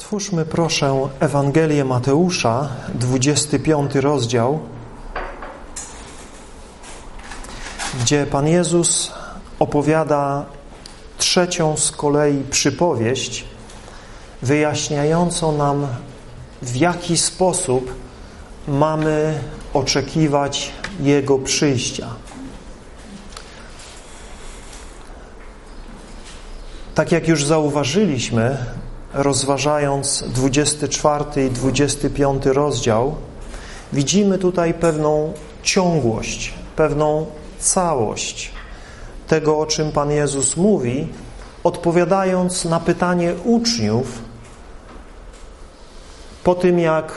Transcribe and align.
Otwórzmy 0.00 0.44
proszę 0.44 1.08
Ewangelię 1.20 1.84
Mateusza, 1.84 2.68
25 2.94 3.94
rozdział, 3.94 4.60
gdzie 8.00 8.26
Pan 8.26 8.46
Jezus 8.48 9.12
opowiada 9.58 10.46
trzecią 11.18 11.76
z 11.76 11.90
kolei 11.90 12.44
przypowieść, 12.50 13.44
wyjaśniającą 14.42 15.56
nam, 15.56 15.86
w 16.62 16.76
jaki 16.76 17.16
sposób 17.16 17.94
mamy 18.68 19.40
oczekiwać 19.74 20.72
Jego 21.00 21.38
przyjścia. 21.38 22.08
Tak 26.94 27.12
jak 27.12 27.28
już 27.28 27.44
zauważyliśmy, 27.44 28.66
rozważając 29.14 30.24
24 30.26 31.24
i 31.46 31.50
25 31.50 32.46
rozdział, 32.46 33.14
widzimy 33.92 34.38
tutaj 34.38 34.74
pewną 34.74 35.32
ciągłość, 35.62 36.54
pewną 36.76 37.26
całość 37.58 38.50
tego, 39.28 39.58
o 39.58 39.66
czym 39.66 39.92
Pan 39.92 40.10
Jezus 40.10 40.56
mówi, 40.56 41.08
odpowiadając 41.64 42.64
na 42.64 42.80
pytanie 42.80 43.34
uczniów 43.44 44.18
po 46.44 46.54
tym, 46.54 46.78
jak 46.78 47.12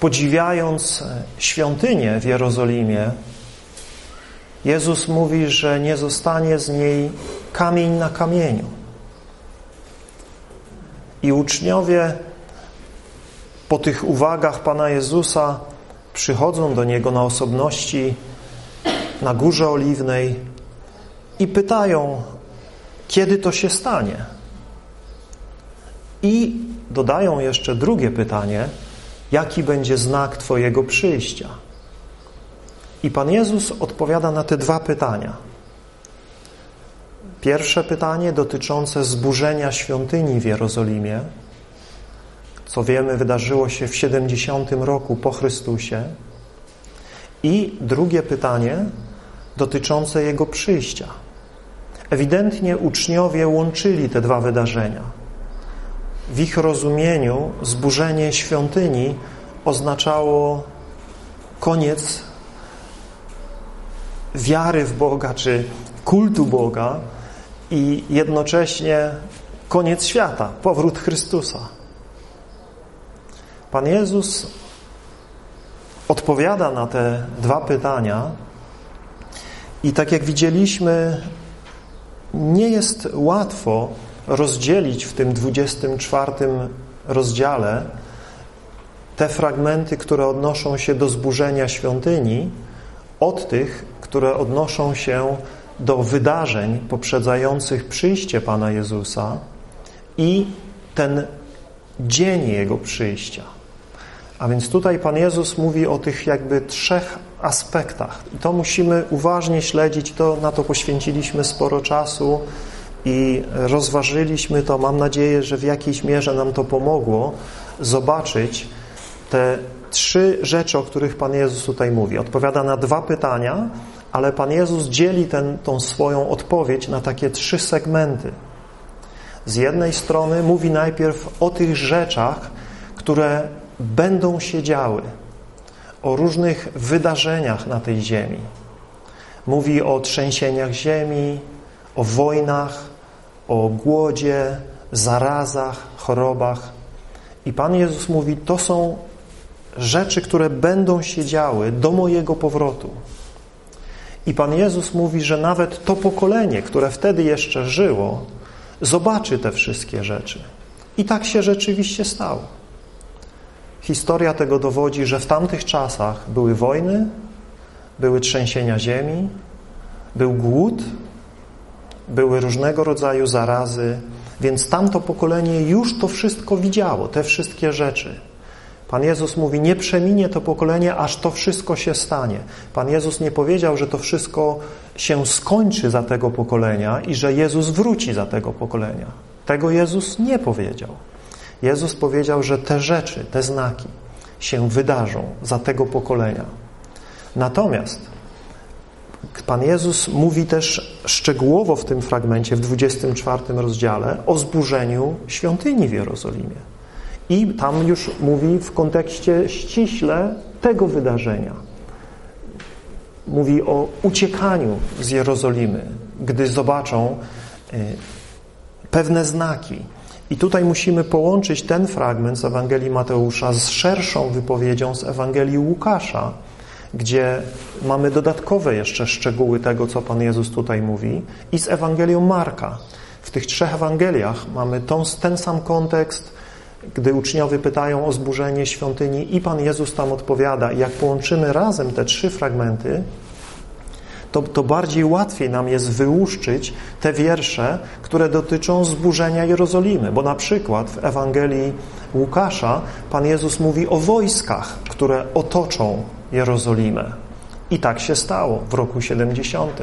podziwiając 0.00 1.04
świątynię 1.38 2.20
w 2.20 2.24
Jerozolimie, 2.24 3.10
Jezus 4.64 5.08
mówi, 5.08 5.46
że 5.48 5.80
nie 5.80 5.96
zostanie 5.96 6.58
z 6.58 6.68
niej 6.68 7.10
kamień 7.52 7.90
na 7.90 8.08
kamieniu. 8.08 8.81
I 11.22 11.32
uczniowie 11.32 12.14
po 13.68 13.78
tych 13.78 14.04
uwagach 14.04 14.62
Pana 14.62 14.88
Jezusa 14.88 15.60
przychodzą 16.14 16.74
do 16.74 16.84
Niego 16.84 17.10
na 17.10 17.24
osobności 17.24 18.14
na 19.22 19.34
Górze 19.34 19.68
Oliwnej 19.68 20.36
i 21.38 21.46
pytają, 21.46 22.22
kiedy 23.08 23.38
to 23.38 23.52
się 23.52 23.70
stanie. 23.70 24.16
I 26.22 26.56
dodają 26.90 27.38
jeszcze 27.38 27.74
drugie 27.74 28.10
pytanie, 28.10 28.68
jaki 29.32 29.62
będzie 29.62 29.98
znak 29.98 30.36
Twojego 30.36 30.82
przyjścia. 30.82 31.48
I 33.02 33.10
Pan 33.10 33.30
Jezus 33.30 33.72
odpowiada 33.80 34.30
na 34.30 34.44
te 34.44 34.56
dwa 34.56 34.80
pytania. 34.80 35.36
Pierwsze 37.42 37.84
pytanie 37.84 38.32
dotyczące 38.32 39.04
zburzenia 39.04 39.72
świątyni 39.72 40.40
w 40.40 40.44
Jerozolimie, 40.44 41.20
co 42.66 42.84
wiemy 42.84 43.16
wydarzyło 43.16 43.68
się 43.68 43.88
w 43.88 43.96
70 43.96 44.72
roku 44.72 45.16
po 45.16 45.30
Chrystusie. 45.30 46.04
I 47.42 47.78
drugie 47.80 48.22
pytanie 48.22 48.84
dotyczące 49.56 50.22
Jego 50.22 50.46
przyjścia. 50.46 51.06
Ewidentnie 52.10 52.78
uczniowie 52.78 53.48
łączyli 53.48 54.08
te 54.08 54.20
dwa 54.20 54.40
wydarzenia. 54.40 55.02
W 56.28 56.40
ich 56.40 56.56
rozumieniu 56.56 57.50
zburzenie 57.62 58.32
świątyni 58.32 59.14
oznaczało 59.64 60.62
koniec 61.60 62.22
wiary 64.34 64.84
w 64.84 64.92
Boga, 64.92 65.34
czy 65.34 65.64
kultu 66.04 66.46
Boga 66.46 67.00
i 67.72 68.04
jednocześnie 68.10 69.10
koniec 69.68 70.04
świata, 70.04 70.48
powrót 70.62 70.98
Chrystusa. 70.98 71.58
Pan 73.70 73.86
Jezus 73.86 74.46
odpowiada 76.08 76.70
na 76.70 76.86
te 76.86 77.26
dwa 77.38 77.60
pytania 77.60 78.30
i 79.82 79.92
tak 79.92 80.12
jak 80.12 80.24
widzieliśmy, 80.24 81.22
nie 82.34 82.68
jest 82.68 83.08
łatwo 83.12 83.88
rozdzielić 84.26 85.04
w 85.04 85.12
tym 85.12 85.32
24 85.32 86.32
rozdziale 87.08 87.82
te 89.16 89.28
fragmenty, 89.28 89.96
które 89.96 90.26
odnoszą 90.26 90.76
się 90.76 90.94
do 90.94 91.08
zburzenia 91.08 91.68
świątyni 91.68 92.50
od 93.20 93.48
tych, 93.48 93.84
które 94.00 94.36
odnoszą 94.36 94.94
się 94.94 95.36
do 95.36 95.61
wydarzeń 95.80 96.78
poprzedzających 96.88 97.88
przyjście 97.88 98.40
Pana 98.40 98.70
Jezusa 98.70 99.38
i 100.18 100.46
ten 100.94 101.26
dzień 102.00 102.48
Jego 102.48 102.78
przyjścia. 102.78 103.42
A 104.38 104.48
więc 104.48 104.68
tutaj 104.68 104.98
Pan 104.98 105.16
Jezus 105.16 105.58
mówi 105.58 105.86
o 105.86 105.98
tych 105.98 106.26
jakby 106.26 106.60
trzech 106.60 107.18
aspektach. 107.42 108.22
I 108.34 108.38
to 108.38 108.52
musimy 108.52 109.04
uważnie 109.10 109.62
śledzić, 109.62 110.12
to 110.12 110.36
na 110.42 110.52
to 110.52 110.64
poświęciliśmy 110.64 111.44
sporo 111.44 111.80
czasu 111.80 112.40
i 113.04 113.42
rozważyliśmy 113.52 114.62
to. 114.62 114.78
Mam 114.78 114.96
nadzieję, 114.96 115.42
że 115.42 115.56
w 115.56 115.62
jakiejś 115.62 116.04
mierze 116.04 116.34
nam 116.34 116.52
to 116.52 116.64
pomogło 116.64 117.32
zobaczyć 117.80 118.68
te 119.30 119.58
trzy 119.90 120.38
rzeczy, 120.42 120.78
o 120.78 120.82
których 120.82 121.16
Pan 121.16 121.34
Jezus 121.34 121.64
tutaj 121.64 121.90
mówi. 121.90 122.18
Odpowiada 122.18 122.62
na 122.62 122.76
dwa 122.76 123.02
pytania, 123.02 123.68
ale 124.12 124.32
Pan 124.32 124.52
Jezus 124.52 124.88
dzieli 124.88 125.26
ten, 125.26 125.58
tą 125.58 125.80
swoją 125.80 126.28
odpowiedź 126.28 126.88
na 126.88 127.00
takie 127.00 127.30
trzy 127.30 127.58
segmenty. 127.58 128.32
Z 129.46 129.56
jednej 129.56 129.92
strony 129.92 130.42
mówi 130.42 130.70
najpierw 130.70 131.42
o 131.42 131.50
tych 131.50 131.76
rzeczach, 131.76 132.50
które 132.96 133.48
będą 133.80 134.40
się 134.40 134.62
działy, 134.62 135.02
o 136.02 136.16
różnych 136.16 136.68
wydarzeniach 136.74 137.66
na 137.66 137.80
tej 137.80 138.00
ziemi. 138.00 138.38
Mówi 139.46 139.82
o 139.82 140.00
trzęsieniach 140.00 140.72
ziemi, 140.72 141.40
o 141.96 142.04
wojnach, 142.04 142.84
o 143.48 143.68
głodzie, 143.68 144.56
zarazach, 144.92 145.82
chorobach. 145.96 146.72
I 147.46 147.52
Pan 147.52 147.74
Jezus 147.74 148.08
mówi, 148.08 148.36
to 148.36 148.58
są 148.58 148.96
rzeczy, 149.76 150.22
które 150.22 150.50
będą 150.50 151.02
się 151.02 151.24
działy 151.24 151.72
do 151.72 151.90
mojego 151.90 152.34
powrotu. 152.34 152.90
I 154.26 154.34
Pan 154.34 154.54
Jezus 154.54 154.94
mówi, 154.94 155.20
że 155.20 155.36
nawet 155.36 155.84
to 155.84 155.96
pokolenie, 155.96 156.62
które 156.62 156.90
wtedy 156.90 157.22
jeszcze 157.22 157.66
żyło, 157.66 158.26
zobaczy 158.80 159.38
te 159.38 159.52
wszystkie 159.52 160.04
rzeczy. 160.04 160.38
I 160.98 161.04
tak 161.04 161.24
się 161.24 161.42
rzeczywiście 161.42 162.04
stało. 162.04 162.42
Historia 163.80 164.34
tego 164.34 164.58
dowodzi, 164.58 165.06
że 165.06 165.20
w 165.20 165.26
tamtych 165.26 165.64
czasach 165.64 166.30
były 166.30 166.54
wojny, 166.54 167.06
były 167.98 168.20
trzęsienia 168.20 168.78
ziemi, 168.78 169.28
był 170.16 170.32
głód, 170.32 170.82
były 172.08 172.40
różnego 172.40 172.84
rodzaju 172.84 173.26
zarazy, 173.26 174.00
więc 174.40 174.68
tamto 174.68 175.00
pokolenie 175.00 175.60
już 175.60 175.98
to 175.98 176.08
wszystko 176.08 176.56
widziało, 176.56 177.08
te 177.08 177.22
wszystkie 177.22 177.72
rzeczy. 177.72 178.20
Pan 178.92 179.04
Jezus 179.04 179.36
mówi, 179.36 179.60
nie 179.60 179.76
przeminie 179.76 180.28
to 180.28 180.40
pokolenie, 180.40 180.96
aż 180.96 181.16
to 181.16 181.30
wszystko 181.30 181.76
się 181.76 181.94
stanie. 181.94 182.38
Pan 182.74 182.88
Jezus 182.88 183.20
nie 183.20 183.30
powiedział, 183.30 183.76
że 183.76 183.86
to 183.86 183.98
wszystko 183.98 184.58
się 184.96 185.26
skończy 185.26 185.90
za 185.90 186.02
tego 186.02 186.30
pokolenia 186.30 187.00
i 187.00 187.14
że 187.14 187.32
Jezus 187.32 187.70
wróci 187.70 188.14
za 188.14 188.26
tego 188.26 188.52
pokolenia. 188.52 189.06
Tego 189.46 189.70
Jezus 189.70 190.18
nie 190.18 190.38
powiedział. 190.38 190.88
Jezus 191.62 191.94
powiedział, 191.94 192.42
że 192.42 192.58
te 192.58 192.80
rzeczy, 192.80 193.24
te 193.30 193.42
znaki 193.42 193.88
się 194.40 194.68
wydarzą 194.68 195.24
za 195.42 195.58
tego 195.58 195.86
pokolenia. 195.86 196.44
Natomiast 197.36 198.00
Pan 199.46 199.62
Jezus 199.62 200.08
mówi 200.08 200.46
też 200.46 200.98
szczegółowo 201.06 201.76
w 201.76 201.84
tym 201.84 202.02
fragmencie, 202.02 202.56
w 202.56 202.60
24 202.60 203.42
rozdziale, 203.48 204.16
o 204.26 204.38
zburzeniu 204.38 205.14
świątyni 205.26 205.88
w 205.88 205.92
Jerozolimie. 205.92 206.71
I 207.32 207.46
tam 207.46 207.88
już 207.88 208.10
mówi 208.20 208.58
w 208.58 208.72
kontekście 208.72 209.48
ściśle 209.48 210.34
tego 210.60 210.86
wydarzenia. 210.86 211.54
Mówi 213.26 213.62
o 213.62 213.88
uciekaniu 214.02 214.78
z 215.00 215.10
Jerozolimy, 215.10 215.84
gdy 216.20 216.46
zobaczą 216.46 217.16
y, 217.72 217.76
pewne 218.90 219.24
znaki. 219.24 219.78
I 220.30 220.36
tutaj 220.36 220.64
musimy 220.64 221.04
połączyć 221.04 221.62
ten 221.62 221.86
fragment 221.86 222.38
z 222.38 222.44
Ewangelii 222.44 222.90
Mateusza 222.90 223.52
z 223.52 223.68
szerszą 223.68 224.30
wypowiedzią 224.30 224.94
z 224.94 225.04
Ewangelii 225.04 225.58
Łukasza, 225.58 226.32
gdzie 226.94 227.42
mamy 227.86 228.10
dodatkowe 228.10 228.74
jeszcze 228.74 229.06
szczegóły 229.06 229.60
tego, 229.60 229.86
co 229.86 230.02
Pan 230.02 230.22
Jezus 230.22 230.50
tutaj 230.50 230.82
mówi, 230.82 231.22
i 231.52 231.58
z 231.58 231.68
Ewangelią 231.68 232.20
Marka. 232.20 232.78
W 233.22 233.30
tych 233.30 233.46
trzech 233.46 233.74
Ewangeliach 233.74 234.46
mamy 234.54 234.80
tą, 234.80 235.02
ten 235.20 235.38
sam 235.38 235.60
kontekst, 235.60 236.41
gdy 236.94 237.14
uczniowie 237.14 237.58
pytają 237.58 238.06
o 238.06 238.12
zburzenie 238.12 238.66
świątyni 238.66 239.36
i 239.36 239.40
Pan 239.40 239.60
Jezus 239.60 239.94
tam 239.94 240.12
odpowiada. 240.12 240.72
Jak 240.72 240.90
połączymy 240.90 241.52
razem 241.52 241.90
te 241.90 242.04
trzy 242.04 242.30
fragmenty, 242.30 243.02
to, 244.32 244.42
to 244.42 244.62
bardziej 244.62 245.04
łatwiej 245.04 245.50
nam 245.50 245.68
jest 245.68 245.90
wyłuszczyć 245.90 246.74
te 247.00 247.12
wiersze, 247.12 247.78
które 248.02 248.28
dotyczą 248.28 248.84
zburzenia 248.84 249.44
Jerozolimy. 249.44 250.12
Bo 250.12 250.22
na 250.22 250.34
przykład 250.34 250.90
w 250.90 251.04
Ewangelii 251.04 251.72
Łukasza 252.14 252.80
Pan 253.10 253.26
Jezus 253.26 253.60
mówi 253.60 253.88
o 253.88 253.98
wojskach, 253.98 254.78
które 254.90 255.24
otoczą 255.34 256.02
Jerozolimę. 256.32 257.12
I 257.70 257.78
tak 257.78 258.00
się 258.00 258.16
stało 258.16 258.62
w 258.70 258.74
roku 258.74 259.00
70 259.00 259.82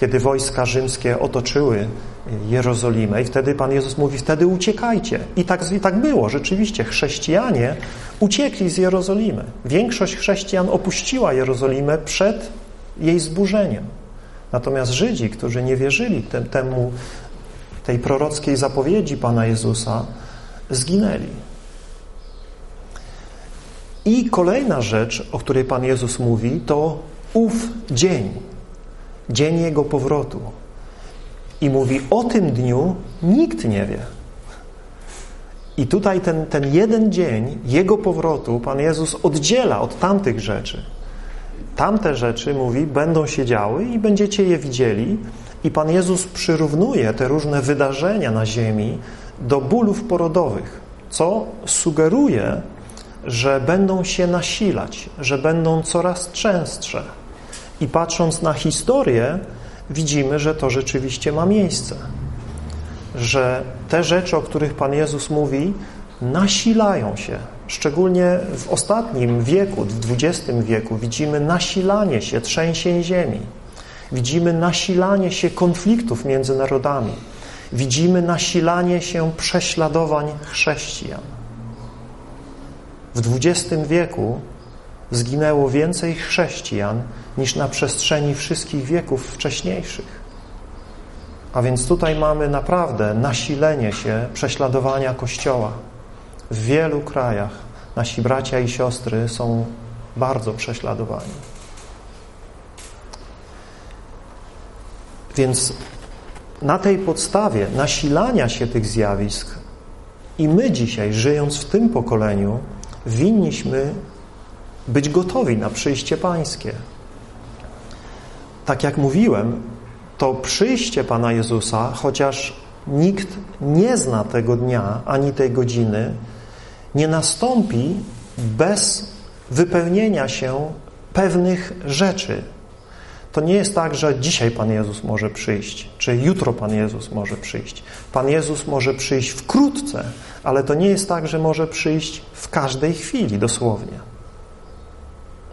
kiedy 0.00 0.20
wojska 0.20 0.66
rzymskie 0.66 1.18
otoczyły 1.18 1.88
Jerozolimę 2.48 3.22
i 3.22 3.24
wtedy 3.24 3.54
Pan 3.54 3.72
Jezus 3.72 3.98
mówi, 3.98 4.18
wtedy 4.18 4.46
uciekajcie. 4.46 5.20
I 5.36 5.44
tak, 5.44 5.72
I 5.72 5.80
tak 5.80 6.00
było, 6.00 6.28
rzeczywiście. 6.28 6.84
Chrześcijanie 6.84 7.76
uciekli 8.20 8.70
z 8.70 8.76
Jerozolimy. 8.76 9.44
Większość 9.64 10.16
chrześcijan 10.16 10.68
opuściła 10.68 11.32
Jerozolimę 11.32 11.98
przed 11.98 12.50
jej 13.00 13.20
zburzeniem. 13.20 13.84
Natomiast 14.52 14.92
Żydzi, 14.92 15.30
którzy 15.30 15.62
nie 15.62 15.76
wierzyli 15.76 16.22
temu, 16.50 16.92
tej 17.84 17.98
prorockiej 17.98 18.56
zapowiedzi 18.56 19.16
Pana 19.16 19.46
Jezusa, 19.46 20.06
zginęli. 20.70 21.46
I 24.04 24.30
kolejna 24.30 24.80
rzecz, 24.80 25.28
o 25.32 25.38
której 25.38 25.64
Pan 25.64 25.84
Jezus 25.84 26.18
mówi, 26.18 26.60
to 26.66 26.98
ów 27.34 27.52
dzień, 27.90 28.30
dzień 29.30 29.60
Jego 29.60 29.84
powrotu. 29.84 30.40
I 31.60 31.70
mówi, 31.70 32.00
o 32.10 32.24
tym 32.24 32.50
dniu 32.50 32.94
nikt 33.22 33.64
nie 33.64 33.86
wie. 33.86 33.98
I 35.76 35.86
tutaj 35.86 36.20
ten, 36.20 36.46
ten 36.46 36.74
jeden 36.74 37.12
dzień 37.12 37.58
Jego 37.64 37.98
powrotu 37.98 38.60
Pan 38.60 38.80
Jezus 38.80 39.16
oddziela 39.22 39.80
od 39.80 39.98
tamtych 39.98 40.40
rzeczy. 40.40 40.82
Tamte 41.76 42.14
rzeczy, 42.14 42.54
mówi, 42.54 42.86
będą 42.86 43.26
się 43.26 43.44
działy 43.44 43.84
i 43.84 43.98
będziecie 43.98 44.44
je 44.44 44.58
widzieli. 44.58 45.18
I 45.64 45.70
Pan 45.70 45.90
Jezus 45.90 46.26
przyrównuje 46.26 47.14
te 47.14 47.28
różne 47.28 47.62
wydarzenia 47.62 48.30
na 48.30 48.46
ziemi 48.46 48.98
do 49.40 49.60
bólów 49.60 50.04
porodowych, 50.04 50.80
co 51.10 51.46
sugeruje, 51.66 52.62
że 53.24 53.60
będą 53.60 54.04
się 54.04 54.26
nasilać, 54.26 55.10
że 55.18 55.38
będą 55.38 55.82
coraz 55.82 56.32
częstsze. 56.32 57.02
I 57.80 57.88
patrząc 57.88 58.42
na 58.42 58.52
historię, 58.52 59.38
widzimy, 59.90 60.38
że 60.38 60.54
to 60.54 60.70
rzeczywiście 60.70 61.32
ma 61.32 61.46
miejsce. 61.46 61.94
Że 63.16 63.62
te 63.88 64.04
rzeczy, 64.04 64.36
o 64.36 64.42
których 64.42 64.74
Pan 64.74 64.92
Jezus 64.92 65.30
mówi, 65.30 65.72
nasilają 66.22 67.16
się. 67.16 67.38
Szczególnie 67.66 68.38
w 68.56 68.68
ostatnim 68.68 69.44
wieku, 69.44 69.84
w 69.84 70.12
XX 70.12 70.50
wieku, 70.60 70.96
widzimy 70.96 71.40
nasilanie 71.40 72.22
się 72.22 72.40
trzęsień 72.40 73.02
ziemi. 73.02 73.40
Widzimy 74.12 74.52
nasilanie 74.52 75.32
się 75.32 75.50
konfliktów 75.50 76.24
między 76.24 76.56
narodami. 76.56 77.12
Widzimy 77.72 78.22
nasilanie 78.22 79.02
się 79.02 79.32
prześladowań 79.36 80.26
chrześcijan. 80.42 81.20
W 83.14 83.36
XX 83.36 83.88
wieku 83.88 84.40
zginęło 85.10 85.70
więcej 85.70 86.14
chrześcijan 86.14 87.02
niż 87.38 87.56
na 87.56 87.68
przestrzeni 87.68 88.34
wszystkich 88.34 88.84
wieków 88.84 89.26
wcześniejszych. 89.26 90.26
A 91.52 91.62
więc 91.62 91.88
tutaj 91.88 92.18
mamy 92.18 92.48
naprawdę 92.48 93.14
nasilenie 93.14 93.92
się 93.92 94.26
prześladowania 94.34 95.14
Kościoła. 95.14 95.72
W 96.50 96.64
wielu 96.64 97.00
krajach 97.00 97.50
nasi 97.96 98.22
bracia 98.22 98.60
i 98.60 98.68
siostry 98.68 99.28
są 99.28 99.64
bardzo 100.16 100.52
prześladowani. 100.52 101.32
Więc 105.36 105.72
na 106.62 106.78
tej 106.78 106.98
podstawie 106.98 107.66
nasilania 107.76 108.48
się 108.48 108.66
tych 108.66 108.86
zjawisk 108.86 109.58
i 110.38 110.48
my 110.48 110.70
dzisiaj, 110.70 111.12
żyjąc 111.12 111.56
w 111.56 111.64
tym 111.64 111.88
pokoleniu, 111.88 112.58
winniśmy 113.06 113.94
być 114.88 115.08
gotowi 115.08 115.56
na 115.56 115.70
przyjście 115.70 116.16
Pańskie. 116.16 116.72
Tak 118.66 118.82
jak 118.82 118.96
mówiłem, 118.96 119.62
to 120.18 120.34
przyjście 120.34 121.04
Pana 121.04 121.32
Jezusa, 121.32 121.92
chociaż 121.94 122.56
nikt 122.86 123.28
nie 123.60 123.96
zna 123.96 124.24
tego 124.24 124.56
dnia 124.56 125.00
ani 125.06 125.32
tej 125.32 125.50
godziny, 125.50 126.14
nie 126.94 127.08
nastąpi 127.08 127.94
bez 128.38 129.12
wypełnienia 129.50 130.28
się 130.28 130.72
pewnych 131.12 131.72
rzeczy. 131.86 132.42
To 133.32 133.40
nie 133.40 133.54
jest 133.54 133.74
tak, 133.74 133.94
że 133.94 134.20
dzisiaj 134.20 134.50
Pan 134.50 134.70
Jezus 134.70 135.04
może 135.04 135.30
przyjść, 135.30 135.90
czy 135.98 136.16
jutro 136.16 136.52
Pan 136.52 136.74
Jezus 136.74 137.10
może 137.10 137.36
przyjść. 137.36 137.82
Pan 138.12 138.28
Jezus 138.28 138.66
może 138.66 138.94
przyjść 138.94 139.30
wkrótce, 139.30 140.04
ale 140.42 140.64
to 140.64 140.74
nie 140.74 140.88
jest 140.88 141.08
tak, 141.08 141.28
że 141.28 141.38
może 141.38 141.66
przyjść 141.66 142.22
w 142.32 142.48
każdej 142.48 142.94
chwili, 142.94 143.38
dosłownie. 143.38 144.15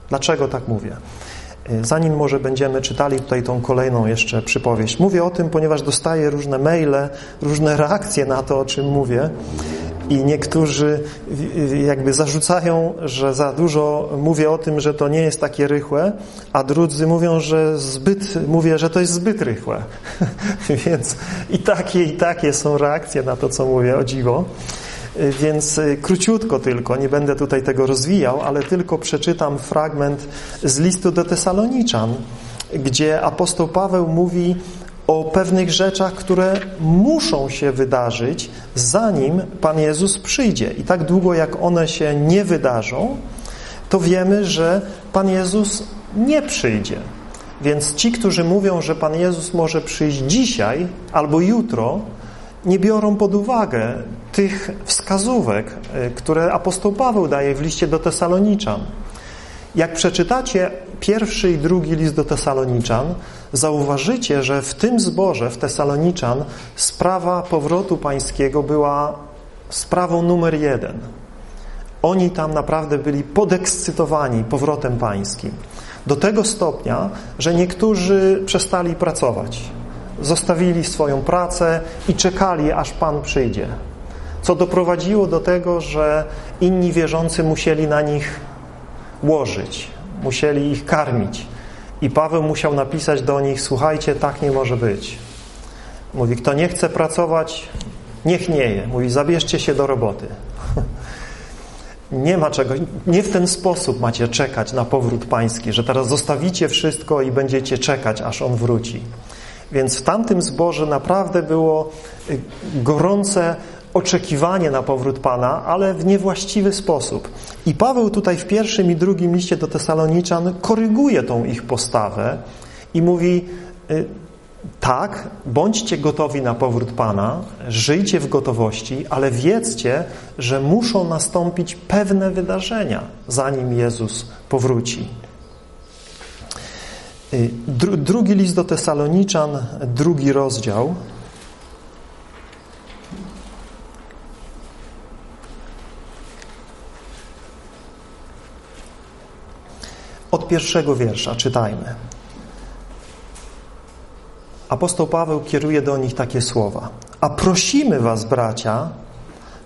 Dlaczego 0.09 0.47
tak 0.47 0.67
mówię? 0.67 0.97
Zanim 1.81 2.15
może 2.15 2.39
będziemy 2.39 2.81
czytali 2.81 3.19
tutaj 3.19 3.43
tą 3.43 3.61
kolejną 3.61 4.05
jeszcze 4.05 4.41
przypowieść. 4.41 4.99
Mówię 4.99 5.23
o 5.23 5.29
tym, 5.29 5.49
ponieważ 5.49 5.81
dostaję 5.81 6.29
różne 6.29 6.59
maile, 6.59 7.09
różne 7.41 7.77
reakcje 7.87 8.25
na 8.25 8.43
to, 8.43 8.59
o 8.59 8.65
czym 8.65 8.85
mówię 8.85 9.29
i 10.09 10.23
niektórzy 10.23 11.03
jakby 11.85 12.13
zarzucają, 12.13 12.93
że 13.01 13.33
za 13.33 13.53
dużo 13.53 14.09
mówię 14.17 14.51
o 14.51 14.57
tym, 14.57 14.79
że 14.79 14.93
to 14.93 15.07
nie 15.07 15.21
jest 15.21 15.41
takie 15.41 15.67
rychłe, 15.67 16.11
a 16.53 16.63
drudzy 16.63 17.07
mówią, 17.07 17.39
że 17.39 17.79
zbyt, 17.79 18.47
mówię, 18.47 18.79
że 18.79 18.89
to 18.89 18.99
jest 18.99 19.13
zbyt 19.13 19.41
rychłe. 19.41 19.83
Więc 20.85 21.15
i 21.49 21.59
takie, 21.59 22.03
i 22.03 22.11
takie 22.11 22.53
są 22.53 22.77
reakcje 22.77 23.23
na 23.23 23.35
to, 23.35 23.49
co 23.49 23.65
mówię, 23.65 23.97
o 23.97 24.03
dziwo. 24.03 24.43
Więc 25.41 25.77
y, 25.77 25.97
króciutko 26.01 26.59
tylko, 26.59 26.95
nie 26.95 27.09
będę 27.09 27.35
tutaj 27.35 27.63
tego 27.63 27.85
rozwijał, 27.85 28.41
ale 28.41 28.63
tylko 28.63 28.97
przeczytam 28.97 29.57
fragment 29.57 30.27
z 30.63 30.79
listu 30.79 31.11
do 31.11 31.25
Tesaloniczan, 31.25 32.13
gdzie 32.75 33.21
apostoł 33.21 33.67
Paweł 33.67 34.07
mówi 34.07 34.55
o 35.07 35.23
pewnych 35.23 35.71
rzeczach, 35.71 36.13
które 36.13 36.53
muszą 36.79 37.49
się 37.49 37.71
wydarzyć, 37.71 38.49
zanim 38.75 39.41
Pan 39.61 39.79
Jezus 39.79 40.19
przyjdzie. 40.19 40.71
I 40.77 40.83
tak 40.83 41.03
długo, 41.03 41.33
jak 41.33 41.63
one 41.63 41.87
się 41.87 42.15
nie 42.15 42.45
wydarzą, 42.45 43.17
to 43.89 43.99
wiemy, 43.99 44.45
że 44.45 44.81
Pan 45.13 45.29
Jezus 45.29 45.83
nie 46.15 46.41
przyjdzie. 46.41 46.97
Więc 47.61 47.95
ci, 47.95 48.11
którzy 48.11 48.43
mówią, 48.43 48.81
że 48.81 48.95
Pan 48.95 49.15
Jezus 49.15 49.53
może 49.53 49.81
przyjść 49.81 50.17
dzisiaj 50.17 50.87
albo 51.11 51.41
jutro, 51.41 51.99
nie 52.65 52.79
biorą 52.79 53.15
pod 53.15 53.35
uwagę 53.35 53.93
tych 54.31 54.71
wskazówek, 54.85 55.75
e, 55.93 56.09
które 56.09 56.53
apostoł 56.53 56.91
Paweł 56.91 57.27
daje 57.27 57.55
w 57.55 57.61
liście 57.61 57.87
do 57.87 57.99
Tesaloniczan. 57.99 58.79
Jak 59.75 59.93
przeczytacie 59.93 60.71
pierwszy 60.99 61.51
i 61.51 61.57
drugi 61.57 61.95
list 61.95 62.15
do 62.15 62.23
Tesaloniczan, 62.23 63.13
zauważycie, 63.53 64.43
że 64.43 64.61
w 64.61 64.73
tym 64.73 64.99
zborze, 64.99 65.49
w 65.49 65.57
Tesaloniczan, 65.57 66.43
sprawa 66.75 67.41
powrotu 67.41 67.97
pańskiego 67.97 68.63
była 68.63 69.13
sprawą 69.69 70.21
numer 70.21 70.53
jeden. 70.53 70.99
Oni 72.01 72.31
tam 72.31 72.53
naprawdę 72.53 72.97
byli 72.97 73.23
podekscytowani 73.23 74.43
powrotem 74.43 74.97
pańskim. 74.97 75.51
Do 76.07 76.15
tego 76.15 76.43
stopnia, 76.43 77.09
że 77.39 77.53
niektórzy 77.53 78.43
przestali 78.45 78.95
pracować. 78.95 79.61
Zostawili 80.21 80.83
swoją 80.83 81.21
pracę 81.21 81.81
i 82.09 82.13
czekali, 82.13 82.71
aż 82.71 82.91
Pan 82.91 83.21
przyjdzie. 83.21 83.67
Co 84.41 84.55
doprowadziło 84.55 85.27
do 85.27 85.39
tego, 85.39 85.81
że 85.81 86.23
inni 86.61 86.91
wierzący 86.91 87.43
musieli 87.43 87.87
na 87.87 88.01
nich 88.01 88.39
łożyć, 89.23 89.87
musieli 90.23 90.71
ich 90.71 90.85
karmić. 90.85 91.47
I 92.01 92.09
Paweł 92.09 92.43
musiał 92.43 92.73
napisać 92.73 93.21
do 93.21 93.41
nich, 93.41 93.61
słuchajcie, 93.61 94.15
tak 94.15 94.41
nie 94.41 94.51
może 94.51 94.77
być. 94.77 95.17
Mówi, 96.13 96.35
kto 96.35 96.53
nie 96.53 96.67
chce 96.67 96.89
pracować, 96.89 97.69
niech 98.25 98.49
nie 98.49 98.65
je. 98.65 98.87
Mówi, 98.87 99.09
zabierzcie 99.09 99.59
się 99.59 99.75
do 99.75 99.87
roboty. 99.87 100.27
Nie 102.11 102.37
ma 102.37 102.51
czego, 102.51 102.73
nie 103.07 103.23
w 103.23 103.31
ten 103.31 103.47
sposób 103.47 103.99
macie 103.99 104.27
czekać 104.27 104.73
na 104.73 104.85
powrót 104.85 105.25
pański, 105.25 105.73
że 105.73 105.83
teraz 105.83 106.07
zostawicie 106.07 106.69
wszystko 106.69 107.21
i 107.21 107.31
będziecie 107.31 107.77
czekać, 107.77 108.21
aż 108.21 108.41
on 108.41 108.55
wróci. 108.55 109.01
Więc 109.73 109.97
w 109.97 110.01
tamtym 110.01 110.41
zborze 110.41 110.85
naprawdę 110.85 111.43
było 111.43 111.89
y, 112.29 112.39
gorące 112.75 113.55
oczekiwanie 113.93 114.71
na 114.71 114.83
powrót 114.83 115.19
Pana, 115.19 115.65
ale 115.65 115.93
w 115.93 116.05
niewłaściwy 116.05 116.73
sposób. 116.73 117.29
I 117.65 117.73
Paweł 117.73 118.09
tutaj 118.09 118.37
w 118.37 118.45
pierwszym 118.45 118.91
i 118.91 118.95
drugim 118.95 119.35
liście 119.35 119.57
do 119.57 119.67
Tesaloniczan 119.67 120.53
koryguje 120.61 121.23
tą 121.23 121.45
ich 121.45 121.63
postawę 121.63 122.37
i 122.93 123.01
mówi 123.01 123.45
y, 123.91 124.05
tak, 124.79 125.27
bądźcie 125.45 125.97
gotowi 125.97 126.41
na 126.41 126.53
powrót 126.53 126.91
Pana, 126.91 127.41
żyjcie 127.67 128.19
w 128.19 128.29
gotowości, 128.29 129.05
ale 129.09 129.31
wiedzcie, 129.31 130.03
że 130.37 130.59
muszą 130.59 131.09
nastąpić 131.09 131.75
pewne 131.75 132.31
wydarzenia, 132.31 133.03
zanim 133.27 133.73
Jezus 133.73 134.27
powróci. 134.49 135.07
Y, 137.33 137.49
dru, 137.67 137.97
drugi 137.97 138.35
list 138.35 138.55
do 138.55 138.63
Tesaloniczan, 138.63 139.57
drugi 139.87 140.33
rozdział. 140.33 140.95
Od 150.31 150.47
pierwszego 150.47 150.95
wiersza 150.95 151.35
czytajmy. 151.35 151.95
Apostoł 154.69 155.07
Paweł 155.07 155.39
kieruje 155.41 155.81
do 155.81 155.97
nich 155.97 156.15
takie 156.15 156.41
słowa. 156.41 156.89
A 157.21 157.29
prosimy 157.29 157.99
was, 157.99 158.25
bracia, 158.25 158.89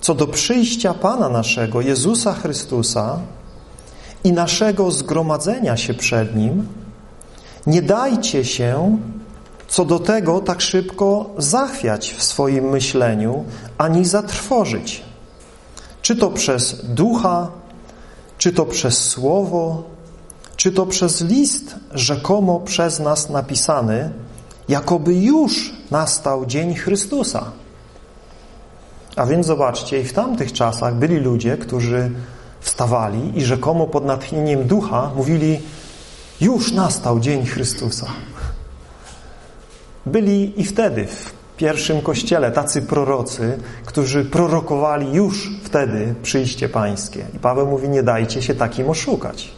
co 0.02 0.16
do 0.16 0.28
przyjścia 0.28 0.94
Pana 0.94 1.30
naszego, 1.30 1.82
Jezusa 1.82 2.34
Chrystusa 2.34 3.20
i 4.24 4.32
naszego 4.32 4.92
zgromadzenia 4.92 5.78
się 5.78 5.94
przed 5.94 6.36
Nim, 6.36 6.68
nie 7.68 7.82
dajcie 7.82 8.46
się 8.46 8.98
co 9.68 9.86
do 9.86 10.00
tego 10.00 10.40
tak 10.40 10.62
szybko 10.62 11.30
zachwiać 11.38 12.14
w 12.14 12.24
swoim 12.24 12.70
myśleniu, 12.70 13.46
ani 13.78 14.06
zatrwożyć. 14.06 15.04
Czy 16.02 16.16
to 16.16 16.30
przez 16.30 16.86
ducha, 16.86 17.48
czy 18.38 18.54
to 18.54 18.66
przez 18.66 18.98
słowo, 18.98 19.84
czy 20.56 20.72
to 20.72 20.86
przez 20.86 21.22
list 21.22 21.76
rzekomo 21.92 22.60
przez 22.60 23.00
nas 23.00 23.30
napisany, 23.30 24.10
jakoby 24.70 25.14
już 25.14 25.74
nastał 25.92 26.46
dzień 26.46 26.76
Chrystusa. 26.76 27.52
A 29.16 29.26
więc 29.26 29.46
zobaczcie, 29.46 30.02
i 30.02 30.04
w 30.04 30.14
tamtych 30.14 30.54
czasach 30.54 30.96
byli 30.96 31.16
ludzie, 31.16 31.58
którzy 31.58 32.12
wstawali 32.60 33.38
i 33.38 33.46
rzekomo 33.46 33.88
pod 33.88 34.06
natchnieniem 34.06 34.68
ducha 34.68 35.12
mówili 35.16 35.60
już 36.42 36.72
nastał 36.72 37.20
dzień 37.20 37.46
Chrystusa. 37.46 38.08
Byli 40.06 40.62
i 40.62 40.64
wtedy 40.64 41.08
w 41.08 41.34
pierwszym 41.58 42.02
kościele 42.02 42.52
tacy 42.52 42.82
prorocy, 42.82 43.60
którzy 43.86 44.26
prorokowali 44.26 45.14
już 45.14 45.52
wtedy 45.64 46.16
przyjście 46.24 46.70
pańskie. 46.70 47.26
I 47.36 47.40
Paweł 47.40 47.68
mówi, 47.68 47.90
nie 47.90 48.04
dajcie 48.04 48.42
się 48.42 48.56
takim 48.56 48.90
oszukać. 48.90 49.52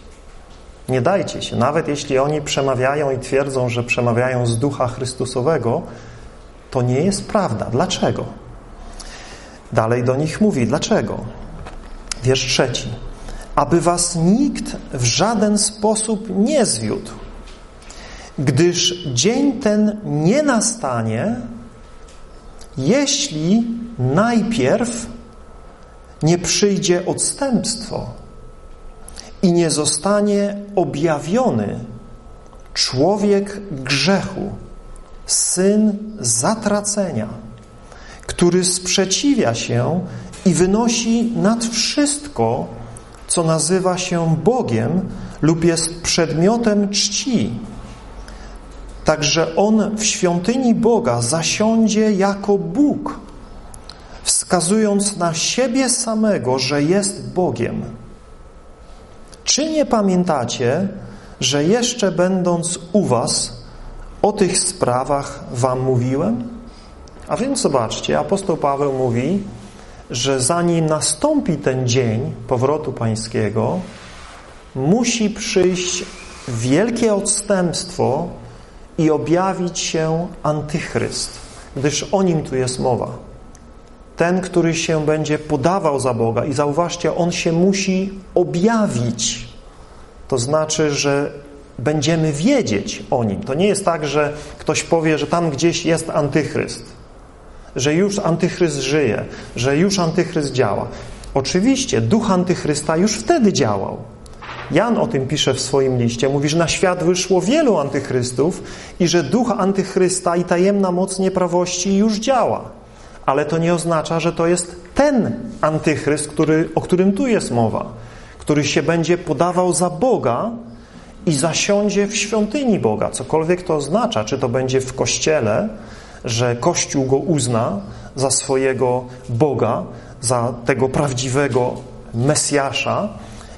Nie 0.89 1.01
dajcie 1.01 1.41
się. 1.41 1.55
Nawet 1.55 1.88
jeśli 1.88 2.17
oni 2.17 2.41
przemawiają 2.41 3.12
i 3.12 3.19
twierdzą, 3.19 3.69
że 3.69 3.83
przemawiają 3.83 4.45
z 4.45 4.59
ducha 4.59 4.88
Chrystusowego, 4.88 5.81
to 6.71 6.81
nie 6.81 7.01
jest 7.01 7.27
prawda. 7.27 7.65
Dlaczego? 7.65 8.25
Dalej 9.71 10.03
do 10.03 10.15
nich 10.15 10.41
mówi, 10.41 10.67
dlaczego? 10.67 11.19
Wiersz 12.24 12.45
trzeci. 12.45 12.89
Aby 13.59 13.81
was 13.81 14.15
nikt 14.15 14.75
w 14.93 15.03
żaden 15.03 15.57
sposób 15.57 16.29
nie 16.29 16.65
zwiódł, 16.65 17.11
gdyż 18.39 19.07
dzień 19.13 19.59
ten 19.59 19.99
nie 20.03 20.43
nastanie, 20.43 21.35
jeśli 22.77 23.67
najpierw 23.97 25.05
nie 26.23 26.37
przyjdzie 26.37 27.05
odstępstwo 27.05 28.09
i 29.41 29.51
nie 29.51 29.69
zostanie 29.69 30.55
objawiony 30.75 31.79
człowiek 32.73 33.61
grzechu, 33.71 34.51
syn 35.25 35.97
zatracenia, 36.19 37.27
który 38.27 38.63
sprzeciwia 38.65 39.53
się 39.55 40.05
i 40.45 40.53
wynosi 40.53 41.31
nad 41.35 41.65
wszystko, 41.65 42.78
co 43.29 43.43
nazywa 43.43 43.98
się 43.98 44.36
Bogiem 44.43 45.09
lub 45.41 45.63
jest 45.63 46.01
przedmiotem 46.01 46.89
czci. 46.89 47.59
Także 49.05 49.55
on 49.55 49.98
w 49.98 50.05
świątyni 50.05 50.75
Boga 50.75 51.21
zasiądzie 51.21 52.12
jako 52.12 52.57
Bóg, 52.57 53.19
wskazując 54.24 55.17
na 55.17 55.33
siebie 55.33 55.89
samego, 55.89 56.59
że 56.59 56.83
jest 56.83 57.33
Bogiem. 57.33 57.83
Czy 59.43 59.69
nie 59.69 59.86
pamiętacie, 59.86 60.88
że 61.39 61.63
jeszcze 61.63 62.12
będąc 62.12 62.79
u 62.93 63.05
was 63.05 63.63
o 64.21 64.31
tych 64.31 64.59
sprawach 64.59 65.43
wam 65.51 65.79
mówiłem? 65.79 66.43
A 67.27 67.38
więc 67.38 67.62
zobaczcie, 67.62 68.19
apostoł 68.19 68.57
Paweł 68.57 68.93
mówi, 68.93 69.43
że 70.11 70.39
zanim 70.41 70.85
nastąpi 70.85 71.57
ten 71.57 71.87
dzień 71.87 72.33
powrotu 72.47 72.93
pańskiego, 72.93 73.79
musi 74.75 75.29
przyjść 75.29 76.05
wielkie 76.47 77.13
odstępstwo 77.13 78.27
i 78.97 79.11
objawić 79.11 79.79
się 79.79 80.27
antychryst, 80.43 81.39
gdyż 81.75 82.03
o 82.11 82.23
nim 82.23 82.43
tu 82.43 82.55
jest 82.55 82.79
mowa. 82.79 83.07
Ten, 84.17 84.41
który 84.41 84.75
się 84.75 85.05
będzie 85.05 85.39
podawał 85.39 85.99
za 85.99 86.13
Boga 86.13 86.45
i 86.45 86.53
zauważcie, 86.53 87.15
on 87.15 87.31
się 87.31 87.51
musi 87.51 88.13
objawić. 88.35 89.49
To 90.27 90.37
znaczy, 90.37 90.91
że 90.91 91.31
będziemy 91.79 92.33
wiedzieć 92.33 93.03
o 93.11 93.23
nim. 93.23 93.43
To 93.43 93.53
nie 93.53 93.67
jest 93.67 93.85
tak, 93.85 94.07
że 94.07 94.33
ktoś 94.59 94.83
powie, 94.83 95.17
że 95.17 95.27
tam 95.27 95.49
gdzieś 95.49 95.85
jest 95.85 96.09
antychryst 96.09 96.99
że 97.79 97.93
już 97.93 98.19
antychryst 98.19 98.79
żyje, 98.79 99.25
że 99.55 99.77
już 99.77 100.00
antychryst 100.00 100.51
działa. 100.51 100.88
Oczywiście, 101.33 102.01
duch 102.01 102.31
antychrysta 102.31 102.98
już 102.98 103.13
wtedy 103.13 103.53
działał. 103.53 103.98
Jan 104.71 104.98
o 104.98 105.07
tym 105.07 105.27
pisze 105.27 105.53
w 105.53 105.62
swoim 105.62 105.98
liście. 105.98 106.29
Mówi, 106.29 106.50
że 106.50 106.57
na 106.57 106.67
świat 106.67 107.03
wyszło 107.03 107.41
wielu 107.41 107.77
antychrystów 107.77 108.63
i 109.00 109.07
że 109.07 109.24
duch 109.24 109.51
antychrysta 109.57 110.36
i 110.36 110.43
tajemna 110.43 110.91
moc 110.91 111.19
nieprawości 111.19 111.98
już 111.98 112.15
działa. 112.15 112.62
Ale 113.25 113.45
to 113.45 113.57
nie 113.57 113.74
oznacza, 113.74 114.19
że 114.19 114.33
to 114.33 114.48
jest 114.48 114.75
ten 114.95 115.39
antychryst, 115.62 116.27
który, 116.27 116.69
o 116.75 116.81
którym 116.81 117.13
tu 117.13 117.27
jest 117.27 117.51
mowa, 117.51 117.93
który 118.39 118.63
się 118.63 118.83
będzie 118.83 119.17
podawał 119.17 119.74
za 119.74 119.89
Boga 119.89 120.51
i 121.25 121.33
zasiądzie 121.33 122.07
w 122.07 122.15
świątyni 122.15 122.79
Boga. 122.79 123.09
Cokolwiek 123.09 123.62
to 123.62 123.75
oznacza, 123.75 124.24
czy 124.24 124.38
to 124.38 124.50
będzie 124.50 124.81
w 124.81 124.93
kościele, 124.93 125.69
że 126.25 126.55
Kościół 126.55 127.05
go 127.05 127.17
uzna 127.17 127.81
za 128.15 128.31
swojego 128.31 129.05
Boga, 129.29 129.83
za 130.21 130.53
tego 130.65 130.89
prawdziwego 130.89 131.73
Mesjasza 132.13 133.09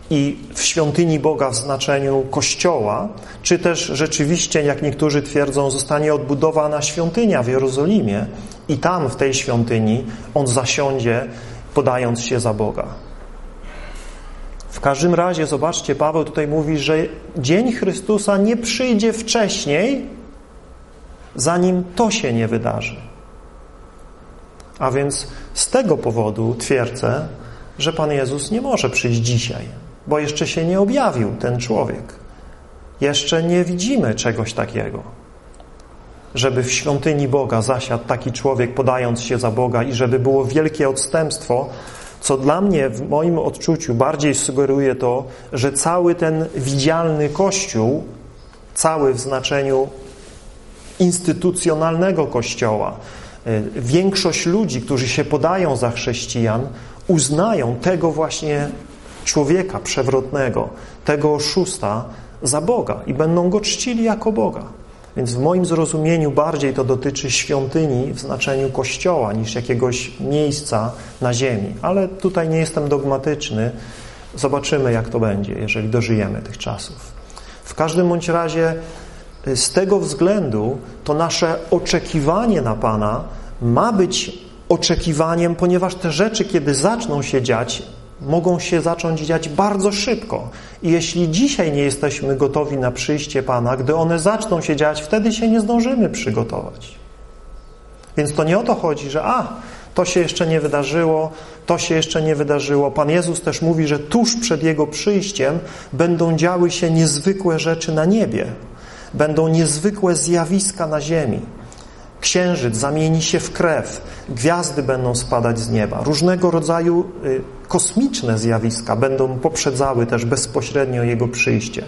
i 0.10 0.38
w 0.54 0.62
świątyni 0.62 1.20
Boga 1.20 1.50
w 1.50 1.56
znaczeniu 1.56 2.24
Kościoła, 2.32 3.08
czy 3.42 3.60
też 3.60 3.86
rzeczywiście, 3.86 4.64
jak 4.64 4.82
niektórzy 4.82 5.22
twierdzą, 5.22 5.72
zostanie 5.72 6.14
odbudowana 6.14 6.82
świątynia 6.82 7.44
w 7.44 7.48
Jerozolimie 7.48 8.26
i 8.68 8.78
tam 8.78 9.10
w 9.10 9.16
tej 9.16 9.34
świątyni 9.34 10.04
on 10.34 10.48
zasiądzie, 10.48 11.28
podając 11.74 12.22
się 12.22 12.40
za 12.40 12.54
Boga. 12.54 12.86
W 14.70 14.80
każdym 14.80 15.14
razie, 15.14 15.48
zobaczcie, 15.48 15.96
Paweł 15.96 16.24
tutaj 16.24 16.48
mówi, 16.48 16.78
że 16.78 16.98
dzień 17.38 17.72
Chrystusa 17.72 18.38
nie 18.38 18.58
przyjdzie 18.58 19.14
wcześniej, 19.14 20.08
zanim 21.36 21.84
to 21.96 22.12
się 22.12 22.34
nie 22.34 22.48
wydarzy. 22.48 22.96
A 24.80 24.92
więc 24.92 25.28
z 25.54 25.70
tego 25.70 25.98
powodu 25.98 26.56
twierdzę, 26.56 27.28
że 27.80 27.94
Pan 27.94 28.12
Jezus 28.12 28.52
nie 28.52 28.62
może 28.62 28.90
przyjść 28.90 29.20
dzisiaj, 29.20 29.66
bo 30.08 30.20
jeszcze 30.20 30.48
się 30.48 30.66
nie 30.66 30.80
objawił 30.80 31.36
ten 31.40 31.60
człowiek. 31.60 32.14
Jeszcze 33.02 33.44
nie 33.44 33.64
widzimy 33.64 34.16
czegoś 34.16 34.54
takiego. 34.54 35.04
Żeby 36.36 36.64
w 36.64 36.72
świątyni 36.72 37.28
Boga 37.28 37.62
zasiadł 37.62 38.06
taki 38.06 38.32
człowiek, 38.32 38.74
podając 38.74 39.22
się 39.22 39.40
za 39.40 39.52
Boga 39.52 39.84
i 39.84 39.94
żeby 39.94 40.20
było 40.20 40.46
wielkie 40.46 40.90
odstępstwo, 40.90 41.70
co 42.22 42.38
dla 42.38 42.62
mnie 42.62 42.90
w 42.90 43.10
moim 43.10 43.40
odczuciu 43.40 43.94
bardziej 43.94 44.36
sugeruje 44.36 44.96
to, 44.96 45.24
że 45.54 45.72
cały 45.72 46.16
ten 46.16 46.46
widzialny 46.56 47.30
Kościół, 47.30 48.04
cały 48.74 49.14
w 49.14 49.20
znaczeniu 49.20 49.88
instytucjonalnego 51.02 52.28
Kościoła. 52.28 52.98
E, 53.46 53.62
większość 53.76 54.46
ludzi, 54.46 54.82
którzy 54.82 55.08
się 55.08 55.24
podają 55.24 55.76
za 55.76 55.92
chrześcijan, 55.92 56.68
uznają 57.08 57.76
tego 57.76 58.12
właśnie 58.12 58.70
człowieka 59.26 59.80
przewrotnego, 59.80 60.70
tego 61.06 61.34
oszusta 61.34 62.06
za 62.44 62.62
Boga 62.62 63.02
i 63.06 63.14
będą 63.14 63.50
go 63.50 63.60
czcili 63.60 64.04
jako 64.04 64.32
Boga. 64.32 64.64
Więc 65.18 65.34
w 65.34 65.40
moim 65.40 65.66
zrozumieniu 65.66 66.32
bardziej 66.32 66.74
to 66.74 66.84
dotyczy 66.84 67.32
świątyni 67.32 68.14
w 68.14 68.20
znaczeniu 68.20 68.70
kościoła 68.70 69.34
niż 69.34 69.56
jakiegoś 69.56 70.20
miejsca 70.20 70.92
na 71.22 71.34
ziemi. 71.34 71.74
Ale 71.82 72.08
tutaj 72.08 72.50
nie 72.50 72.58
jestem 72.58 72.90
dogmatyczny. 72.90 73.72
Zobaczymy, 74.36 74.92
jak 74.92 75.10
to 75.10 75.20
będzie, 75.20 75.54
jeżeli 75.54 75.90
dożyjemy 75.90 76.42
tych 76.42 76.58
czasów. 76.58 77.12
W 77.64 77.76
każdym 77.76 78.10
bądź 78.10 78.28
razie 78.28 78.76
z 79.56 79.72
tego 79.72 80.00
względu 80.00 80.78
to 81.04 81.14
nasze 81.14 81.56
oczekiwanie 81.72 82.62
na 82.62 82.76
Pana 82.76 83.24
ma 83.62 83.94
być 83.94 84.38
oczekiwaniem, 84.70 85.56
ponieważ 85.56 85.96
te 85.96 86.12
rzeczy, 86.12 86.46
kiedy 86.46 86.74
zaczną 86.74 87.22
się 87.22 87.42
dziać, 87.42 87.84
mogą 88.22 88.60
się 88.60 88.82
zacząć 88.82 89.20
dziać 89.20 89.50
bardzo 89.50 89.92
szybko. 89.92 90.50
I 90.84 90.92
jeśli 90.92 91.32
dzisiaj 91.32 91.72
nie 91.72 91.82
jesteśmy 91.82 92.36
gotowi 92.36 92.78
na 92.78 92.92
przyjście 92.92 93.44
Pana, 93.44 93.78
gdy 93.78 93.96
one 93.96 94.20
zaczną 94.20 94.62
się 94.62 94.76
dziać, 94.76 95.02
wtedy 95.02 95.32
się 95.32 95.48
nie 95.48 95.60
zdążymy 95.60 96.10
przygotować. 96.10 96.96
Więc 98.18 98.34
to 98.34 98.44
nie 98.44 98.60
o 98.60 98.64
to 98.64 98.76
chodzi, 98.76 99.10
że 99.10 99.24
a, 99.24 99.48
to 99.96 100.06
się 100.06 100.20
jeszcze 100.20 100.48
nie 100.48 100.60
wydarzyło, 100.60 101.32
to 101.66 101.78
się 101.78 101.96
jeszcze 101.96 102.22
nie 102.22 102.36
wydarzyło. 102.36 102.92
Pan 102.92 103.10
Jezus 103.10 103.42
też 103.42 103.62
mówi, 103.62 103.88
że 103.88 104.00
tuż 104.00 104.36
przed 104.36 104.64
Jego 104.64 104.88
przyjściem 104.88 105.60
będą 105.94 106.38
działy 106.38 106.72
się 106.72 106.92
niezwykłe 106.92 107.60
rzeczy 107.60 107.92
na 107.92 108.06
niebie. 108.06 108.46
Będą 109.14 109.48
niezwykłe 109.48 110.16
zjawiska 110.16 110.88
na 110.88 111.02
ziemi. 111.02 111.40
Księżyc 112.22 112.76
zamieni 112.76 113.22
się 113.22 113.40
w 113.40 113.52
krew, 113.52 114.02
gwiazdy 114.30 114.84
będą 114.84 115.16
spadać 115.16 115.60
z 115.60 115.70
nieba. 115.70 116.02
Różnego 116.04 116.52
rodzaju 116.52 117.06
y, 117.26 117.42
kosmiczne 117.68 118.38
zjawiska 118.38 118.96
będą 118.96 119.40
poprzedzały 119.40 120.06
też 120.06 120.26
bezpośrednio 120.26 121.04
Jego 121.04 121.28
przyjście. 121.28 121.84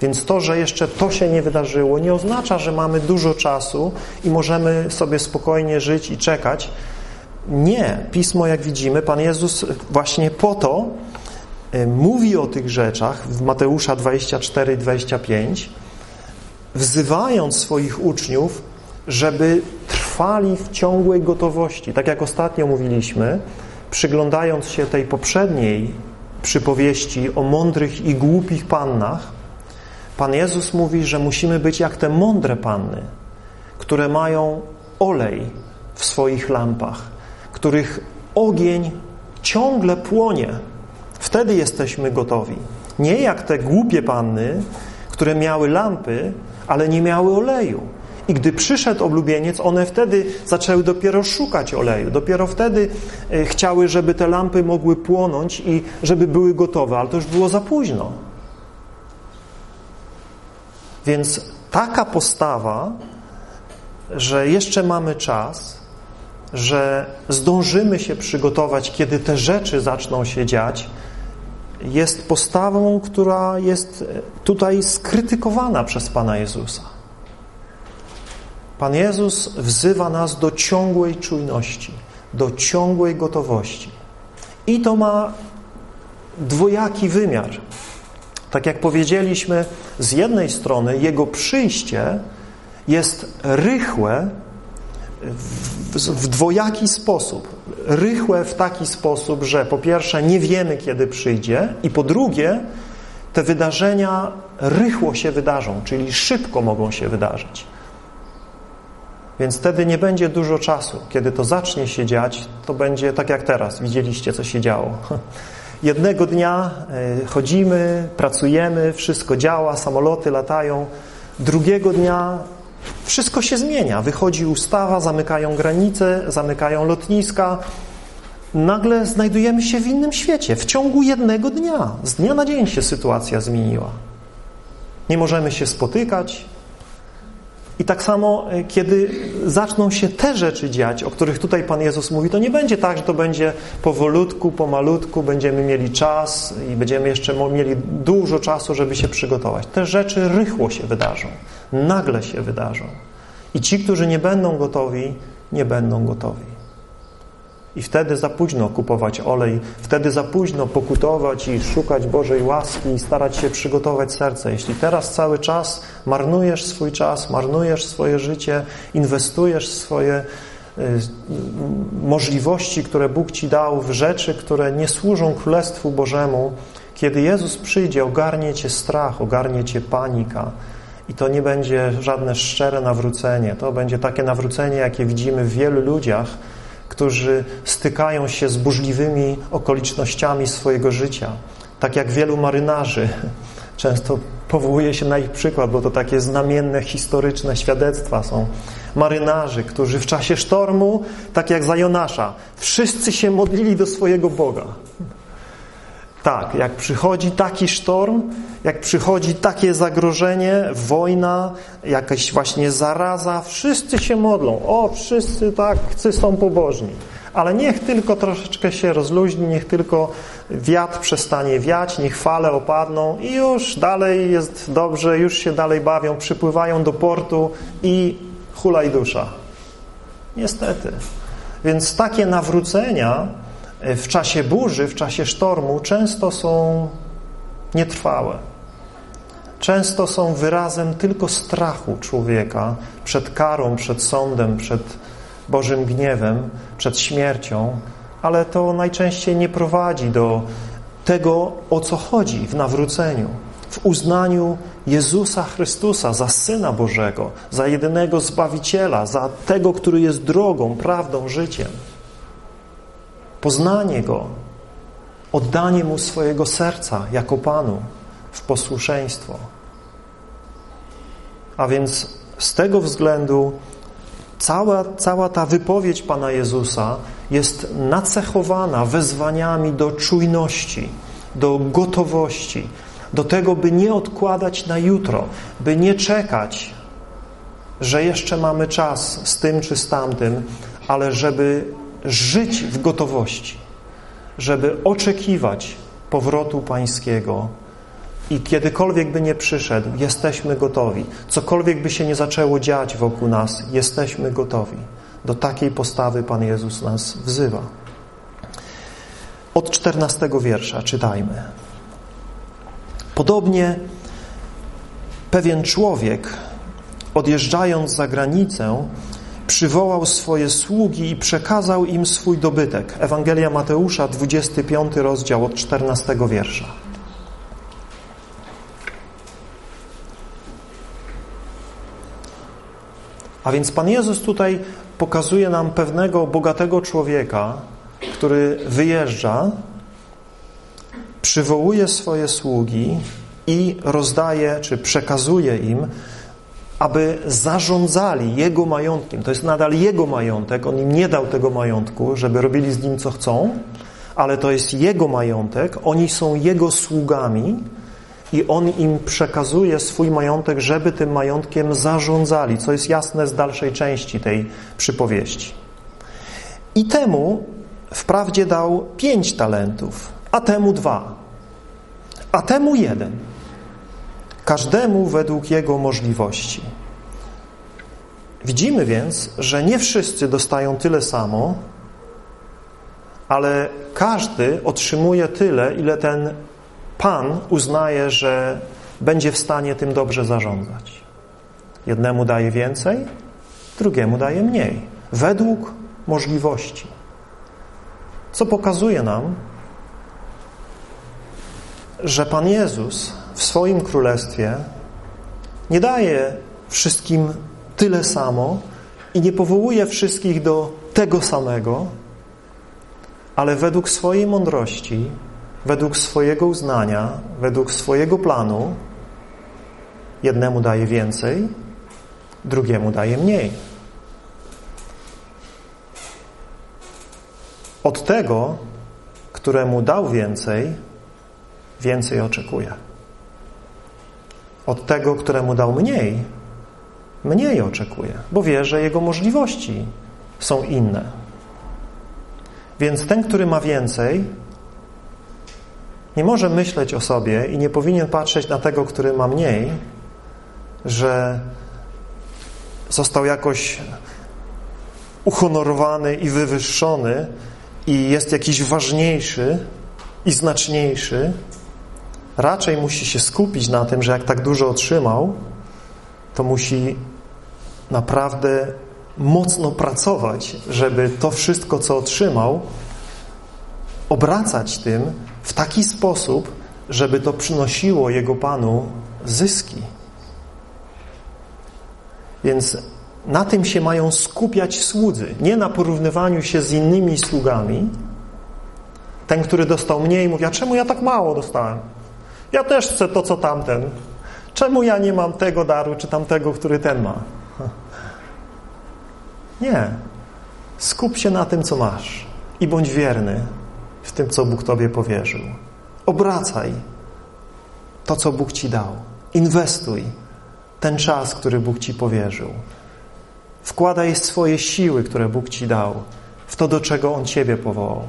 Więc 0.00 0.24
to, 0.24 0.40
że 0.40 0.58
jeszcze 0.58 0.88
to 0.88 1.10
się 1.10 1.28
nie 1.28 1.42
wydarzyło, 1.42 1.98
nie 1.98 2.14
oznacza, 2.14 2.58
że 2.58 2.72
mamy 2.72 3.00
dużo 3.00 3.34
czasu 3.34 3.92
i 4.24 4.30
możemy 4.30 4.84
sobie 4.88 5.18
spokojnie 5.18 5.80
żyć 5.80 6.10
i 6.10 6.18
czekać. 6.18 6.70
Nie. 7.48 8.06
Pismo, 8.12 8.46
jak 8.46 8.62
widzimy, 8.62 9.02
Pan 9.02 9.20
Jezus 9.20 9.66
właśnie 9.90 10.30
po 10.30 10.54
to 10.54 10.88
y, 11.74 11.86
mówi 11.86 12.36
o 12.36 12.46
tych 12.46 12.70
rzeczach 12.70 13.28
w 13.28 13.42
Mateusza 13.42 13.96
24 13.96 14.72
i 14.74 14.76
25, 14.78 15.70
wzywając 16.74 17.56
swoich 17.56 18.04
uczniów, 18.04 18.62
żeby 19.08 19.62
trwali 19.88 20.56
w 20.56 20.68
ciągłej 20.68 21.20
gotowości. 21.20 21.92
Tak 21.92 22.06
jak 22.06 22.22
ostatnio 22.22 22.66
mówiliśmy, 22.66 23.40
przyglądając 23.90 24.68
się 24.68 24.86
tej 24.86 25.04
poprzedniej 25.04 25.90
przypowieści 26.42 27.34
o 27.34 27.42
mądrych 27.42 28.04
i 28.04 28.14
głupich 28.14 28.66
pannach, 28.66 29.40
Pan 30.20 30.34
Jezus 30.34 30.74
mówi, 30.74 31.04
że 31.04 31.18
musimy 31.18 31.58
być 31.58 31.80
jak 31.80 31.96
te 31.96 32.08
mądre 32.08 32.56
panny, 32.56 33.02
które 33.78 34.08
mają 34.08 34.60
olej 34.98 35.50
w 35.94 36.04
swoich 36.04 36.48
lampach, 36.48 37.02
których 37.52 38.00
ogień 38.34 38.90
ciągle 39.42 39.96
płonie. 39.96 40.48
Wtedy 41.18 41.54
jesteśmy 41.54 42.10
gotowi. 42.10 42.56
Nie 42.98 43.14
jak 43.14 43.42
te 43.42 43.58
głupie 43.58 44.02
panny, 44.02 44.62
które 45.10 45.34
miały 45.34 45.68
lampy, 45.68 46.32
ale 46.70 46.88
nie 46.88 47.02
miały 47.02 47.36
oleju. 47.36 47.80
I 48.28 48.34
gdy 48.34 48.52
przyszedł 48.52 49.04
oblubieniec, 49.04 49.60
one 49.60 49.86
wtedy 49.86 50.26
zaczęły 50.46 50.84
dopiero 50.84 51.22
szukać 51.22 51.74
oleju. 51.74 52.10
Dopiero 52.10 52.46
wtedy 52.46 52.88
e, 53.30 53.44
chciały, 53.44 53.88
żeby 53.88 54.14
te 54.14 54.26
lampy 54.26 54.62
mogły 54.62 54.96
płonąć 54.96 55.60
i 55.60 55.82
żeby 56.02 56.26
były 56.26 56.54
gotowe, 56.54 56.98
ale 56.98 57.08
to 57.08 57.16
już 57.16 57.26
było 57.26 57.48
za 57.48 57.60
późno. 57.60 58.12
Więc 61.06 61.44
taka 61.70 62.04
postawa, 62.04 62.92
że 64.10 64.48
jeszcze 64.48 64.82
mamy 64.82 65.14
czas, 65.14 65.80
że 66.52 67.06
zdążymy 67.28 67.98
się 67.98 68.16
przygotować, 68.16 68.92
kiedy 68.92 69.18
te 69.18 69.36
rzeczy 69.36 69.80
zaczną 69.80 70.24
się 70.24 70.46
dziać, 70.46 70.90
jest 71.82 72.28
postawą, 72.28 73.00
która 73.00 73.58
jest 73.58 74.04
tutaj 74.44 74.82
skrytykowana 74.82 75.84
przez 75.84 76.08
Pana 76.08 76.36
Jezusa. 76.36 76.82
Pan 78.78 78.94
Jezus 78.94 79.48
wzywa 79.48 80.10
nas 80.10 80.38
do 80.38 80.50
ciągłej 80.50 81.16
czujności, 81.16 81.92
do 82.34 82.50
ciągłej 82.50 83.16
gotowości. 83.16 83.90
I 84.66 84.80
to 84.80 84.96
ma 84.96 85.32
dwojaki 86.38 87.08
wymiar. 87.08 87.50
Tak 88.50 88.66
jak 88.66 88.80
powiedzieliśmy, 88.80 89.64
z 89.98 90.12
jednej 90.12 90.50
strony 90.50 90.98
Jego 90.98 91.26
przyjście 91.26 92.18
jest 92.88 93.38
rychłe 93.42 94.30
w, 95.22 95.98
w 95.98 96.28
dwojaki 96.28 96.88
sposób. 96.88 97.59
Rychłe 97.86 98.44
w 98.44 98.54
taki 98.54 98.86
sposób, 98.86 99.44
że 99.44 99.64
po 99.64 99.78
pierwsze 99.78 100.22
nie 100.22 100.40
wiemy, 100.40 100.76
kiedy 100.76 101.06
przyjdzie 101.06 101.68
i 101.82 101.90
po 101.90 102.02
drugie 102.02 102.60
te 103.32 103.42
wydarzenia 103.42 104.32
rychło 104.58 105.14
się 105.14 105.32
wydarzą, 105.32 105.80
czyli 105.84 106.12
szybko 106.12 106.60
mogą 106.60 106.90
się 106.90 107.08
wydarzyć. 107.08 107.66
Więc 109.40 109.58
wtedy 109.58 109.86
nie 109.86 109.98
będzie 109.98 110.28
dużo 110.28 110.58
czasu. 110.58 110.98
Kiedy 111.08 111.32
to 111.32 111.44
zacznie 111.44 111.88
się 111.88 112.06
dziać, 112.06 112.48
to 112.66 112.74
będzie 112.74 113.12
tak 113.12 113.30
jak 113.30 113.42
teraz. 113.42 113.82
Widzieliście, 113.82 114.32
co 114.32 114.44
się 114.44 114.60
działo. 114.60 114.98
Jednego 115.82 116.26
dnia 116.26 116.70
e, 117.22 117.26
chodzimy, 117.26 118.08
pracujemy, 118.16 118.92
wszystko 118.92 119.36
działa, 119.36 119.76
samoloty 119.76 120.30
latają. 120.30 120.86
Drugiego 121.38 121.92
dnia 121.92 122.38
wszystko 123.04 123.42
się 123.42 123.56
zmienia. 123.56 124.02
Wychodzi 124.02 124.46
ustawa, 124.46 125.00
zamykają 125.00 125.56
granice, 125.56 126.24
zamykają 126.28 126.84
lotniska. 126.84 127.58
Nagle 128.54 129.06
znajdujemy 129.06 129.62
się 129.62 129.80
w 129.80 129.86
innym 129.86 130.12
świecie. 130.12 130.56
W 130.56 130.64
ciągu 130.64 131.02
jednego 131.02 131.50
dnia, 131.50 131.90
z 132.02 132.14
dnia 132.14 132.34
na 132.34 132.44
dzień 132.44 132.66
się 132.66 132.82
sytuacja 132.82 133.40
zmieniła. 133.40 133.90
Nie 135.08 135.18
możemy 135.18 135.52
się 135.52 135.66
spotykać, 135.66 136.44
i 137.80 137.84
tak 137.84 138.02
samo, 138.02 138.46
e, 138.50 138.64
kiedy 138.64 139.10
zaczną 139.46 139.90
się 139.90 140.08
te 140.08 140.36
rzeczy 140.36 140.70
dziać, 140.70 141.02
o 141.02 141.10
których 141.10 141.38
tutaj 141.38 141.64
Pan 141.64 141.80
Jezus 141.80 142.10
mówi, 142.10 142.30
to 142.30 142.38
nie 142.38 142.50
będzie 142.50 142.76
tak, 142.76 142.96
że 142.96 143.02
to 143.02 143.14
będzie 143.14 143.52
powolutku, 143.82 144.52
pomalutku, 144.52 145.22
będziemy 145.22 145.62
mieli 145.62 145.90
czas 145.90 146.54
i 146.72 146.76
będziemy 146.76 147.08
jeszcze 147.08 147.50
mieli 147.52 147.76
dużo 148.04 148.38
czasu, 148.38 148.74
żeby 148.74 148.96
się 148.96 149.08
przygotować. 149.08 149.66
Te 149.66 149.86
rzeczy 149.86 150.28
rychło 150.28 150.70
się 150.70 150.86
wydarzą, 150.86 151.28
nagle 151.72 152.22
się 152.22 152.40
wydarzą. 152.42 152.84
I 153.54 153.60
ci, 153.60 153.84
którzy 153.84 154.06
nie 154.06 154.18
będą 154.18 154.58
gotowi, 154.58 155.14
nie 155.52 155.64
będą 155.64 156.04
gotowi. 156.04 156.50
I 157.76 157.82
wtedy 157.82 158.16
za 158.16 158.28
późno 158.28 158.68
kupować 158.68 159.20
olej, 159.20 159.60
wtedy 159.78 160.10
za 160.10 160.24
późno 160.24 160.66
pokutować 160.66 161.48
i 161.48 161.60
szukać 161.60 162.06
Bożej 162.06 162.42
łaski 162.42 162.88
i 162.88 162.98
starać 162.98 163.36
się 163.36 163.50
przygotować 163.50 164.12
serce. 164.12 164.52
Jeśli 164.52 164.74
teraz 164.74 165.14
cały 165.14 165.38
czas 165.38 165.82
marnujesz 166.06 166.64
swój 166.64 166.92
czas, 166.92 167.30
marnujesz 167.30 167.84
swoje 167.84 168.18
życie, 168.18 168.64
inwestujesz 168.94 169.68
swoje 169.68 170.24
y, 170.78 170.82
możliwości, 172.02 172.84
które 172.84 173.08
Bóg 173.08 173.32
Ci 173.32 173.48
dał 173.48 173.82
w 173.82 173.90
rzeczy, 173.90 174.34
które 174.34 174.72
nie 174.72 174.88
służą 174.88 175.34
Królestwu 175.34 175.90
Bożemu, 175.90 176.52
kiedy 176.94 177.20
Jezus 177.20 177.56
przyjdzie, 177.56 178.04
ogarnie 178.04 178.54
Cię 178.54 178.70
strach, 178.70 179.20
ogarnie 179.20 179.64
Cię 179.64 179.80
panika, 179.80 180.50
i 181.10 181.14
to 181.14 181.28
nie 181.28 181.42
będzie 181.42 181.92
żadne 182.00 182.34
szczere 182.34 182.80
nawrócenie. 182.80 183.56
To 183.58 183.72
będzie 183.72 183.98
takie 183.98 184.22
nawrócenie, 184.22 184.76
jakie 184.76 185.06
widzimy 185.06 185.44
w 185.44 185.52
wielu 185.52 185.80
ludziach, 185.80 186.26
którzy 186.88 187.44
stykają 187.64 188.28
się 188.28 188.48
z 188.48 188.56
burzliwymi 188.56 189.36
okolicznościami 189.50 190.46
swojego 190.46 190.92
życia. 190.92 191.32
Tak 191.80 191.96
jak 191.96 192.10
wielu 192.10 192.36
marynarzy. 192.36 193.08
Często 193.76 194.18
powołuje 194.48 194.94
się 194.94 195.06
na 195.06 195.18
ich 195.18 195.30
przykład, 195.30 195.70
bo 195.70 195.80
to 195.80 195.90
takie 195.90 196.20
znamienne, 196.20 196.82
historyczne 196.82 197.56
świadectwa 197.56 198.22
są. 198.22 198.46
Marynarzy, 198.96 199.64
którzy 199.64 199.98
w 199.98 200.06
czasie 200.06 200.36
sztormu, 200.36 201.04
tak 201.32 201.50
jak 201.50 201.64
za 201.64 201.76
Jonasza, 201.76 202.34
wszyscy 202.56 203.12
się 203.12 203.30
modlili 203.30 203.76
do 203.76 203.86
swojego 203.86 204.30
Boga. 204.30 204.64
Tak, 206.22 206.54
jak 206.54 206.72
przychodzi 206.72 207.30
taki 207.30 207.68
sztorm, 207.68 208.22
jak 208.64 208.80
przychodzi 208.80 209.34
takie 209.34 209.74
zagrożenie, 209.74 210.64
wojna, 210.72 211.52
jakaś 211.84 212.32
właśnie 212.32 212.72
zaraza, 212.72 213.42
wszyscy 213.42 213.98
się 213.98 214.16
modlą. 214.16 214.62
O, 214.66 214.90
wszyscy 214.94 215.52
tak, 215.52 215.78
są 216.10 216.36
pobożni. 216.36 216.90
Ale 217.34 217.54
niech 217.54 217.80
tylko 217.80 218.16
troszeczkę 218.16 218.72
się 218.72 218.92
rozluźni, 218.92 219.46
niech 219.46 219.64
tylko 219.64 220.12
wiatr 220.50 220.98
przestanie 221.00 221.60
wiać, 221.60 221.98
niech 221.98 222.16
fale 222.16 222.52
opadną 222.52 223.18
i 223.20 223.34
już 223.34 223.76
dalej 223.76 224.32
jest 224.32 224.72
dobrze, 224.72 225.18
już 225.18 225.38
się 225.38 225.52
dalej 225.52 225.80
bawią, 225.80 226.16
przypływają 226.16 226.82
do 226.82 226.92
portu 226.92 227.50
i 227.82 228.18
hulaj 228.54 228.90
dusza. 228.90 229.26
Niestety. 230.36 230.92
Więc 231.64 231.96
takie 231.96 232.26
nawrócenia 232.26 233.28
w 233.82 234.08
czasie 234.08 234.44
burzy, 234.44 234.88
w 234.88 234.94
czasie 234.94 235.26
sztormu 235.26 235.80
często 235.80 236.30
są 236.30 236.88
nietrwałe. 237.74 238.38
Często 239.60 240.06
są 240.06 240.34
wyrazem 240.34 240.94
tylko 240.94 241.28
strachu 241.28 241.96
człowieka 242.00 242.76
przed 243.04 243.30
karą, 243.30 243.76
przed 243.76 244.02
sądem, 244.02 244.56
przed 244.56 244.82
Bożym 245.48 245.84
gniewem, 245.84 246.50
przed 246.78 246.98
śmiercią, 246.98 247.76
ale 248.22 248.44
to 248.44 248.72
najczęściej 248.72 249.36
nie 249.36 249.48
prowadzi 249.48 250.10
do 250.10 250.42
tego, 251.04 251.52
o 251.70 251.80
co 251.80 251.96
chodzi 251.96 252.46
w 252.46 252.54
nawróceniu, 252.54 253.28
w 253.70 253.86
uznaniu 253.86 254.58
Jezusa 254.86 255.42
Chrystusa 255.42 256.12
za 256.12 256.28
Syna 256.28 256.72
Bożego, 256.72 257.30
za 257.50 257.66
jedynego 257.66 258.20
Zbawiciela, 258.20 259.06
za 259.06 259.28
tego, 259.46 259.72
który 259.72 260.00
jest 260.00 260.22
drogą, 260.22 260.76
prawdą, 260.76 261.28
życiem 261.28 261.68
poznanie 263.40 264.02
Go 264.02 264.26
oddanie 265.32 265.84
Mu 265.84 265.98
swojego 265.98 266.46
serca 266.46 267.06
jako 267.12 267.38
Panu 267.38 267.82
w 268.32 268.40
posłuszeństwo. 268.40 269.38
A 271.56 271.68
więc 271.68 272.18
z 272.38 272.54
tego 272.54 272.80
względu 272.80 273.52
cała, 274.38 274.84
cała 274.96 275.28
ta 275.28 275.46
wypowiedź 275.46 276.02
Pana 276.02 276.30
Jezusa 276.30 276.96
jest 277.30 277.74
nacechowana 277.78 278.84
wezwaniami 278.84 279.72
do 279.72 279.92
czujności, 279.92 280.88
do 281.34 281.58
gotowości, 281.58 282.68
do 283.12 283.24
tego, 283.24 283.56
by 283.56 283.72
nie 283.72 283.94
odkładać 283.94 284.66
na 284.66 284.78
jutro, 284.78 285.24
by 285.60 285.76
nie 285.76 285.94
czekać, 285.94 286.74
że 287.80 288.04
jeszcze 288.04 288.36
mamy 288.36 288.68
czas 288.68 289.28
z 289.28 289.38
tym 289.38 289.60
czy 289.60 289.76
z 289.76 289.88
tamtym, 289.88 290.42
ale 290.88 291.12
żeby 291.12 291.74
żyć 292.04 292.62
w 292.62 292.82
gotowości, 292.82 293.58
żeby 294.38 294.76
oczekiwać 294.84 295.76
powrotu 296.10 296.60
Pańskiego 296.60 297.48
i 298.30 298.40
kiedykolwiek 298.40 299.12
by 299.12 299.20
nie 299.20 299.34
przyszedł, 299.34 299.88
jesteśmy 299.96 300.56
gotowi. 300.56 301.04
Cokolwiek 301.28 301.82
by 301.82 301.90
się 301.90 302.06
nie 302.06 302.14
zaczęło 302.14 302.60
dziać 302.60 302.96
wokół 302.96 303.28
nas, 303.28 303.62
jesteśmy 303.72 304.30
gotowi. 304.30 304.76
Do 305.24 305.34
takiej 305.34 305.70
postawy 305.70 306.22
Pan 306.22 306.42
Jezus 306.42 306.82
nas 306.82 307.16
wzywa. 307.16 307.62
Od 309.54 309.70
czternastego 309.70 310.40
wiersza 310.40 310.82
czytajmy. 310.82 311.42
Podobnie 313.14 313.78
pewien 315.30 315.62
człowiek, 315.62 316.28
odjeżdżając 317.14 317.90
za 317.90 318.08
granicę, 318.08 318.88
przywołał 319.50 320.06
swoje 320.06 320.50
sługi 320.50 321.10
i 321.10 321.16
przekazał 321.16 321.84
im 321.84 322.06
swój 322.06 322.38
dobytek. 322.38 322.94
Ewangelia 323.00 323.50
Mateusza, 323.50 324.08
25 324.08 324.96
rozdział 324.96 325.44
od 325.44 325.54
14 325.54 326.16
wiersza. 326.28 326.64
A 333.44 333.52
więc 333.52 333.72
Pan 333.72 333.88
Jezus 333.88 334.22
tutaj 334.22 334.58
pokazuje 334.98 335.48
nam 335.48 335.70
pewnego 335.70 336.26
bogatego 336.26 336.80
człowieka, 336.80 337.54
który 338.12 338.58
wyjeżdża, 338.66 339.50
przywołuje 341.22 341.88
swoje 341.88 342.28
sługi 342.28 342.98
i 343.46 343.76
rozdaje, 343.84 344.58
czy 344.60 344.78
przekazuje 344.78 345.56
im, 345.56 345.86
aby 346.80 347.18
zarządzali 347.26 348.36
jego 348.36 348.66
majątkiem. 348.66 349.22
To 349.22 349.30
jest 349.30 349.42
nadal 349.42 349.72
jego 349.72 350.06
majątek, 350.06 350.66
on 350.66 350.78
im 350.78 350.92
nie 350.92 351.08
dał 351.08 351.26
tego 351.26 351.50
majątku, 351.50 352.16
żeby 352.16 352.40
robili 352.40 352.72
z 352.72 352.82
nim 352.82 352.98
co 352.98 353.10
chcą, 353.10 353.58
ale 354.16 354.38
to 354.38 354.50
jest 354.50 354.74
jego 354.74 355.08
majątek, 355.08 355.76
oni 355.84 356.08
są 356.08 356.34
jego 356.34 356.70
sługami 356.70 357.56
i 358.32 358.46
on 358.48 358.68
im 358.68 358.98
przekazuje 358.98 359.80
swój 359.80 360.10
majątek, 360.10 360.60
żeby 360.60 360.92
tym 360.92 361.12
majątkiem 361.12 361.74
zarządzali, 361.74 362.58
co 362.58 362.72
jest 362.72 362.88
jasne 362.88 363.26
z 363.26 363.34
dalszej 363.34 363.72
części 363.72 364.20
tej 364.20 364.50
przypowieści. 364.76 365.54
I 366.74 366.84
temu 366.84 367.44
wprawdzie 367.94 368.46
dał 368.46 368.86
pięć 368.96 369.32
talentów, 369.32 370.12
a 370.32 370.40
temu 370.40 370.72
dwa, 370.72 371.14
a 372.32 372.42
temu 372.42 372.74
jeden. 372.74 373.29
Każdemu 374.50 375.06
według 375.06 375.50
jego 375.50 375.78
możliwości. 375.78 376.62
Widzimy 378.44 378.84
więc, 378.84 379.30
że 379.38 379.64
nie 379.64 379.78
wszyscy 379.78 380.28
dostają 380.28 380.76
tyle 380.76 381.02
samo, 381.02 381.54
ale 383.28 383.68
każdy 383.94 384.60
otrzymuje 384.64 385.28
tyle, 385.28 385.74
ile 385.74 385.96
ten 385.96 386.34
Pan 386.98 387.40
uznaje, 387.48 388.10
że 388.10 388.60
będzie 389.00 389.32
w 389.32 389.38
stanie 389.38 389.74
tym 389.74 389.92
dobrze 389.92 390.24
zarządzać. 390.24 391.00
Jednemu 391.86 392.24
daje 392.24 392.50
więcej, 392.50 392.98
drugiemu 393.78 394.18
daje 394.18 394.42
mniej, 394.42 394.82
według 395.12 395.72
możliwości. 396.06 396.86
Co 398.32 398.46
pokazuje 398.46 399.02
nam, 399.02 399.34
że 402.04 402.26
Pan 402.26 402.48
Jezus 402.48 403.19
w 403.40 403.42
swoim 403.42 403.80
królestwie 403.80 404.54
nie 405.70 405.80
daje 405.80 406.36
wszystkim 406.68 407.32
tyle 407.76 408.04
samo 408.04 408.60
i 409.14 409.20
nie 409.20 409.32
powołuje 409.32 409.86
wszystkich 409.86 410.42
do 410.42 410.72
tego 410.94 411.22
samego, 411.22 411.86
ale 413.36 413.56
według 413.56 413.88
swojej 413.88 414.26
mądrości, 414.26 415.10
według 415.66 415.96
swojego 415.96 416.46
uznania, 416.46 417.08
według 417.40 417.72
swojego 417.72 418.18
planu 418.18 418.74
jednemu 420.22 420.60
daje 420.60 420.86
więcej, 420.86 421.48
drugiemu 422.44 422.92
daje 422.92 423.16
mniej. 423.16 423.50
Od 427.84 428.04
tego, 428.04 428.58
któremu 429.32 429.82
dał 429.82 430.08
więcej, 430.08 430.72
więcej 431.80 432.20
oczekuje. 432.20 432.89
Od 434.66 434.86
tego, 434.86 435.14
któremu 435.14 435.54
dał 435.54 435.72
mniej, 435.72 436.18
mniej 437.24 437.60
oczekuje, 437.60 438.12
bo 438.32 438.42
wie, 438.42 438.64
że 438.64 438.82
jego 438.82 439.00
możliwości 439.00 439.86
są 440.38 440.62
inne. 440.62 441.04
Więc 442.80 443.06
ten, 443.06 443.24
który 443.24 443.46
ma 443.46 443.60
więcej, 443.60 444.24
nie 446.16 446.24
może 446.24 446.48
myśleć 446.48 446.94
o 446.94 447.00
sobie 447.00 447.46
i 447.46 447.58
nie 447.58 447.70
powinien 447.70 448.06
patrzeć 448.06 448.48
na 448.48 448.58
tego, 448.58 448.84
który 448.84 449.12
ma 449.12 449.28
mniej, 449.28 449.70
że 450.84 451.40
został 452.90 453.24
jakoś 453.24 453.78
uhonorowany 455.24 456.14
i 456.14 456.30
wywyższony 456.30 457.26
i 457.86 458.10
jest 458.10 458.32
jakiś 458.32 458.62
ważniejszy 458.62 459.58
i 460.26 460.32
znaczniejszy, 460.32 461.32
raczej 462.40 462.76
musi 462.76 463.06
się 463.06 463.20
skupić 463.20 463.68
na 463.68 463.84
tym, 463.84 464.02
że 464.02 464.12
jak 464.12 464.24
tak 464.24 464.42
dużo 464.42 464.68
otrzymał, 464.68 465.34
to 466.34 466.44
musi 466.44 466.96
naprawdę 467.90 468.66
mocno 469.18 469.70
pracować, 469.70 470.56
żeby 470.70 471.08
to 471.08 471.30
wszystko, 471.30 471.78
co 471.78 471.96
otrzymał, 471.96 472.60
obracać 474.08 474.78
tym 474.78 475.12
w 475.42 475.52
taki 475.52 475.84
sposób, 475.84 476.52
żeby 476.88 477.20
to 477.20 477.32
przynosiło 477.32 478.10
Jego 478.10 478.34
Panu 478.34 478.86
zyski. 479.24 479.82
Więc 482.44 482.76
na 483.26 483.44
tym 483.44 483.64
się 483.64 483.80
mają 483.80 484.10
skupiać 484.10 484.80
słudzy, 484.84 485.34
nie 485.40 485.56
na 485.56 485.68
porównywaniu 485.68 486.42
się 486.42 486.62
z 486.62 486.72
innymi 486.72 487.18
sługami. 487.18 487.88
Ten, 489.26 489.42
który 489.42 489.66
dostał 489.66 490.00
mniej, 490.00 490.28
mówi, 490.28 490.44
a 490.44 490.50
czemu 490.50 490.74
ja 490.74 490.84
tak 490.84 491.02
mało 491.02 491.34
dostałem? 491.34 491.78
Ja 492.52 492.64
też 492.64 492.88
chcę 492.88 493.08
to, 493.08 493.22
co 493.22 493.36
tamten. 493.36 493.90
Czemu 494.54 494.82
ja 494.82 494.98
nie 494.98 495.12
mam 495.12 495.32
tego 495.32 495.64
daru, 495.64 495.94
czy 495.94 496.06
tamtego, 496.06 496.52
który 496.52 496.78
ten 496.78 497.02
ma? 497.02 497.14
Nie. 499.60 499.90
Skup 500.78 501.16
się 501.16 501.30
na 501.30 501.44
tym, 501.44 501.62
co 501.62 501.76
masz 501.76 502.26
i 502.60 502.68
bądź 502.68 502.90
wierny 502.90 503.46
w 504.02 504.12
tym, 504.12 504.30
co 504.30 504.44
Bóg 504.44 504.62
Tobie 504.62 504.88
powierzył. 504.88 505.40
Obracaj 506.06 506.72
to, 508.04 508.16
co 508.16 508.32
Bóg 508.32 508.52
Ci 508.52 508.68
dał. 508.68 508.96
Inwestuj 509.34 510.04
ten 510.80 510.96
czas, 510.96 511.34
który 511.34 511.60
Bóg 511.60 511.78
Ci 511.78 511.94
powierzył. 511.94 512.48
Wkładaj 513.62 514.16
swoje 514.16 514.58
siły, 514.58 515.04
które 515.04 515.28
Bóg 515.28 515.48
Ci 515.48 515.66
dał, 515.66 515.94
w 516.46 516.56
to, 516.56 516.68
do 516.68 516.80
czego 516.80 517.14
On 517.14 517.24
Ciebie 517.24 517.56
powołał. 517.56 518.02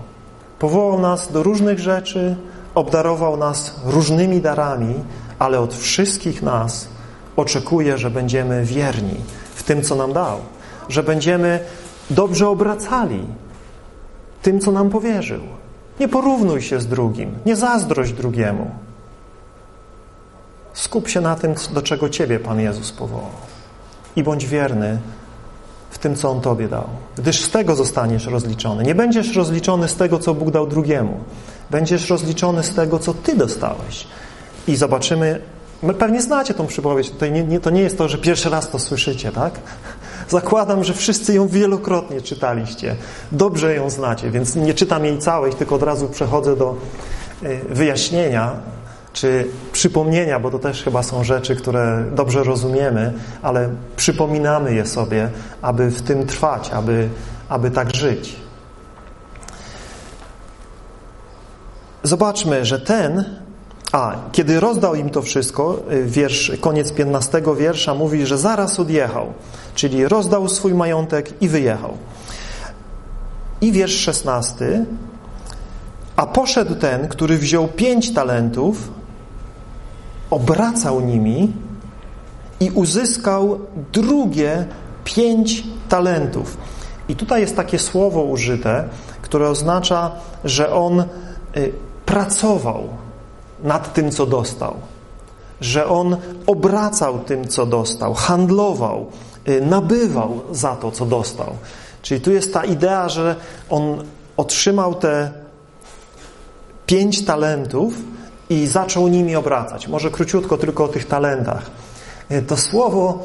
Powołał 0.60 1.00
nas 1.00 1.32
do 1.32 1.44
różnych 1.44 1.80
rzeczy, 1.80 2.36
obdarował 2.76 3.38
nas 3.38 3.82
różnymi 3.86 4.42
darami, 4.42 4.96
ale 5.40 5.60
od 5.60 5.76
wszystkich 5.76 6.42
nas 6.42 6.88
oczekuje, 7.36 7.98
że 7.98 8.10
będziemy 8.10 8.66
wierni 8.66 9.16
w 9.56 9.64
tym, 9.64 9.82
co 9.82 9.96
nam 9.96 10.14
dał, 10.14 10.40
że 10.90 11.04
będziemy 11.04 11.60
dobrze 12.10 12.48
obracali 12.50 13.26
tym, 14.42 14.60
co 14.60 14.72
nam 14.72 14.90
powierzył. 14.90 15.42
Nie 16.00 16.08
porównuj 16.08 16.62
się 16.62 16.80
z 16.80 16.88
drugim, 16.88 17.36
nie 17.46 17.56
zazdrość 17.56 18.14
drugiemu. 18.14 18.72
Skup 20.74 21.08
się 21.08 21.22
na 21.22 21.36
tym, 21.36 21.56
do 21.74 21.82
czego 21.82 22.10
Ciebie 22.10 22.40
Pan 22.40 22.60
Jezus 22.60 22.92
powołał 22.92 23.32
i 24.16 24.24
bądź 24.24 24.46
wierny 24.48 24.98
w 25.92 25.98
tym, 25.98 26.16
co 26.16 26.30
On 26.30 26.42
Tobie 26.42 26.68
dał. 26.68 26.88
Gdyż 27.18 27.42
z 27.42 27.50
tego 27.50 27.76
zostaniesz 27.76 28.26
rozliczony. 28.26 28.84
Nie 28.84 28.96
będziesz 28.96 29.36
rozliczony 29.36 29.88
z 29.88 29.96
tego, 29.96 30.20
co 30.20 30.34
Bóg 30.34 30.52
dał 30.52 30.68
drugiemu. 30.68 31.18
Będziesz 31.70 32.10
rozliczony 32.10 32.64
z 32.64 32.76
tego, 32.76 33.00
co 33.00 33.14
Ty 33.14 33.36
dostałeś. 33.36 34.08
I 34.68 34.76
zobaczymy, 34.76 35.42
my 35.84 35.94
pewnie 35.94 36.22
znacie 36.22 36.54
tą 36.54 36.68
przypowieść, 36.68 37.12
to 37.20 37.28
nie, 37.28 37.44
nie, 37.44 37.60
to 37.60 37.70
nie 37.70 37.82
jest 37.82 37.98
to, 37.98 38.10
że 38.10 38.18
pierwszy 38.18 38.50
raz 38.50 38.70
to 38.70 38.80
słyszycie, 38.80 39.32
tak? 39.32 39.54
Zakładam, 40.30 40.84
że 40.84 40.94
wszyscy 40.94 41.34
ją 41.34 41.48
wielokrotnie 41.48 42.22
czytaliście. 42.22 42.96
Dobrze 43.32 43.76
ją 43.76 43.90
znacie, 43.90 44.32
więc 44.32 44.56
nie 44.56 44.74
czytam 44.74 45.06
jej 45.06 45.18
całej, 45.20 45.54
tylko 45.54 45.76
od 45.76 45.84
razu 45.84 46.08
przechodzę 46.08 46.56
do 46.56 46.76
y, 47.44 47.62
wyjaśnienia 47.70 48.52
czy 49.14 49.48
przypomnienia, 49.72 50.40
bo 50.40 50.52
to 50.52 50.60
też 50.60 50.84
chyba 50.84 51.04
są 51.04 51.24
rzeczy, 51.24 51.56
które 51.56 52.06
dobrze 52.16 52.44
rozumiemy, 52.44 53.14
ale 53.42 53.70
przypominamy 53.96 54.74
je 54.74 54.86
sobie, 54.86 55.30
aby 55.62 55.90
w 55.90 56.02
tym 56.02 56.28
trwać, 56.28 56.70
aby, 56.70 57.10
aby 57.50 57.72
tak 57.72 57.96
żyć. 57.96 58.36
Zobaczmy, 62.04 62.66
że 62.66 62.80
ten, 62.80 63.26
a 63.92 64.16
kiedy 64.32 64.60
rozdał 64.60 64.96
im 64.96 65.10
to 65.10 65.22
wszystko, 65.22 65.80
y, 65.92 66.06
wiersz, 66.06 66.52
koniec 66.62 66.92
15 66.92 67.42
wiersza 67.58 67.94
mówi, 67.94 68.26
że 68.26 68.38
zaraz 68.38 68.80
odjechał, 68.80 69.34
czyli 69.76 70.08
rozdał 70.08 70.50
swój 70.50 70.74
majątek 70.74 71.42
i 71.42 71.50
wyjechał. 71.50 71.98
I 73.62 73.72
wiersz 73.72 73.96
16, 73.96 74.86
a 76.16 76.26
poszedł 76.26 76.76
ten, 76.76 77.08
który 77.08 77.38
wziął 77.38 77.68
pięć 77.68 78.14
talentów, 78.14 78.92
obracał 80.32 81.02
nimi 81.02 81.54
i 82.60 82.72
uzyskał 82.72 83.60
drugie 83.94 84.66
pięć 85.04 85.64
talentów. 85.90 86.58
I 87.10 87.16
tutaj 87.16 87.42
jest 87.42 87.56
takie 87.56 87.80
słowo 87.80 88.24
użyte, 88.24 88.90
które 89.22 89.50
oznacza, 89.50 90.12
że 90.44 90.74
on 90.74 91.00
y, 91.02 91.06
pracował 92.06 92.84
nad 93.64 93.94
tym, 93.94 94.12
co 94.12 94.26
dostał, 94.26 94.76
że 95.62 95.88
on 95.88 96.18
obracał 96.48 97.20
tym, 97.20 97.48
co 97.48 97.66
dostał, 97.66 98.14
handlował, 98.14 99.06
y, 99.48 99.62
nabywał 99.62 100.42
za 100.52 100.76
to, 100.76 100.92
co 100.92 101.06
dostał. 101.06 101.54
Czyli 102.02 102.22
tu 102.22 102.32
jest 102.32 102.54
ta 102.54 102.64
idea, 102.64 103.10
że 103.10 103.36
on 103.70 104.04
otrzymał 104.38 104.96
te 104.96 105.32
pięć 106.86 107.26
talentów 107.26 107.94
i 108.52 108.68
zaczął 108.68 109.08
nimi 109.08 109.36
obracać. 109.36 109.88
Może 109.88 110.12
króciutko 110.12 110.58
tylko 110.58 110.84
o 110.84 110.88
tych 110.88 111.08
talentach. 111.08 111.72
Y, 112.32 112.42
to 112.42 112.58
słowo 112.58 113.24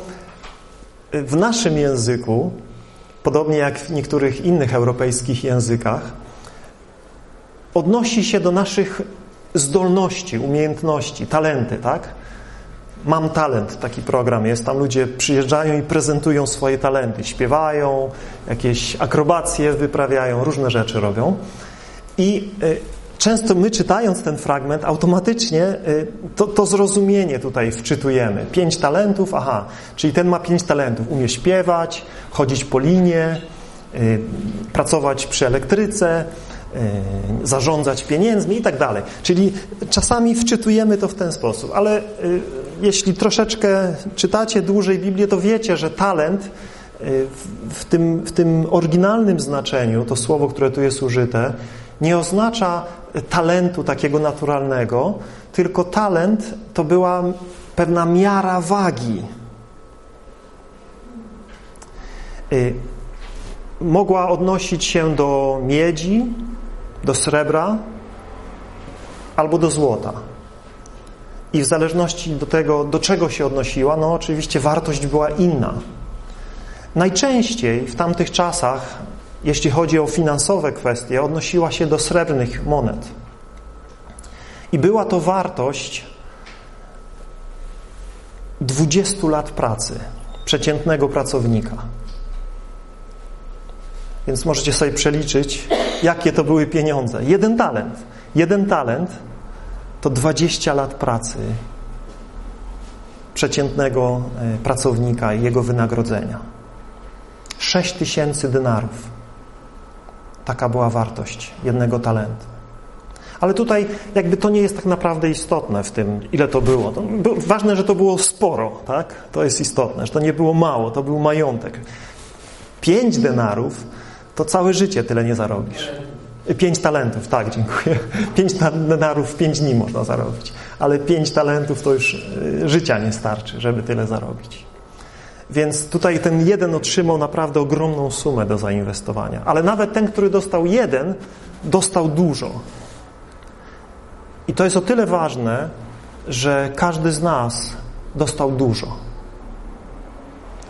w 1.12 1.36
naszym 1.36 1.76
języku, 1.78 2.52
podobnie 3.22 3.56
jak 3.56 3.78
w 3.78 3.90
niektórych 3.90 4.44
innych 4.44 4.74
europejskich 4.74 5.44
językach, 5.44 6.12
odnosi 7.74 8.24
się 8.24 8.40
do 8.40 8.52
naszych 8.52 9.02
zdolności, 9.54 10.38
umiejętności, 10.38 11.26
talenty, 11.26 11.76
tak? 11.76 12.08
Mam 13.04 13.30
talent, 13.30 13.80
taki 13.80 14.02
program 14.02 14.46
jest, 14.46 14.64
tam 14.66 14.78
ludzie 14.78 15.06
przyjeżdżają 15.06 15.78
i 15.78 15.82
prezentują 15.82 16.46
swoje 16.46 16.78
talenty, 16.78 17.24
śpiewają, 17.24 18.10
jakieś 18.48 18.96
akrobacje 18.96 19.72
wyprawiają, 19.72 20.44
różne 20.44 20.70
rzeczy 20.70 21.00
robią. 21.00 21.36
I 22.18 22.50
y, 22.62 22.95
często 23.18 23.54
my 23.54 23.70
czytając 23.70 24.22
ten 24.22 24.36
fragment, 24.36 24.84
automatycznie 24.84 25.62
y, 25.88 26.06
to, 26.36 26.46
to 26.46 26.66
zrozumienie 26.66 27.38
tutaj 27.38 27.72
wczytujemy. 27.72 28.46
Pięć 28.52 28.76
talentów, 28.76 29.34
aha, 29.34 29.64
czyli 29.96 30.12
ten 30.12 30.28
ma 30.28 30.38
pięć 30.38 30.62
talentów, 30.62 31.10
umie 31.10 31.28
śpiewać, 31.28 32.02
chodzić 32.30 32.64
po 32.64 32.78
linie, 32.78 33.40
y, 33.94 34.20
pracować 34.72 35.26
przy 35.26 35.46
elektryce, 35.46 36.24
Y, 37.42 37.46
zarządzać 37.46 38.04
pieniędzmi 38.04 38.56
i 38.56 38.62
tak 38.62 38.78
dalej. 38.78 39.02
Czyli 39.22 39.52
czasami 39.90 40.34
wczytujemy 40.34 40.98
to 40.98 41.08
w 41.08 41.14
ten 41.14 41.32
sposób, 41.32 41.70
ale 41.74 42.02
jeśli 42.82 43.14
troszeczkę 43.14 43.94
czytacie 44.16 44.62
dłużej 44.62 44.98
Biblię, 44.98 45.28
to 45.28 45.40
wiecie, 45.40 45.76
że 45.76 45.90
talent 45.90 46.50
w 47.70 47.84
tym, 47.84 48.20
w 48.20 48.32
tym 48.32 48.66
oryginalnym 48.70 49.40
znaczeniu, 49.40 50.04
to 50.04 50.16
słowo, 50.16 50.48
które 50.48 50.70
tu 50.70 50.82
jest 50.82 51.02
użyte, 51.02 51.52
nie 52.00 52.18
oznacza 52.18 52.82
talentu 53.30 53.84
takiego 53.84 54.18
naturalnego, 54.18 55.14
tylko 55.52 55.84
talent 55.84 56.54
to 56.74 56.84
była 56.84 57.22
pewna 57.76 58.04
miara 58.04 58.60
wagi. 58.60 59.22
Mogła 63.80 64.28
odnosić 64.28 64.84
się 64.84 65.14
do 65.14 65.60
miedzi, 65.64 66.24
do 67.04 67.14
srebra 67.14 67.78
albo 69.36 69.58
do 69.58 69.70
złota. 69.70 70.12
I 71.52 71.62
w 71.62 71.66
zależności 71.66 72.30
do 72.30 72.46
tego, 72.46 72.84
do 72.84 72.98
czego 72.98 73.30
się 73.30 73.46
odnosiła, 73.46 73.96
no 73.96 74.14
oczywiście 74.14 74.60
wartość 74.60 75.06
była 75.06 75.30
inna. 75.30 75.74
Najczęściej 76.94 77.86
w 77.86 77.94
tamtych 77.96 78.30
czasach, 78.30 78.98
jeśli 79.44 79.70
chodzi 79.70 79.98
o 79.98 80.06
finansowe 80.06 80.72
kwestie, 80.72 81.22
odnosiła 81.22 81.70
się 81.70 81.86
do 81.86 81.98
srebrnych 81.98 82.66
monet. 82.66 83.08
I 84.72 84.78
była 84.78 85.04
to 85.04 85.20
wartość 85.20 86.06
20 88.60 89.28
lat 89.28 89.50
pracy 89.50 90.00
przeciętnego 90.44 91.08
pracownika. 91.08 91.76
Więc 94.26 94.44
możecie 94.44 94.72
sobie 94.72 94.92
przeliczyć, 94.92 95.68
jakie 96.02 96.32
to 96.32 96.44
były 96.44 96.66
pieniądze. 96.66 97.24
Jeden 97.24 97.56
talent. 97.56 97.94
Jeden 98.34 98.66
talent 98.66 99.10
to 100.00 100.10
20 100.10 100.74
lat 100.74 100.94
pracy 100.94 101.38
przeciętnego 103.34 104.22
e, 104.38 104.58
pracownika 104.58 105.34
i 105.34 105.42
jego 105.42 105.62
wynagrodzenia. 105.62 106.38
6 107.58 107.92
tysięcy 107.92 108.48
denarów. 108.48 109.15
Taka 110.46 110.68
była 110.68 110.90
wartość 110.90 111.50
jednego 111.64 111.98
talentu. 111.98 112.46
Ale 113.40 113.54
tutaj 113.54 113.86
jakby 114.14 114.36
to 114.36 114.50
nie 114.50 114.60
jest 114.60 114.76
tak 114.76 114.84
naprawdę 114.84 115.30
istotne 115.30 115.82
w 115.84 115.90
tym, 115.90 116.20
ile 116.32 116.48
to 116.48 116.60
było. 116.60 116.92
To 116.92 117.02
ważne, 117.36 117.76
że 117.76 117.84
to 117.84 117.94
było 117.94 118.18
sporo, 118.18 118.72
tak? 118.86 119.14
To 119.32 119.44
jest 119.44 119.60
istotne, 119.60 120.06
że 120.06 120.12
to 120.12 120.20
nie 120.20 120.32
było 120.32 120.54
mało, 120.54 120.90
to 120.90 121.02
był 121.02 121.18
majątek. 121.18 121.80
Pięć 122.80 123.18
denarów 123.18 123.84
to 124.34 124.44
całe 124.44 124.74
życie 124.74 125.04
tyle 125.04 125.24
nie 125.24 125.34
zarobisz. 125.34 125.92
Pięć 126.58 126.78
talentów, 126.78 127.28
tak, 127.28 127.50
dziękuję. 127.50 127.98
Pięć 128.36 128.54
denarów 128.88 129.32
w 129.32 129.36
pięć 129.36 129.60
dni 129.60 129.74
można 129.74 130.04
zarobić. 130.04 130.52
Ale 130.78 130.98
pięć 130.98 131.30
talentów 131.30 131.82
to 131.82 131.92
już 131.94 132.14
y, 132.14 132.68
życia 132.68 132.98
nie 132.98 133.12
starczy, 133.12 133.60
żeby 133.60 133.82
tyle 133.82 134.06
zarobić. 134.06 134.66
Więc 135.50 135.88
tutaj 135.88 136.18
ten 136.18 136.46
jeden 136.46 136.74
otrzymał 136.74 137.18
naprawdę 137.18 137.60
ogromną 137.60 138.10
sumę 138.10 138.46
do 138.46 138.58
zainwestowania. 138.58 139.42
Ale 139.44 139.62
nawet 139.62 139.92
ten, 139.92 140.08
który 140.12 140.30
dostał 140.30 140.66
jeden, 140.66 141.14
dostał 141.64 142.08
dużo. 142.08 142.50
I 144.48 144.54
to 144.54 144.64
jest 144.64 144.76
o 144.76 144.80
tyle 144.80 145.06
ważne, 145.06 145.68
że 146.28 146.72
każdy 146.76 147.12
z 147.12 147.22
nas 147.22 147.72
dostał 148.14 148.52
dużo. 148.52 148.86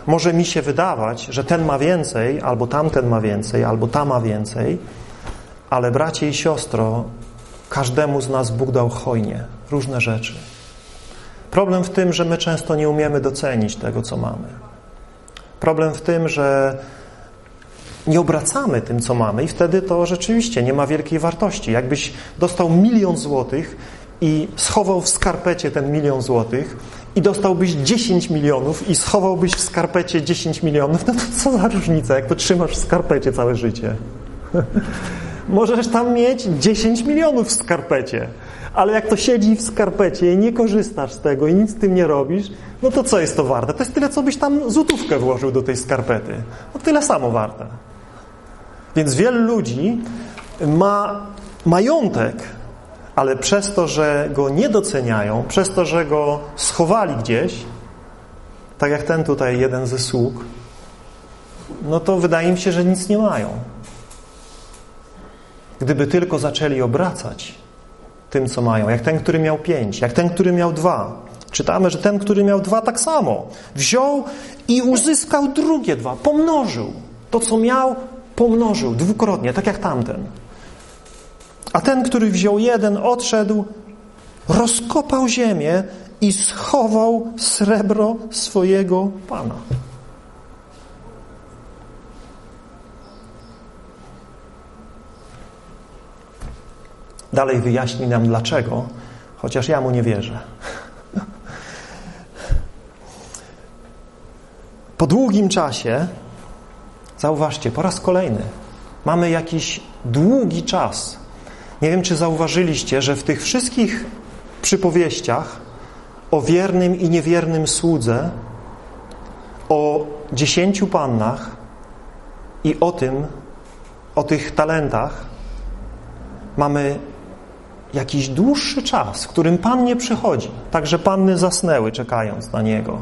Może 0.07 0.33
mi 0.33 0.45
się 0.45 0.61
wydawać, 0.61 1.25
że 1.25 1.43
ten 1.43 1.65
ma 1.65 1.79
więcej, 1.79 2.41
albo 2.41 2.67
tamten 2.67 3.07
ma 3.07 3.21
więcej, 3.21 3.63
albo 3.63 3.87
ta 3.87 4.05
ma 4.05 4.21
więcej, 4.21 4.79
ale 5.69 5.91
bracie 5.91 6.29
i 6.29 6.33
siostro, 6.33 7.03
każdemu 7.69 8.21
z 8.21 8.29
nas 8.29 8.51
Bóg 8.51 8.71
dał 8.71 8.89
hojnie 8.89 9.43
różne 9.71 10.01
rzeczy. 10.01 10.33
Problem 11.51 11.83
w 11.83 11.89
tym, 11.89 12.13
że 12.13 12.25
my 12.25 12.37
często 12.37 12.75
nie 12.75 12.89
umiemy 12.89 13.21
docenić 13.21 13.75
tego, 13.75 14.01
co 14.01 14.17
mamy. 14.17 14.66
Problem 15.59 15.93
w 15.93 16.01
tym, 16.01 16.29
że 16.29 16.77
nie 18.07 18.19
obracamy 18.19 18.81
tym, 18.81 18.99
co 18.99 19.13
mamy 19.13 19.43
i 19.43 19.47
wtedy 19.47 19.81
to 19.81 20.05
rzeczywiście 20.05 20.63
nie 20.63 20.73
ma 20.73 20.87
wielkiej 20.87 21.19
wartości. 21.19 21.71
Jakbyś 21.71 22.13
dostał 22.39 22.69
milion 22.69 23.17
złotych 23.17 23.77
i 24.21 24.47
schował 24.55 25.01
w 25.01 25.09
skarpecie 25.09 25.71
ten 25.71 25.91
milion 25.91 26.21
złotych 26.21 26.77
i 27.15 27.21
dostałbyś 27.21 27.71
10 27.71 28.29
milionów 28.29 28.89
i 28.89 28.95
schowałbyś 28.95 29.51
w 29.51 29.59
skarpecie 29.59 30.21
10 30.21 30.63
milionów, 30.63 31.07
no 31.07 31.13
to 31.13 31.19
co 31.37 31.57
za 31.57 31.67
różnica, 31.67 32.15
jak 32.15 32.25
to 32.25 32.35
trzymasz 32.35 32.71
w 32.71 32.77
skarpecie 32.77 33.33
całe 33.33 33.55
życie? 33.55 33.95
Możesz 35.49 35.87
tam 35.87 36.13
mieć 36.13 36.43
10 36.43 37.01
milionów 37.01 37.47
w 37.47 37.51
skarpecie, 37.51 38.27
ale 38.77 38.93
jak 38.93 39.07
to 39.07 39.15
siedzi 39.17 39.55
w 39.55 39.61
skarpecie 39.61 40.33
i 40.33 40.37
nie 40.37 40.53
korzystasz 40.53 41.13
z 41.13 41.19
tego 41.19 41.47
i 41.47 41.53
nic 41.53 41.71
z 41.71 41.75
tym 41.75 41.95
nie 41.95 42.07
robisz, 42.07 42.47
no 42.81 42.91
to 42.91 43.03
co 43.03 43.19
jest 43.19 43.37
to 43.37 43.43
warte? 43.43 43.73
To 43.73 43.79
jest 43.79 43.93
tyle, 43.93 44.09
co 44.09 44.23
byś 44.23 44.37
tam 44.37 44.71
złotówkę 44.71 45.19
włożył 45.19 45.51
do 45.51 45.61
tej 45.61 45.77
skarpety. 45.77 46.33
No 46.73 46.79
tyle 46.79 47.01
samo 47.01 47.31
warte. 47.31 47.65
Więc 48.95 49.15
wielu 49.15 49.41
ludzi 49.41 50.01
ma 50.67 51.25
majątek, 51.65 52.35
ale 53.15 53.35
przez 53.35 53.73
to, 53.73 53.87
że 53.87 54.29
go 54.33 54.49
nie 54.49 54.69
doceniają, 54.69 55.43
przez 55.47 55.69
to, 55.69 55.85
że 55.85 56.05
go 56.05 56.39
schowali 56.55 57.15
gdzieś, 57.15 57.65
tak 58.77 58.91
jak 58.91 59.03
ten 59.03 59.23
tutaj 59.23 59.59
jeden 59.59 59.87
ze 59.87 59.99
sług, 59.99 60.45
no 61.89 61.99
to 61.99 62.17
wydaje 62.17 62.51
mi 62.51 62.57
się, 62.57 62.71
że 62.71 62.85
nic 62.85 63.09
nie 63.09 63.17
mają. 63.17 63.49
Gdyby 65.79 66.07
tylko 66.07 66.39
zaczęli 66.39 66.81
obracać 66.81 67.66
tym, 68.29 68.47
co 68.47 68.61
mają, 68.61 68.89
jak 68.89 69.01
ten, 69.01 69.19
który 69.19 69.39
miał 69.39 69.57
pięć, 69.57 69.99
jak 69.99 70.13
ten, 70.13 70.29
który 70.29 70.51
miał 70.51 70.73
dwa, 70.73 71.27
Czytamy, 71.51 71.89
że 71.89 71.97
ten, 71.97 72.19
który 72.19 72.43
miał 72.43 72.61
dwa, 72.61 72.81
tak 72.81 72.99
samo. 72.99 73.45
Wziął 73.75 74.23
i 74.67 74.81
uzyskał 74.81 75.47
drugie 75.47 75.95
dwa, 75.95 76.15
pomnożył. 76.15 76.93
To, 77.31 77.39
co 77.39 77.57
miał, 77.57 77.95
pomnożył 78.35 78.95
dwukrotnie, 78.95 79.53
tak 79.53 79.67
jak 79.67 79.77
tamten. 79.77 80.23
A 81.73 81.81
ten, 81.81 82.03
który 82.03 82.29
wziął 82.29 82.59
jeden, 82.59 82.97
odszedł, 82.97 83.65
rozkopał 84.49 85.27
ziemię 85.27 85.83
i 86.21 86.33
schował 86.33 87.27
srebro 87.37 88.15
swojego 88.31 89.11
Pana. 89.27 89.55
Dalej 97.37 97.61
wyjaśni 97.61 98.07
nam 98.07 98.27
dlaczego, 98.27 98.85
chociaż 99.37 99.67
ja 99.67 99.81
mu 99.81 99.91
nie 99.91 100.03
wierzę. 100.03 100.39
Po 104.97 105.07
długim 105.07 105.49
czasie, 105.49 106.07
zauważcie, 107.17 107.71
po 107.71 107.81
raz 107.81 107.99
kolejny, 107.99 108.41
mamy 109.05 109.29
jakiś 109.29 109.81
długi 110.05 110.63
czas. 110.63 111.17
Nie 111.81 111.89
wiem, 111.89 112.01
czy 112.01 112.15
zauważyliście, 112.15 113.01
że 113.01 113.15
w 113.15 113.23
tych 113.23 113.43
wszystkich 113.43 114.05
przypowieściach 114.61 115.59
o 116.31 116.41
wiernym 116.41 116.99
i 116.99 117.09
niewiernym 117.09 117.67
słudze, 117.67 118.29
o 119.69 120.05
dziesięciu 120.33 120.87
pannach 120.87 121.51
i 122.63 122.79
o 122.79 122.91
tym, 122.91 123.25
o 124.15 124.23
tych 124.23 124.55
talentach, 124.55 125.25
mamy 126.57 126.99
jakiś 127.93 128.27
dłuższy 128.27 128.83
czas, 128.83 129.25
w 129.25 129.27
którym 129.27 129.57
Pan 129.57 129.83
nie 129.83 129.95
przychodzi. 129.95 130.51
Także 130.71 130.99
panny 130.99 131.37
zasnęły, 131.37 131.91
czekając 131.91 132.51
na 132.51 132.61
Niego. 132.61 133.01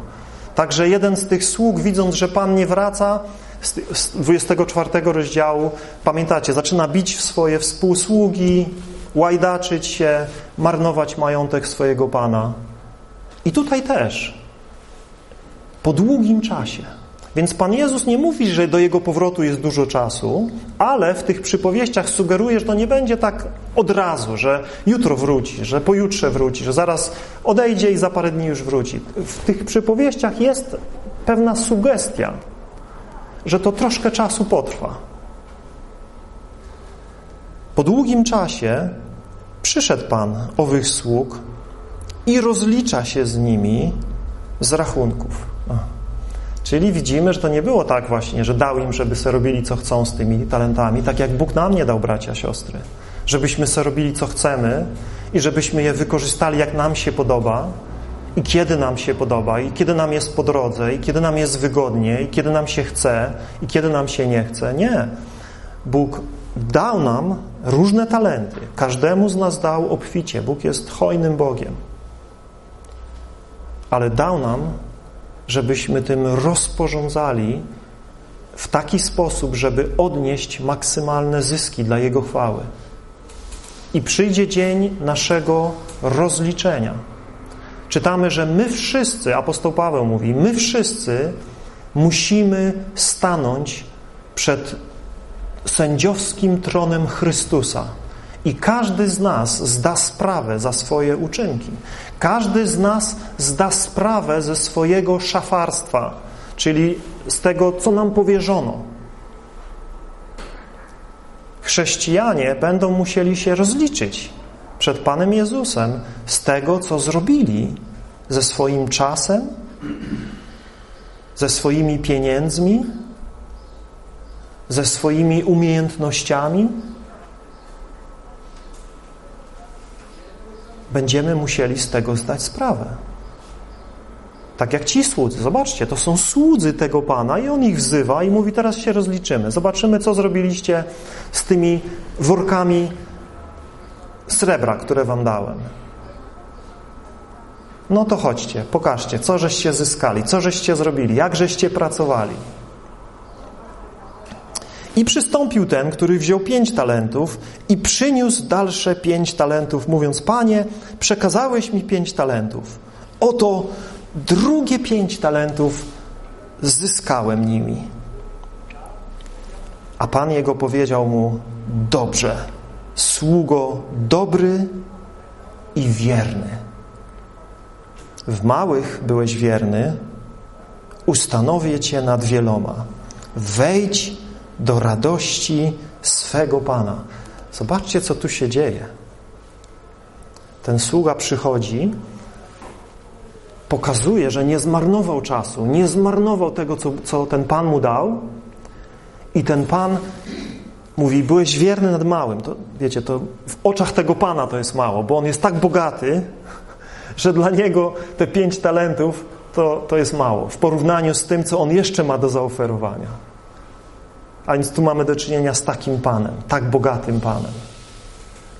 Także 0.56 0.90
jeden 0.90 1.18
z 1.18 1.28
tych 1.28 1.46
sług, 1.46 1.80
widząc, 1.80 2.16
że 2.16 2.28
Pan 2.28 2.56
nie 2.56 2.68
wraca, 2.68 3.20
z 3.94 4.10
24 4.10 4.90
rozdziału, 5.04 5.72
pamiętacie, 6.04 6.54
zaczyna 6.54 6.88
bić 6.88 7.16
w 7.16 7.22
swoje 7.22 7.60
współsługi, 7.60 8.66
łajdaczyć 9.16 9.88
się, 9.88 10.26
marnować 10.58 11.18
majątek 11.18 11.68
swojego 11.68 12.08
Pana. 12.08 12.54
I 13.46 13.52
tutaj 13.52 13.84
też, 13.84 14.40
po 15.84 15.94
długim 15.94 16.42
czasie. 16.42 16.84
Więc 17.36 17.54
Pan 17.54 17.74
Jezus 17.74 18.06
nie 18.06 18.18
mówi, 18.18 18.48
że 18.48 18.68
do 18.68 18.80
Jego 18.80 19.02
powrotu 19.02 19.44
jest 19.44 19.60
dużo 19.60 19.88
czasu, 19.88 20.50
ale 20.78 21.14
w 21.14 21.24
tych 21.24 21.42
przypowieściach 21.42 22.10
sugeruje, 22.10 22.60
że 22.60 22.66
to 22.66 22.74
nie 22.74 22.88
będzie 22.88 23.18
tak 23.18 23.48
od 23.76 23.90
razu, 23.90 24.38
że 24.38 24.64
jutro 24.88 25.16
wróci, 25.16 25.66
że 25.66 25.82
pojutrze 25.82 26.32
wróci, 26.32 26.64
że 26.64 26.74
zaraz 26.74 27.12
odejdzie 27.44 27.92
i 27.92 27.98
za 27.98 28.10
parę 28.10 28.32
dni 28.32 28.46
już 28.46 28.64
wróci. 28.64 29.00
W 29.16 29.46
tych 29.46 29.66
przypowieściach 29.66 30.42
jest 30.42 30.78
pewna 31.26 31.56
sugestia, 31.56 32.34
że 33.46 33.60
to 33.60 33.72
troszkę 33.72 34.12
czasu 34.12 34.46
potrwa. 34.46 34.98
Po 37.76 37.84
długim 37.84 38.24
czasie 38.24 38.90
przyszedł 39.62 40.08
Pan 40.10 40.48
owych 40.58 40.88
sług 40.88 41.40
i 42.26 42.42
rozlicza 42.42 43.06
się 43.06 43.26
z 43.26 43.38
nimi 43.38 43.92
z 44.60 44.74
rachunków. 44.74 45.55
Czyli 46.66 46.92
widzimy, 46.92 47.34
że 47.34 47.40
to 47.40 47.48
nie 47.48 47.62
było 47.62 47.84
tak 47.84 48.08
właśnie, 48.08 48.46
że 48.46 48.54
dał 48.54 48.78
im, 48.80 48.94
żeby 48.94 49.16
sobie 49.16 49.34
robili 49.34 49.64
co 49.64 49.76
chcą 49.76 50.06
z 50.06 50.14
tymi 50.14 50.46
talentami, 50.46 51.04
tak 51.04 51.20
jak 51.20 51.38
Bóg 51.38 51.56
nam 51.56 51.76
nie 51.76 51.86
dał, 51.86 52.00
bracia, 52.00 52.36
siostry. 52.36 52.80
Żebyśmy 53.26 53.68
sobie 53.68 53.86
robili 53.86 54.14
co 54.14 54.28
chcemy 54.28 54.86
i 55.34 55.40
żebyśmy 55.40 55.84
je 55.84 55.94
wykorzystali 55.94 56.58
jak 56.60 56.74
nam 56.74 56.96
się 56.96 57.12
podoba 57.12 57.68
i 58.36 58.42
kiedy 58.42 58.78
nam 58.78 58.98
się 58.98 59.16
podoba 59.16 59.60
i 59.60 59.72
kiedy 59.72 59.96
nam 59.96 60.14
jest 60.14 60.36
po 60.36 60.44
drodze 60.44 60.94
i 60.94 61.00
kiedy 61.00 61.22
nam 61.22 61.38
jest 61.38 61.60
wygodnie 61.60 62.22
i 62.22 62.28
kiedy 62.28 62.50
nam 62.50 62.68
się 62.68 62.84
chce 62.84 63.34
i 63.62 63.68
kiedy 63.68 63.90
nam 63.90 64.08
się 64.08 64.28
nie 64.28 64.44
chce. 64.44 64.74
Nie. 64.74 65.08
Bóg 65.86 66.22
dał 66.58 67.00
nam 67.00 67.36
różne 67.64 68.08
talenty. 68.08 68.60
Każdemu 68.76 69.30
z 69.30 69.36
nas 69.36 69.60
dał 69.60 69.94
obficie. 69.94 70.42
Bóg 70.42 70.64
jest 70.64 70.90
hojnym 70.90 71.38
Bogiem. 71.38 71.76
Ale 73.90 74.10
dał 74.10 74.40
nam 74.40 74.60
żebyśmy 75.48 76.02
tym 76.02 76.28
rozporządzali 76.28 77.62
w 78.56 78.68
taki 78.68 79.00
sposób, 79.00 79.56
żeby 79.56 79.90
odnieść 79.98 80.60
maksymalne 80.60 81.42
zyski 81.42 81.84
dla 81.84 82.00
Jego 82.00 82.22
chwały. 82.22 82.62
I 83.94 84.02
przyjdzie 84.02 84.48
dzień 84.48 84.96
naszego 85.02 85.72
rozliczenia. 86.02 86.94
Czytamy, 87.90 88.32
że 88.32 88.46
my 88.46 88.70
wszyscy, 88.70 89.36
apostoł 89.36 89.72
Paweł 89.72 90.06
mówi, 90.06 90.34
my 90.34 90.54
wszyscy 90.54 91.34
musimy 91.96 92.74
stanąć 92.96 93.84
przed 94.36 94.76
sędziowskim 95.66 96.62
tronem 96.62 97.08
Chrystusa. 97.08 97.86
I 98.46 98.56
każdy 98.56 99.10
z 99.10 99.20
nas 99.20 99.68
zda 99.68 99.96
sprawę 99.96 100.60
za 100.60 100.74
swoje 100.74 101.18
uczynki. 101.18 101.72
Każdy 102.20 102.68
z 102.68 102.80
nas 102.80 103.16
zda 103.38 103.72
sprawę 103.72 104.42
ze 104.42 104.56
swojego 104.56 105.20
szafarstwa, 105.20 106.14
czyli 106.56 107.00
z 107.28 107.42
tego, 107.42 107.72
co 107.72 107.92
nam 107.92 108.12
powierzono. 108.12 108.78
Chrześcijanie 111.62 112.56
będą 112.56 112.92
musieli 112.92 113.38
się 113.38 113.56
rozliczyć 113.56 114.34
przed 114.80 115.00
Panem 115.00 115.34
Jezusem 115.34 116.00
z 116.26 116.44
tego, 116.44 116.80
co 116.80 117.00
zrobili 117.00 117.76
ze 118.30 118.44
swoim 118.44 118.88
czasem, 118.88 119.42
ze 121.36 121.50
swoimi 121.50 122.00
pieniędzmi, 122.00 122.86
ze 124.70 124.86
swoimi 124.86 125.44
umiejętnościami, 125.44 126.70
będziemy 130.96 131.36
musieli 131.36 131.80
z 131.80 131.90
tego 131.90 132.16
zdać 132.16 132.42
sprawę. 132.44 132.86
Tak 134.58 134.74
jak 134.74 134.86
ci 134.86 135.04
słudzy. 135.04 135.44
Zobaczcie, 135.44 135.88
to 135.88 135.98
są 135.98 136.18
słudzy 136.18 136.74
tego 136.74 137.02
Pana 137.02 137.40
i 137.40 137.50
On 137.50 137.64
ich 137.64 137.78
wzywa 137.78 138.24
i 138.24 138.30
mówi, 138.30 138.52
teraz 138.52 138.78
się 138.78 138.94
rozliczymy. 138.94 139.52
Zobaczymy, 139.52 140.00
co 140.00 140.14
zrobiliście 140.14 140.84
z 141.32 141.44
tymi 141.44 141.82
workami 142.20 142.92
srebra, 144.28 144.76
które 144.76 145.06
wam 145.06 145.24
dałem. 145.24 145.60
No 147.90 148.06
to 148.06 148.18
chodźcie, 148.18 148.64
pokażcie, 148.72 149.20
co 149.20 149.38
żeście 149.38 149.74
zyskali, 149.74 150.24
co 150.24 150.42
żeście 150.42 150.76
zrobili, 150.76 151.16
jak 151.16 151.36
żeście 151.36 151.70
pracowali. 151.70 152.36
I 154.96 155.06
przystąpił 155.06 155.66
ten, 155.66 155.92
który 155.92 156.20
wziął 156.20 156.40
pięć 156.40 156.72
talentów 156.72 157.40
i 157.70 157.78
przyniósł 157.78 158.44
dalsze 158.44 158.96
pięć 158.96 159.34
talentów, 159.34 159.88
mówiąc, 159.88 160.22
Panie, 160.22 160.66
przekazałeś 161.00 161.74
mi 161.74 161.82
pięć 161.82 162.14
talentów. 162.14 162.80
Oto 163.20 163.66
drugie 164.16 164.80
pięć 164.80 165.18
talentów 165.18 165.86
zyskałem 166.62 167.46
nimi. 167.46 167.88
A 169.98 170.08
Pan 170.08 170.32
jego 170.32 170.56
powiedział 170.56 171.08
mu, 171.08 171.40
dobrze, 171.92 172.36
sługo 172.96 173.82
dobry 174.10 174.68
i 175.76 175.82
wierny. 175.82 176.50
W 178.28 178.44
małych 178.44 179.02
byłeś 179.08 179.36
wierny, 179.36 179.96
ustanowię 181.06 181.80
Cię 181.80 182.02
nad 182.02 182.24
wieloma. 182.24 182.76
Wejdź 183.36 184.25
do 184.60 184.80
radości 184.80 185.74
swego 186.02 186.62
Pana. 186.62 186.96
Zobaczcie, 187.54 188.02
co 188.02 188.16
tu 188.16 188.30
się 188.30 188.50
dzieje. 188.50 188.86
Ten 190.64 190.80
sługa 190.80 191.16
przychodzi, 191.16 191.92
pokazuje, 193.70 194.32
że 194.32 194.46
nie 194.46 194.60
zmarnował 194.60 195.22
czasu, 195.22 195.66
nie 195.66 195.88
zmarnował 195.88 196.52
tego, 196.52 196.78
co, 196.78 196.92
co 197.04 197.26
ten 197.26 197.44
Pan 197.44 197.66
mu 197.66 197.80
dał 197.80 198.22
i 199.36 199.44
ten 199.44 199.66
Pan 199.66 199.98
mówi, 200.98 201.24
byłeś 201.24 201.58
wierny 201.58 201.92
nad 201.92 202.04
małym. 202.04 202.42
To, 202.42 202.56
wiecie, 202.80 203.02
to 203.02 203.20
w 203.48 203.56
oczach 203.64 203.92
tego 203.92 204.16
Pana 204.16 204.48
to 204.48 204.58
jest 204.58 204.76
mało, 204.76 205.04
bo 205.04 205.18
on 205.18 205.26
jest 205.26 205.42
tak 205.42 205.60
bogaty, 205.60 206.22
że 207.18 207.34
dla 207.34 207.50
niego 207.50 207.94
te 208.18 208.28
pięć 208.28 208.60
talentów 208.60 209.26
to, 209.54 209.86
to 209.88 209.98
jest 209.98 210.14
mało 210.14 210.48
w 210.48 210.58
porównaniu 210.58 211.14
z 211.14 211.26
tym, 211.26 211.44
co 211.44 211.60
on 211.60 211.72
jeszcze 211.72 212.04
ma 212.04 212.18
do 212.18 212.30
zaoferowania. 212.30 213.25
A 214.46 214.54
więc 214.54 214.72
tu 214.72 214.82
mamy 214.82 215.06
do 215.06 215.16
czynienia 215.16 215.54
z 215.54 215.64
takim 215.64 216.02
Panem, 216.02 216.34
tak 216.48 216.70
bogatym 216.70 217.22
Panem. 217.22 217.52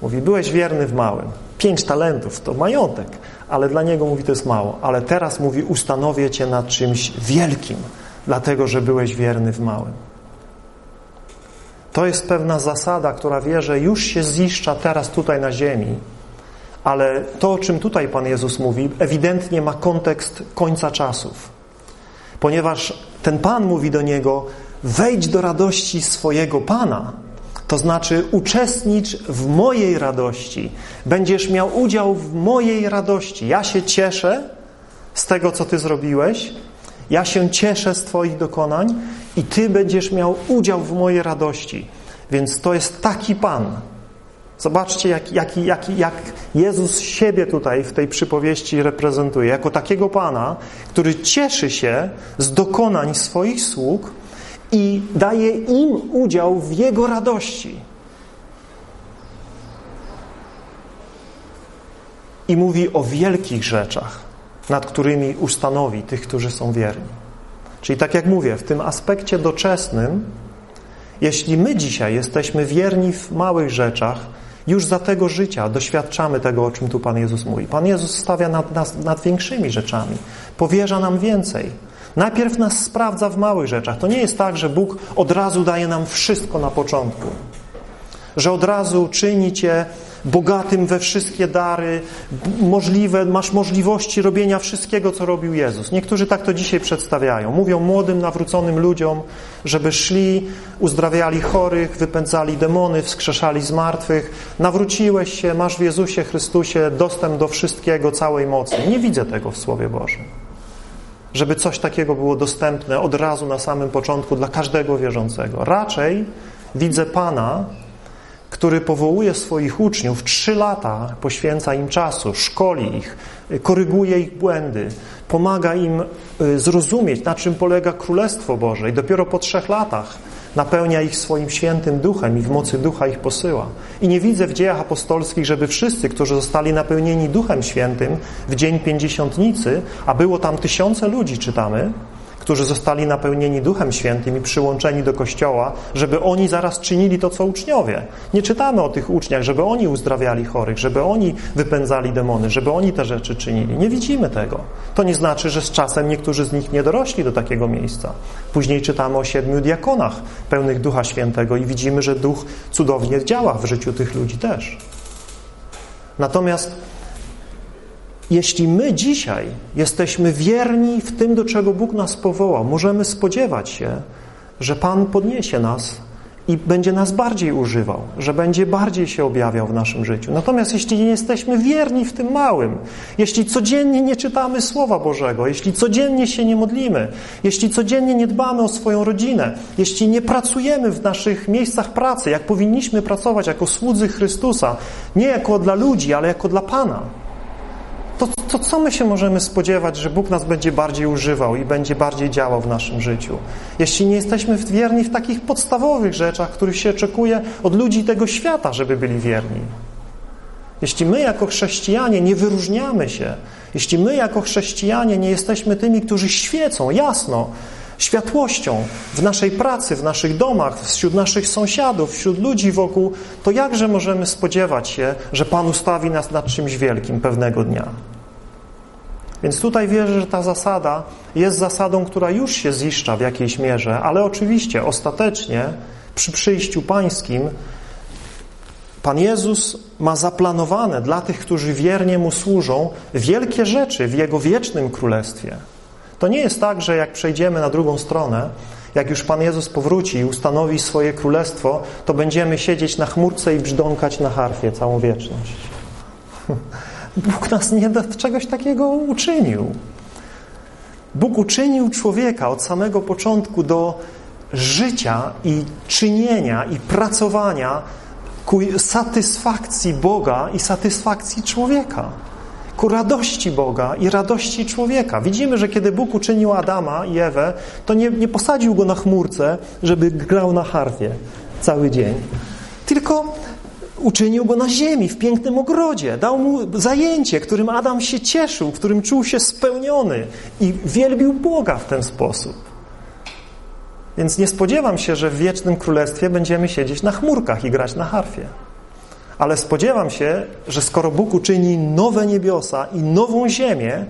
Mówi, 0.02 0.22
byłeś 0.22 0.52
wierny 0.52 0.88
w 0.88 0.94
małym. 0.94 1.26
Pięć 1.58 1.84
talentów 1.84 2.42
to 2.42 2.54
majątek, 2.54 3.08
ale 3.50 3.70
dla 3.70 3.84
niego 3.84 4.06
mówi, 4.06 4.24
to 4.24 4.32
jest 4.32 4.46
mało. 4.46 4.80
Ale 4.82 5.02
teraz 5.02 5.40
mówi, 5.40 5.64
ustanowię 5.64 6.30
cię 6.30 6.48
nad 6.48 6.68
czymś 6.68 7.12
wielkim, 7.12 7.78
dlatego, 8.28 8.68
że 8.68 8.82
byłeś 8.82 9.16
wierny 9.16 9.52
w 9.52 9.60
małym. 9.60 9.94
To 11.94 12.06
jest 12.06 12.28
pewna 12.28 12.60
zasada, 12.60 13.14
która 13.14 13.42
wie, 13.42 13.62
że 13.62 13.80
już 13.80 14.04
się 14.04 14.24
ziszcza 14.24 14.76
teraz 14.76 15.10
tutaj 15.10 15.42
na 15.42 15.52
ziemi, 15.52 16.00
ale 16.84 17.22
to, 17.40 17.54
o 17.54 17.58
czym 17.58 17.80
tutaj 17.80 18.08
Pan 18.08 18.26
Jezus 18.26 18.60
mówi, 18.60 18.90
ewidentnie 19.00 19.62
ma 19.62 19.74
kontekst 19.74 20.44
końca 20.56 20.92
czasów. 20.92 21.50
Ponieważ 22.40 22.94
ten 23.24 23.40
Pan 23.40 23.66
mówi 23.66 23.92
do 23.92 24.02
niego, 24.02 24.46
wejdź 24.86 25.28
do 25.28 25.42
radości 25.42 26.02
swojego 26.02 26.62
Pana, 26.62 27.14
to 27.68 27.78
znaczy 27.78 28.26
uczestnicz 28.32 29.18
w 29.18 29.48
mojej 29.48 30.00
radości. 30.00 30.72
Będziesz 31.06 31.50
miał 31.50 31.80
udział 31.80 32.16
w 32.16 32.34
mojej 32.34 32.90
radości. 32.90 33.48
Ja 33.48 33.64
się 33.64 33.84
cieszę 33.84 34.50
z 35.14 35.26
tego, 35.26 35.52
co 35.52 35.66
Ty 35.66 35.80
zrobiłeś. 35.80 36.54
Ja 37.10 37.26
się 37.26 37.50
cieszę 37.50 37.96
z 37.96 38.04
Twoich 38.04 38.38
dokonań 38.38 38.94
i 39.38 39.44
Ty 39.44 39.70
będziesz 39.70 40.12
miał 40.12 40.36
udział 40.48 40.82
w 40.82 40.94
mojej 40.94 41.24
radości. 41.24 41.88
Więc 42.32 42.62
to 42.62 42.74
jest 42.74 43.02
taki 43.02 43.36
Pan. 43.36 43.66
Zobaczcie, 44.60 45.10
jak, 45.10 45.32
jak, 45.32 45.58
jak, 45.58 45.90
jak 45.98 46.14
Jezus 46.56 47.00
siebie 47.00 47.48
tutaj 47.48 47.84
w 47.84 47.94
tej 47.94 48.08
przypowieści 48.08 48.84
reprezentuje. 48.84 49.50
Jako 49.50 49.72
takiego 49.72 50.10
Pana, 50.10 50.56
który 50.90 51.16
cieszy 51.16 51.70
się 51.70 52.10
z 52.38 52.54
dokonań 52.54 53.16
swoich 53.16 53.62
sług, 53.62 54.12
i 54.72 55.02
daje 55.16 55.52
im 55.52 56.12
udział 56.12 56.60
w 56.60 56.72
Jego 56.72 57.08
radości. 57.08 57.80
I 62.48 62.58
mówi 62.58 62.94
o 62.94 63.04
wielkich 63.04 63.64
rzeczach, 63.64 64.20
nad 64.70 64.86
którymi 64.86 65.36
ustanowi 65.40 66.02
tych, 66.02 66.22
którzy 66.22 66.52
są 66.52 66.72
wierni. 66.72 67.08
Czyli 67.82 68.00
tak 68.00 68.14
jak 68.14 68.26
mówię, 68.26 68.58
w 68.58 68.64
tym 68.64 68.82
aspekcie 68.82 69.40
doczesnym, 69.40 70.26
jeśli 71.22 71.58
my 71.58 71.76
dzisiaj 71.76 72.16
jesteśmy 72.16 72.66
wierni 72.66 73.14
w 73.14 73.32
małych 73.32 73.70
rzeczach, 73.70 74.20
już 74.68 74.86
za 74.86 75.00
tego 75.00 75.30
życia 75.30 75.70
doświadczamy 75.70 76.40
tego, 76.40 76.66
o 76.66 76.72
czym 76.72 76.90
tu 76.90 77.00
Pan 77.00 77.18
Jezus 77.18 77.46
mówi. 77.46 77.68
Pan 77.68 77.86
Jezus 77.86 78.18
stawia 78.18 78.50
nad, 78.50 78.76
nas, 78.76 78.98
nad 79.04 79.22
większymi 79.22 79.72
rzeczami, 79.72 80.18
powierza 80.58 81.00
nam 81.00 81.20
więcej. 81.20 81.72
Najpierw 82.16 82.58
nas 82.58 82.80
sprawdza 82.80 83.30
w 83.30 83.38
małych 83.38 83.68
rzeczach. 83.68 83.98
To 83.98 84.08
nie 84.08 84.18
jest 84.18 84.38
tak, 84.38 84.58
że 84.58 84.70
Bóg 84.70 84.98
od 85.16 85.32
razu 85.32 85.64
daje 85.64 85.88
nam 85.88 86.06
wszystko 86.06 86.60
na 86.60 86.72
początku. 86.72 87.28
Że 88.38 88.52
od 88.52 88.64
razu 88.64 89.08
czyni 89.12 89.54
cię 89.54 89.86
bogatym 90.26 90.86
we 90.86 91.00
wszystkie 91.00 91.48
dary, 91.48 92.02
możliwe, 92.62 93.26
masz 93.26 93.52
możliwości 93.52 94.22
robienia 94.22 94.60
wszystkiego, 94.60 95.12
co 95.12 95.26
robił 95.26 95.54
Jezus. 95.54 95.92
Niektórzy 95.92 96.28
tak 96.28 96.42
to 96.42 96.54
dzisiaj 96.54 96.80
przedstawiają. 96.80 97.52
Mówią 97.52 97.80
młodym, 97.80 98.20
nawróconym 98.20 98.80
ludziom, 98.80 99.22
żeby 99.66 99.92
szli, 99.92 100.48
uzdrawiali 100.80 101.42
chorych, 101.42 101.98
wypędzali 101.98 102.58
demony, 102.58 103.02
wskrzeszali 103.02 103.62
zmartwych. 103.62 104.56
Nawróciłeś 104.60 105.42
się, 105.42 105.54
masz 105.54 105.78
w 105.78 105.82
Jezusie 105.82 106.24
Chrystusie 106.24 106.92
dostęp 106.92 107.38
do 107.38 107.48
wszystkiego, 107.48 108.12
całej 108.12 108.48
mocy. 108.48 108.76
Nie 108.88 109.00
widzę 109.00 109.26
tego 109.26 109.52
w 109.52 109.58
Słowie 109.58 109.90
Bożym 109.90 110.45
żeby 111.36 111.56
coś 111.56 111.80
takiego 111.80 112.16
było 112.16 112.36
dostępne 112.36 113.00
od 113.00 113.16
razu 113.16 113.46
na 113.46 113.60
samym 113.60 113.90
początku 113.90 114.36
dla 114.36 114.48
każdego 114.48 114.98
wierzącego. 114.98 115.66
Raczej 115.66 116.26
widzę 116.76 117.06
Pana, 117.06 117.66
który 118.50 118.82
powołuje 118.82 119.34
swoich 119.34 119.80
uczniów, 119.80 120.24
trzy 120.24 120.56
lata 120.56 121.16
poświęca 121.22 121.74
im 121.74 121.88
czasu, 121.88 122.34
szkoli 122.34 122.98
ich, 122.98 123.18
koryguje 123.64 124.20
ich 124.20 124.38
błędy, 124.38 124.88
pomaga 125.28 125.76
im 125.76 126.04
y, 126.42 126.60
zrozumieć, 126.60 127.24
na 127.24 127.36
czym 127.36 127.56
polega 127.56 127.94
Królestwo 127.94 128.58
Boże 128.58 128.90
i 128.90 128.94
dopiero 128.94 129.26
po 129.26 129.40
trzech 129.40 129.70
latach 129.70 130.18
napełnia 130.56 131.02
ich 131.02 131.16
swoim 131.16 131.50
świętym 131.50 132.00
duchem 132.00 132.38
i 132.38 132.42
w 132.42 132.50
mocy 132.50 132.78
ducha 132.78 133.08
ich 133.08 133.20
posyła. 133.20 133.68
I 134.02 134.08
nie 134.08 134.20
widzę 134.20 134.48
w 134.48 134.54
dziejach 134.54 134.80
apostolskich, 134.80 135.46
żeby 135.46 135.68
wszyscy, 135.68 136.10
którzy 136.10 136.36
zostali 136.36 136.74
napełnieni 136.74 137.30
duchem 137.30 137.64
świętym 137.64 138.18
w 138.50 138.56
dzień 138.56 138.80
pięćdziesiątnicy, 138.80 139.82
a 140.06 140.14
było 140.14 140.40
tam 140.40 140.58
tysiące 140.58 141.08
ludzi, 141.08 141.38
czytamy, 141.38 141.92
którzy 142.46 142.66
zostali 142.66 143.08
napełnieni 143.08 143.62
Duchem 143.62 143.92
Świętym 143.92 144.38
i 144.38 144.42
przyłączeni 144.42 145.04
do 145.04 145.14
Kościoła, 145.14 145.72
żeby 145.96 146.20
oni 146.22 146.48
zaraz 146.48 146.80
czynili 146.80 147.20
to, 147.20 147.30
co 147.30 147.46
uczniowie. 147.46 148.02
Nie 148.34 148.42
czytamy 148.42 148.82
o 148.82 148.90
tych 148.90 149.10
uczniach, 149.10 149.44
żeby 149.44 149.64
oni 149.64 149.88
uzdrawiali 149.88 150.46
chorych, 150.46 150.78
żeby 150.78 151.04
oni 151.04 151.36
wypędzali 151.56 152.12
demony, 152.12 152.50
żeby 152.50 152.72
oni 152.72 152.94
te 152.94 153.06
rzeczy 153.06 153.36
czynili. 153.36 153.78
Nie 153.78 153.90
widzimy 153.90 154.30
tego. 154.30 154.60
To 154.96 155.04
nie 155.04 155.16
znaczy, 155.16 155.50
że 155.50 155.62
z 155.62 155.72
czasem 155.72 156.10
niektórzy 156.10 156.46
z 156.46 156.54
nich 156.54 156.72
nie 156.72 156.84
dorośli 156.84 157.24
do 157.24 157.32
takiego 157.32 157.68
miejsca. 157.68 158.14
Później 158.54 158.82
czytamy 158.82 159.18
o 159.18 159.24
siedmiu 159.24 159.62
diakonach 159.62 160.22
pełnych 160.50 160.82
Ducha 160.82 161.04
Świętego 161.04 161.58
i 161.58 161.66
widzimy, 161.66 162.02
że 162.02 162.16
Duch 162.16 162.46
cudownie 162.72 163.26
działa 163.26 163.54
w 163.54 163.66
życiu 163.66 163.94
tych 163.94 164.16
ludzi 164.16 164.38
też. 164.38 164.78
Natomiast 166.20 166.72
jeśli 168.32 168.68
my 168.68 168.94
dzisiaj 168.94 169.46
jesteśmy 169.76 170.34
wierni 170.34 171.02
w 171.02 171.18
tym, 171.18 171.36
do 171.36 171.46
czego 171.46 171.74
Bóg 171.74 171.94
nas 171.94 172.16
powołał, 172.16 172.64
możemy 172.64 173.06
spodziewać 173.06 173.70
się, 173.70 174.02
że 174.60 174.76
Pan 174.76 175.06
podniesie 175.06 175.60
nas 175.60 176.06
i 176.48 176.58
będzie 176.58 176.94
nas 176.94 177.12
bardziej 177.12 177.52
używał, 177.52 178.00
że 178.18 178.34
będzie 178.34 178.66
bardziej 178.66 179.08
się 179.08 179.26
objawiał 179.26 179.68
w 179.68 179.74
naszym 179.74 180.06
życiu. 180.06 180.32
Natomiast 180.32 180.74
jeśli 180.74 180.98
nie 180.98 181.06
jesteśmy 181.06 181.58
wierni 181.58 182.06
w 182.06 182.14
tym 182.14 182.32
małym, 182.32 182.78
jeśli 183.18 183.46
codziennie 183.46 184.02
nie 184.02 184.16
czytamy 184.16 184.62
Słowa 184.62 185.00
Bożego, 185.00 185.48
jeśli 185.48 185.74
codziennie 185.74 186.28
się 186.28 186.46
nie 186.46 186.56
modlimy, 186.56 187.08
jeśli 187.44 187.70
codziennie 187.70 188.16
nie 188.16 188.28
dbamy 188.28 188.62
o 188.62 188.68
swoją 188.68 189.04
rodzinę, 189.04 189.58
jeśli 189.78 190.08
nie 190.08 190.22
pracujemy 190.22 190.92
w 190.92 191.04
naszych 191.04 191.48
miejscach 191.48 191.94
pracy, 191.94 192.30
jak 192.30 192.42
powinniśmy 192.42 193.02
pracować 193.02 193.48
jako 193.48 193.68
słudzy 193.68 194.08
Chrystusa, 194.08 194.76
nie 195.16 195.26
jako 195.26 195.60
dla 195.60 195.76
ludzi, 195.76 196.14
ale 196.14 196.28
jako 196.28 196.50
dla 196.50 196.62
Pana, 196.62 197.00
to, 198.18 198.28
to 198.48 198.60
co 198.60 198.80
my 198.80 198.92
się 198.92 199.06
możemy 199.06 199.40
spodziewać, 199.40 199.98
że 199.98 200.10
Bóg 200.10 200.30
nas 200.30 200.46
będzie 200.46 200.72
bardziej 200.72 201.06
używał 201.06 201.56
i 201.56 201.66
będzie 201.66 201.96
bardziej 201.96 202.30
działał 202.30 202.62
w 202.62 202.68
naszym 202.68 203.02
życiu? 203.02 203.38
Jeśli 203.80 204.06
nie 204.06 204.16
jesteśmy 204.16 204.58
wierni 204.58 205.04
w 205.04 205.12
takich 205.12 205.42
podstawowych 205.42 206.14
rzeczach, 206.14 206.52
których 206.52 206.78
się 206.78 206.90
oczekuje 206.90 207.42
od 207.64 207.76
ludzi 207.76 208.04
tego 208.04 208.28
świata, 208.28 208.74
żeby 208.74 208.98
byli 208.98 209.20
wierni. 209.20 209.60
Jeśli 210.82 211.06
my 211.06 211.20
jako 211.20 211.46
chrześcijanie 211.46 212.22
nie 212.22 212.36
wyróżniamy 212.36 213.10
się, 213.10 213.34
jeśli 213.74 213.98
my 213.98 214.16
jako 214.16 214.42
chrześcijanie 214.42 215.18
nie 215.18 215.30
jesteśmy 215.30 215.76
tymi, 215.76 216.02
którzy 216.02 216.30
świecą 216.30 216.90
jasno, 216.90 217.50
światłością 217.98 218.84
w 219.14 219.24
naszej 219.24 219.52
pracy, 219.52 219.96
w 219.96 220.04
naszych 220.04 220.38
domach, 220.38 220.80
wśród 220.80 221.14
naszych 221.14 221.48
sąsiadów, 221.48 222.12
wśród 222.12 222.40
ludzi 222.40 222.72
wokół, 222.72 223.14
to 223.44 223.52
jakże 223.52 223.88
możemy 223.88 224.26
spodziewać 224.26 224.90
się, 224.90 225.16
że 225.34 225.46
Pan 225.46 225.68
ustawi 225.68 226.10
nas 226.10 226.32
nad 226.32 226.46
czymś 226.46 226.78
wielkim 226.78 227.22
pewnego 227.22 227.64
dnia? 227.64 227.86
Więc 229.44 229.60
tutaj 229.60 229.88
wierzę, 229.88 230.22
że 230.22 230.28
ta 230.28 230.42
zasada 230.42 231.04
jest 231.36 231.58
zasadą, 231.58 232.06
która 232.06 232.32
już 232.32 232.52
się 232.52 232.74
ziszcza 232.74 233.18
w 233.18 233.22
jakiejś 233.22 233.60
mierze, 233.60 234.00
ale 234.00 234.24
oczywiście 234.24 234.86
ostatecznie 234.86 235.66
przy 236.16 236.32
przyjściu 236.32 236.82
pańskim 236.82 237.50
Pan 239.06 239.20
Jezus 239.20 239.78
ma 240.00 240.16
zaplanowane 240.16 241.02
dla 241.02 241.22
tych, 241.22 241.40
którzy 241.40 241.74
wiernie 241.74 242.18
Mu 242.18 242.32
służą, 242.32 242.90
wielkie 243.14 243.66
rzeczy 243.66 244.08
w 244.08 244.14
Jego 244.14 244.40
wiecznym 244.40 244.90
królestwie. 244.90 245.58
To 246.20 246.28
nie 246.28 246.40
jest 246.40 246.62
tak, 246.62 246.82
że 246.82 246.96
jak 246.96 247.14
przejdziemy 247.14 247.62
na 247.62 247.70
drugą 247.70 247.98
stronę, 247.98 248.50
jak 248.96 249.10
już 249.10 249.24
Pan 249.24 249.42
Jezus 249.42 249.70
powróci 249.70 250.18
i 250.18 250.26
ustanowi 250.26 250.80
swoje 250.80 251.14
królestwo, 251.14 251.84
to 252.06 252.14
będziemy 252.14 252.58
siedzieć 252.58 252.98
na 252.98 253.06
chmurce 253.06 253.56
i 253.56 253.60
brzdąkać 253.60 254.20
na 254.20 254.30
harfie 254.30 254.72
całą 254.72 255.00
wieczność. 255.00 255.56
Bóg 257.18 257.52
nas 257.52 257.72
nie 257.72 257.90
do 257.90 258.04
czegoś 258.18 258.46
takiego 258.46 258.88
uczynił. 258.88 259.72
Bóg 261.16 261.38
uczynił 261.38 261.90
człowieka 261.90 262.50
od 262.50 262.62
samego 262.62 263.02
początku 263.02 263.64
do 263.64 264.00
życia 264.54 265.32
i 265.44 265.66
czynienia 265.88 266.64
i 266.64 266.80
pracowania 266.80 267.82
ku 268.46 268.60
satysfakcji 268.78 269.94
Boga 269.94 270.50
i 270.54 270.60
satysfakcji 270.60 271.44
człowieka 271.44 272.10
ku 272.78 272.88
radości 272.88 273.52
Boga 273.52 273.96
i 273.96 274.10
radości 274.10 274.66
człowieka. 274.66 275.22
Widzimy, 275.22 275.58
że 275.58 275.68
kiedy 275.68 275.92
Bóg 275.92 276.16
uczynił 276.16 276.54
Adama 276.54 277.06
i 277.06 277.20
Ewę, 277.20 277.54
to 277.86 277.94
nie, 277.94 278.10
nie 278.10 278.28
posadził 278.28 278.76
go 278.76 278.86
na 278.86 278.96
chmurce, 278.96 279.58
żeby 279.84 280.12
grał 280.12 280.54
na 280.54 280.64
harfie 280.64 281.10
cały 281.62 281.92
dzień. 281.92 282.14
Tylko 282.86 283.34
uczynił 284.00 284.46
go 284.46 284.56
na 284.56 284.70
ziemi, 284.70 285.10
w 285.10 285.18
pięknym 285.18 285.58
ogrodzie. 285.58 286.18
Dał 286.18 286.38
mu 286.38 286.80
zajęcie, 286.80 287.40
którym 287.40 287.70
Adam 287.70 288.02
się 288.02 288.20
cieszył, 288.20 288.72
którym 288.72 289.02
czuł 289.02 289.24
się 289.24 289.40
spełniony 289.40 290.28
i 290.62 290.74
wielbił 290.86 291.34
Boga 291.34 291.76
w 291.78 291.86
ten 291.86 292.04
sposób. 292.04 292.56
Więc 294.18 294.38
nie 294.38 294.48
spodziewam 294.48 294.98
się, 294.98 295.16
że 295.16 295.30
w 295.30 295.38
wiecznym 295.38 295.76
królestwie 295.76 296.30
będziemy 296.30 296.68
siedzieć 296.68 297.04
na 297.04 297.12
chmurkach 297.12 297.66
i 297.66 297.72
grać 297.72 297.96
na 297.96 298.06
harfie. 298.06 298.46
Ale 299.40 299.58
spodziewam 299.58 300.10
się, 300.10 300.44
że 300.68 300.82
skoro 300.82 301.12
Bóg 301.12 301.34
uczyni 301.34 301.78
nowe 301.78 302.26
niebiosa 302.26 302.88
i 302.94 303.00
nową 303.00 303.50
ziemię, 303.50 304.06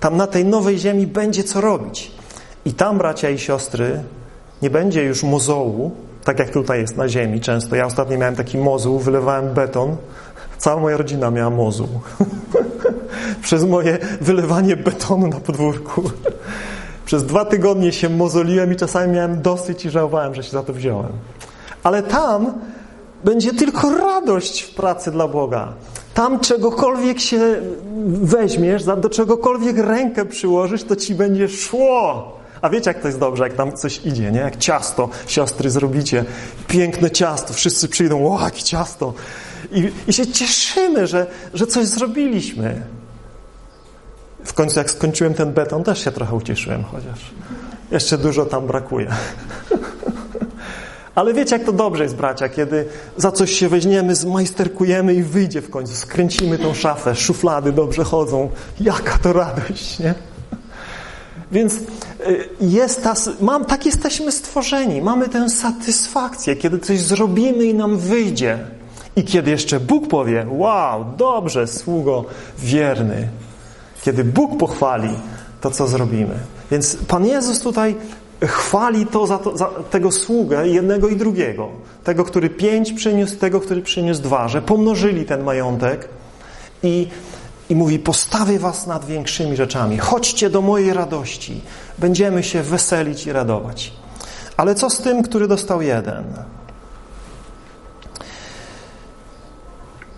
tam 0.00 0.16
na 0.16 0.26
tej 0.26 0.44
nowej 0.44 0.78
ziemi 0.78 1.06
będzie 1.06 1.44
co 1.44 1.60
robić. 1.60 2.10
I 2.64 2.72
tam, 2.72 2.98
bracia 2.98 3.30
i 3.30 3.38
siostry, 3.38 4.02
nie 4.62 4.70
będzie 4.70 5.04
już 5.04 5.22
mozołu, 5.22 5.90
tak 6.24 6.38
jak 6.38 6.50
tutaj 6.50 6.80
jest 6.80 6.96
na 6.96 7.08
ziemi 7.08 7.40
często. 7.40 7.76
Ja 7.76 7.86
ostatnio 7.86 8.18
miałem 8.18 8.36
taki 8.36 8.58
mozuł, 8.58 8.98
wylewałem 8.98 9.54
beton 9.54 9.96
Cała 10.62 10.80
moja 10.80 10.96
rodzina 10.96 11.30
miała 11.30 11.50
mozu. 11.50 11.88
Przez 13.42 13.64
moje 13.64 13.98
wylewanie 14.20 14.76
betonu 14.76 15.28
na 15.28 15.40
podwórku. 15.40 16.02
Przez 17.06 17.24
dwa 17.24 17.44
tygodnie 17.44 17.92
się 17.92 18.08
mozoliłem 18.08 18.72
i 18.72 18.76
czasami 18.76 19.12
miałem 19.12 19.42
dosyć 19.42 19.84
i 19.84 19.90
żałowałem, 19.90 20.34
że 20.34 20.42
się 20.42 20.50
za 20.50 20.62
to 20.62 20.72
wziąłem. 20.72 21.12
Ale 21.82 22.02
tam 22.02 22.52
będzie 23.24 23.54
tylko 23.54 23.90
radość 23.90 24.62
w 24.62 24.74
pracy 24.74 25.10
dla 25.10 25.28
Boga. 25.28 25.72
Tam 26.14 26.40
czegokolwiek 26.40 27.20
się 27.20 27.56
weźmiesz, 28.06 28.84
do 28.84 29.10
czegokolwiek 29.10 29.78
rękę 29.78 30.24
przyłożysz, 30.24 30.84
to 30.84 30.96
ci 30.96 31.14
będzie 31.14 31.48
szło. 31.48 32.32
A 32.62 32.70
wiecie, 32.70 32.90
jak 32.90 33.00
to 33.00 33.08
jest 33.08 33.18
dobrze, 33.18 33.44
jak 33.44 33.52
tam 33.52 33.76
coś 33.76 34.00
idzie, 34.06 34.32
nie? 34.32 34.40
Jak 34.40 34.56
ciasto, 34.56 35.08
siostry, 35.26 35.70
zrobicie. 35.70 36.24
Piękne 36.68 37.10
ciasto, 37.10 37.54
wszyscy 37.54 37.88
przyjdą, 37.88 38.36
o, 38.36 38.44
jakie 38.44 38.62
ciasto. 38.62 39.14
I, 39.72 39.92
I 40.06 40.12
się 40.12 40.26
cieszymy, 40.26 41.06
że, 41.06 41.26
że 41.54 41.66
coś 41.66 41.86
zrobiliśmy. 41.86 42.82
W 44.44 44.52
końcu 44.52 44.78
jak 44.78 44.90
skończyłem 44.90 45.34
ten 45.34 45.52
beton, 45.52 45.84
też 45.84 46.04
się 46.04 46.12
trochę 46.12 46.36
ucieszyłem, 46.36 46.84
chociaż 46.84 47.30
jeszcze 47.90 48.18
dużo 48.18 48.46
tam 48.46 48.66
brakuje. 48.66 49.06
Ale 51.14 51.34
wiecie, 51.34 51.56
jak 51.56 51.66
to 51.66 51.72
dobrze 51.72 52.02
jest, 52.02 52.16
bracia, 52.16 52.48
kiedy 52.48 52.84
za 53.16 53.32
coś 53.32 53.52
się 53.52 53.68
weźmiemy, 53.68 54.14
zmajsterkujemy 54.14 55.14
i 55.14 55.22
wyjdzie 55.22 55.62
w 55.62 55.70
końcu. 55.70 55.94
Skręcimy 55.94 56.58
tą 56.58 56.74
szafę, 56.74 57.14
szuflady 57.14 57.72
dobrze 57.72 58.04
chodzą. 58.04 58.50
Jaka 58.80 59.18
to 59.18 59.32
radość, 59.32 59.98
nie? 59.98 60.14
Więc 61.52 61.74
y, 61.74 62.48
jest 62.60 63.02
ta, 63.02 63.14
mam, 63.40 63.64
tak 63.64 63.86
jesteśmy 63.86 64.32
stworzeni. 64.32 65.02
Mamy 65.02 65.28
tę 65.28 65.50
satysfakcję, 65.50 66.56
kiedy 66.56 66.78
coś 66.78 67.00
zrobimy 67.00 67.64
i 67.64 67.74
nam 67.74 67.98
wyjdzie. 67.98 68.58
I 69.16 69.24
kiedy 69.24 69.50
jeszcze 69.50 69.80
Bóg 69.80 70.08
powie, 70.08 70.46
wow, 70.50 71.04
dobrze, 71.16 71.66
sługo 71.66 72.24
wierny. 72.58 73.28
Kiedy 74.02 74.24
Bóg 74.24 74.58
pochwali 74.58 75.08
to, 75.60 75.70
co 75.70 75.86
zrobimy. 75.86 76.34
Więc 76.70 76.96
Pan 76.96 77.26
Jezus 77.26 77.60
tutaj 77.60 77.96
chwali 78.46 79.06
to 79.06 79.26
za, 79.26 79.38
to 79.38 79.56
za, 79.56 79.66
tego 79.66 80.12
sługę 80.12 80.68
jednego 80.68 81.08
i 81.08 81.16
drugiego. 81.16 81.68
Tego, 82.04 82.24
który 82.24 82.50
pięć 82.50 82.92
przyniósł, 82.92 83.36
tego, 83.36 83.60
który 83.60 83.82
przyniósł 83.82 84.22
dwa, 84.22 84.48
że 84.48 84.62
pomnożyli 84.62 85.24
ten 85.24 85.42
majątek 85.42 86.08
i, 86.82 87.08
i 87.68 87.76
mówi, 87.76 87.98
postawię 87.98 88.58
was 88.58 88.86
nad 88.86 89.04
większymi 89.04 89.56
rzeczami. 89.56 89.98
Chodźcie 89.98 90.50
do 90.50 90.62
mojej 90.62 90.92
radości. 90.92 91.60
Będziemy 91.98 92.42
się 92.42 92.62
weselić 92.62 93.26
i 93.26 93.32
radować. 93.32 93.92
Ale 94.56 94.74
co 94.74 94.90
z 94.90 94.98
tym, 94.98 95.22
który 95.22 95.48
dostał 95.48 95.82
jeden? 95.82 96.24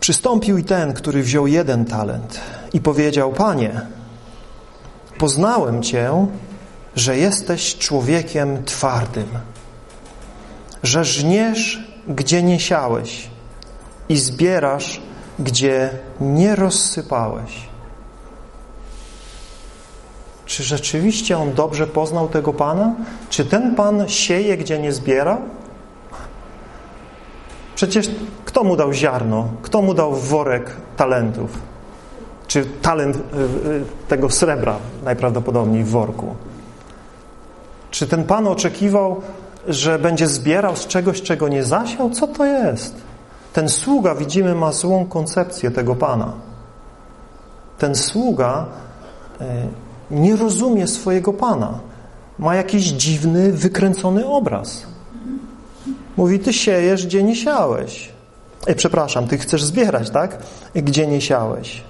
Przystąpił 0.00 0.58
i 0.58 0.64
ten, 0.64 0.92
który 0.92 1.22
wziął 1.22 1.46
jeden 1.46 1.84
talent 1.84 2.40
i 2.72 2.80
powiedział, 2.80 3.32
Panie, 3.32 3.80
poznałem 5.18 5.82
Cię, 5.82 6.26
że 6.96 7.16
jesteś 7.16 7.78
człowiekiem 7.78 8.64
twardym, 8.64 9.28
że 10.82 11.04
żniesz, 11.04 11.88
gdzie 12.08 12.42
nie 12.42 12.60
siałeś 12.60 13.30
i 14.08 14.16
zbierasz, 14.16 15.00
gdzie 15.38 15.90
nie 16.20 16.56
rozsypałeś. 16.56 17.68
Czy 20.46 20.62
rzeczywiście 20.62 21.38
on 21.38 21.54
dobrze 21.54 21.86
poznał 21.86 22.28
tego 22.28 22.52
Pana? 22.52 22.94
Czy 23.30 23.44
ten 23.44 23.74
Pan 23.74 24.08
sieje, 24.08 24.56
gdzie 24.56 24.78
nie 24.78 24.92
zbiera? 24.92 25.38
Przecież 27.74 28.10
kto 28.44 28.64
mu 28.64 28.76
dał 28.76 28.92
ziarno? 28.92 29.48
Kto 29.62 29.82
mu 29.82 29.94
dał 29.94 30.14
worek 30.14 30.70
talentów? 30.96 31.50
Czy 32.46 32.64
talent 32.82 33.16
y, 33.16 33.18
y, 33.68 33.84
tego 34.08 34.30
srebra 34.30 34.76
najprawdopodobniej 35.04 35.84
w 35.84 35.88
worku? 35.88 36.36
Czy 37.94 38.06
ten 38.06 38.24
Pan 38.24 38.46
oczekiwał, 38.46 39.20
że 39.68 39.98
będzie 39.98 40.26
zbierał 40.26 40.76
z 40.76 40.86
czegoś, 40.86 41.22
czego 41.22 41.48
nie 41.48 41.64
zasiał? 41.64 42.10
Co 42.10 42.26
to 42.26 42.44
jest? 42.44 42.94
Ten 43.52 43.68
sługa, 43.68 44.14
widzimy, 44.14 44.54
ma 44.54 44.72
złą 44.72 45.06
koncepcję 45.06 45.70
tego 45.70 45.94
Pana. 45.94 46.32
Ten 47.78 47.94
sługa 47.94 48.66
y, 49.40 49.44
nie 50.10 50.36
rozumie 50.36 50.86
swojego 50.86 51.32
Pana. 51.32 51.78
Ma 52.38 52.54
jakiś 52.54 52.84
dziwny, 52.84 53.52
wykręcony 53.52 54.26
obraz. 54.26 54.86
Mówi, 56.16 56.38
ty 56.38 56.52
siejesz, 56.52 57.06
gdzie 57.06 57.22
nie 57.22 57.36
siałeś. 57.36 58.12
Ej, 58.66 58.74
przepraszam, 58.74 59.28
ty 59.28 59.38
chcesz 59.38 59.64
zbierać, 59.64 60.10
tak? 60.10 60.38
Gdzie 60.74 61.06
nie 61.06 61.20
siałeś. 61.20 61.82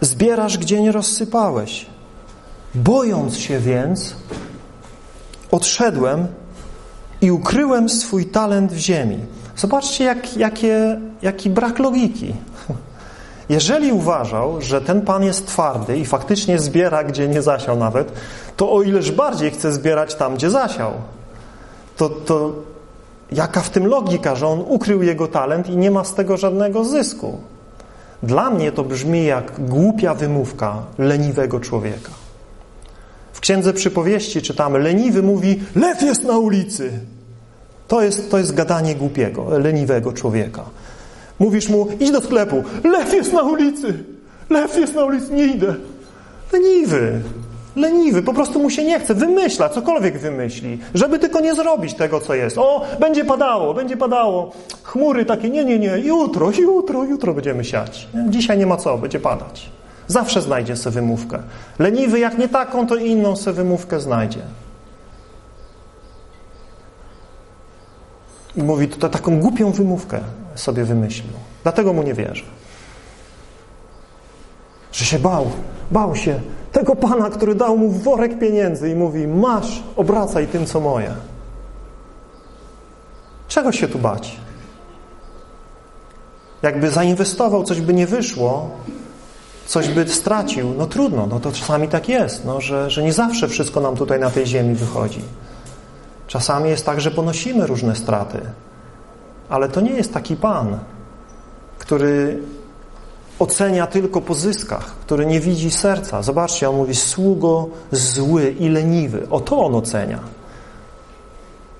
Zbierasz, 0.00 0.58
gdzie 0.58 0.82
nie 0.82 0.92
rozsypałeś. 0.92 1.97
Bojąc 2.74 3.38
się 3.38 3.58
więc, 3.58 4.16
odszedłem 5.50 6.26
i 7.20 7.30
ukryłem 7.30 7.88
swój 7.88 8.26
talent 8.26 8.72
w 8.72 8.78
ziemi. 8.78 9.18
Zobaczcie, 9.56 10.04
jak, 10.04 10.36
jakie, 10.36 11.00
jaki 11.22 11.50
brak 11.50 11.78
logiki. 11.78 12.34
Jeżeli 13.48 13.92
uważał, 13.92 14.62
że 14.62 14.80
ten 14.80 15.02
Pan 15.02 15.24
jest 15.24 15.46
twardy 15.46 15.98
i 15.98 16.04
faktycznie 16.04 16.58
zbiera, 16.58 17.04
gdzie 17.04 17.28
nie 17.28 17.42
zasiał 17.42 17.76
nawet, 17.76 18.12
to 18.56 18.72
o 18.72 18.82
ileż 18.82 19.12
bardziej 19.12 19.50
chce 19.50 19.72
zbierać 19.72 20.14
tam, 20.14 20.34
gdzie 20.34 20.50
zasiał 20.50 20.92
to, 21.98 22.08
to 22.08 22.52
jaka 23.32 23.60
w 23.60 23.70
tym 23.70 23.86
logika, 23.86 24.34
że 24.34 24.46
on 24.46 24.64
ukrył 24.68 25.02
jego 25.02 25.26
talent 25.28 25.68
i 25.68 25.76
nie 25.76 25.90
ma 25.90 26.04
z 26.04 26.14
tego 26.14 26.36
żadnego 26.36 26.84
zysku? 26.84 27.38
Dla 28.22 28.50
mnie 28.50 28.72
to 28.72 28.84
brzmi 28.84 29.24
jak 29.24 29.68
głupia 29.68 30.14
wymówka 30.14 30.82
leniwego 30.98 31.60
człowieka. 31.60 32.10
W 33.38 33.40
Księdze 33.40 33.72
Przypowieści 33.72 34.42
czytamy, 34.42 34.78
leniwy 34.78 35.22
mówi, 35.22 35.60
lew 35.76 36.02
jest 36.02 36.24
na 36.24 36.38
ulicy. 36.38 36.90
To 37.88 38.02
jest, 38.02 38.30
to 38.30 38.38
jest 38.38 38.54
gadanie 38.54 38.94
głupiego, 38.94 39.58
leniwego 39.58 40.12
człowieka. 40.12 40.62
Mówisz 41.38 41.68
mu, 41.68 41.88
idź 42.00 42.10
do 42.10 42.20
sklepu, 42.20 42.64
lew 42.84 43.12
jest 43.12 43.32
na 43.32 43.42
ulicy. 43.42 44.04
Lew 44.50 44.76
jest 44.76 44.94
na 44.94 45.04
ulicy, 45.04 45.32
nie 45.32 45.44
idę. 45.44 45.74
Leniwy. 46.52 47.20
Leniwy, 47.76 48.22
po 48.22 48.34
prostu 48.34 48.58
mu 48.58 48.70
się 48.70 48.84
nie 48.84 49.00
chce, 49.00 49.14
wymyśla, 49.14 49.68
cokolwiek 49.68 50.18
wymyśli, 50.18 50.78
żeby 50.94 51.18
tylko 51.18 51.40
nie 51.40 51.54
zrobić 51.54 51.94
tego, 51.94 52.20
co 52.20 52.34
jest. 52.34 52.58
O, 52.58 52.86
będzie 53.00 53.24
padało, 53.24 53.74
będzie 53.74 53.96
padało. 53.96 54.52
Chmury 54.82 55.24
takie, 55.24 55.50
nie, 55.50 55.64
nie, 55.64 55.78
nie, 55.78 55.98
jutro, 55.98 56.50
jutro, 56.58 57.04
jutro 57.04 57.34
będziemy 57.34 57.64
siać. 57.64 58.08
Dzisiaj 58.28 58.58
nie 58.58 58.66
ma 58.66 58.76
co, 58.76 58.98
będzie 58.98 59.20
padać. 59.20 59.77
Zawsze 60.08 60.42
znajdzie 60.42 60.76
sobie 60.76 60.94
wymówkę. 60.94 61.38
Leniwy, 61.78 62.18
jak 62.18 62.38
nie 62.38 62.48
taką, 62.48 62.86
to 62.86 62.96
inną 62.96 63.36
sobie 63.36 63.56
wymówkę 63.56 64.00
znajdzie. 64.00 64.42
I 68.56 68.62
mówi, 68.62 68.88
to 68.88 69.08
taką 69.08 69.40
głupią 69.40 69.72
wymówkę 69.72 70.20
sobie 70.54 70.84
wymyślił. 70.84 71.32
Dlatego 71.62 71.92
mu 71.92 72.02
nie 72.02 72.14
wierzę. 72.14 72.44
Że 74.92 75.04
się 75.04 75.18
bał, 75.18 75.50
bał 75.90 76.16
się, 76.16 76.40
tego 76.72 76.96
Pana, 76.96 77.30
który 77.30 77.54
dał 77.54 77.78
mu 77.78 77.90
worek 77.90 78.38
pieniędzy 78.38 78.90
i 78.90 78.94
mówi, 78.94 79.26
masz, 79.26 79.82
obracaj 79.96 80.46
tym, 80.46 80.66
co 80.66 80.80
moje. 80.80 81.14
Czego 83.48 83.72
się 83.72 83.88
tu 83.88 83.98
bać? 83.98 84.36
Jakby 86.62 86.90
zainwestował, 86.90 87.64
coś 87.64 87.80
by 87.80 87.94
nie 87.94 88.06
wyszło, 88.06 88.70
coś 89.68 89.88
by 89.88 90.08
stracił, 90.08 90.74
no 90.78 90.86
trudno, 90.86 91.26
no 91.26 91.40
to 91.40 91.52
czasami 91.52 91.88
tak 91.88 92.08
jest, 92.08 92.44
no, 92.44 92.60
że, 92.60 92.90
że 92.90 93.02
nie 93.02 93.12
zawsze 93.12 93.48
wszystko 93.48 93.80
nam 93.80 93.96
tutaj 93.96 94.20
na 94.20 94.30
tej 94.30 94.46
ziemi 94.46 94.74
wychodzi. 94.74 95.20
Czasami 96.26 96.70
jest 96.70 96.86
tak, 96.86 97.00
że 97.00 97.10
ponosimy 97.10 97.66
różne 97.66 97.96
straty, 97.96 98.40
ale 99.48 99.68
to 99.68 99.80
nie 99.80 99.90
jest 99.90 100.14
taki 100.14 100.36
Pan, 100.36 100.78
który 101.78 102.42
ocenia 103.38 103.86
tylko 103.86 104.20
po 104.20 104.34
zyskach, 104.34 104.86
który 104.86 105.26
nie 105.26 105.40
widzi 105.40 105.70
serca. 105.70 106.22
Zobaczcie, 106.22 106.70
on 106.70 106.76
mówi 106.76 106.94
sługo 106.94 107.68
zły 107.92 108.50
i 108.50 108.68
leniwy. 108.68 109.26
O 109.30 109.40
to 109.40 109.66
on 109.66 109.74
ocenia. 109.74 110.20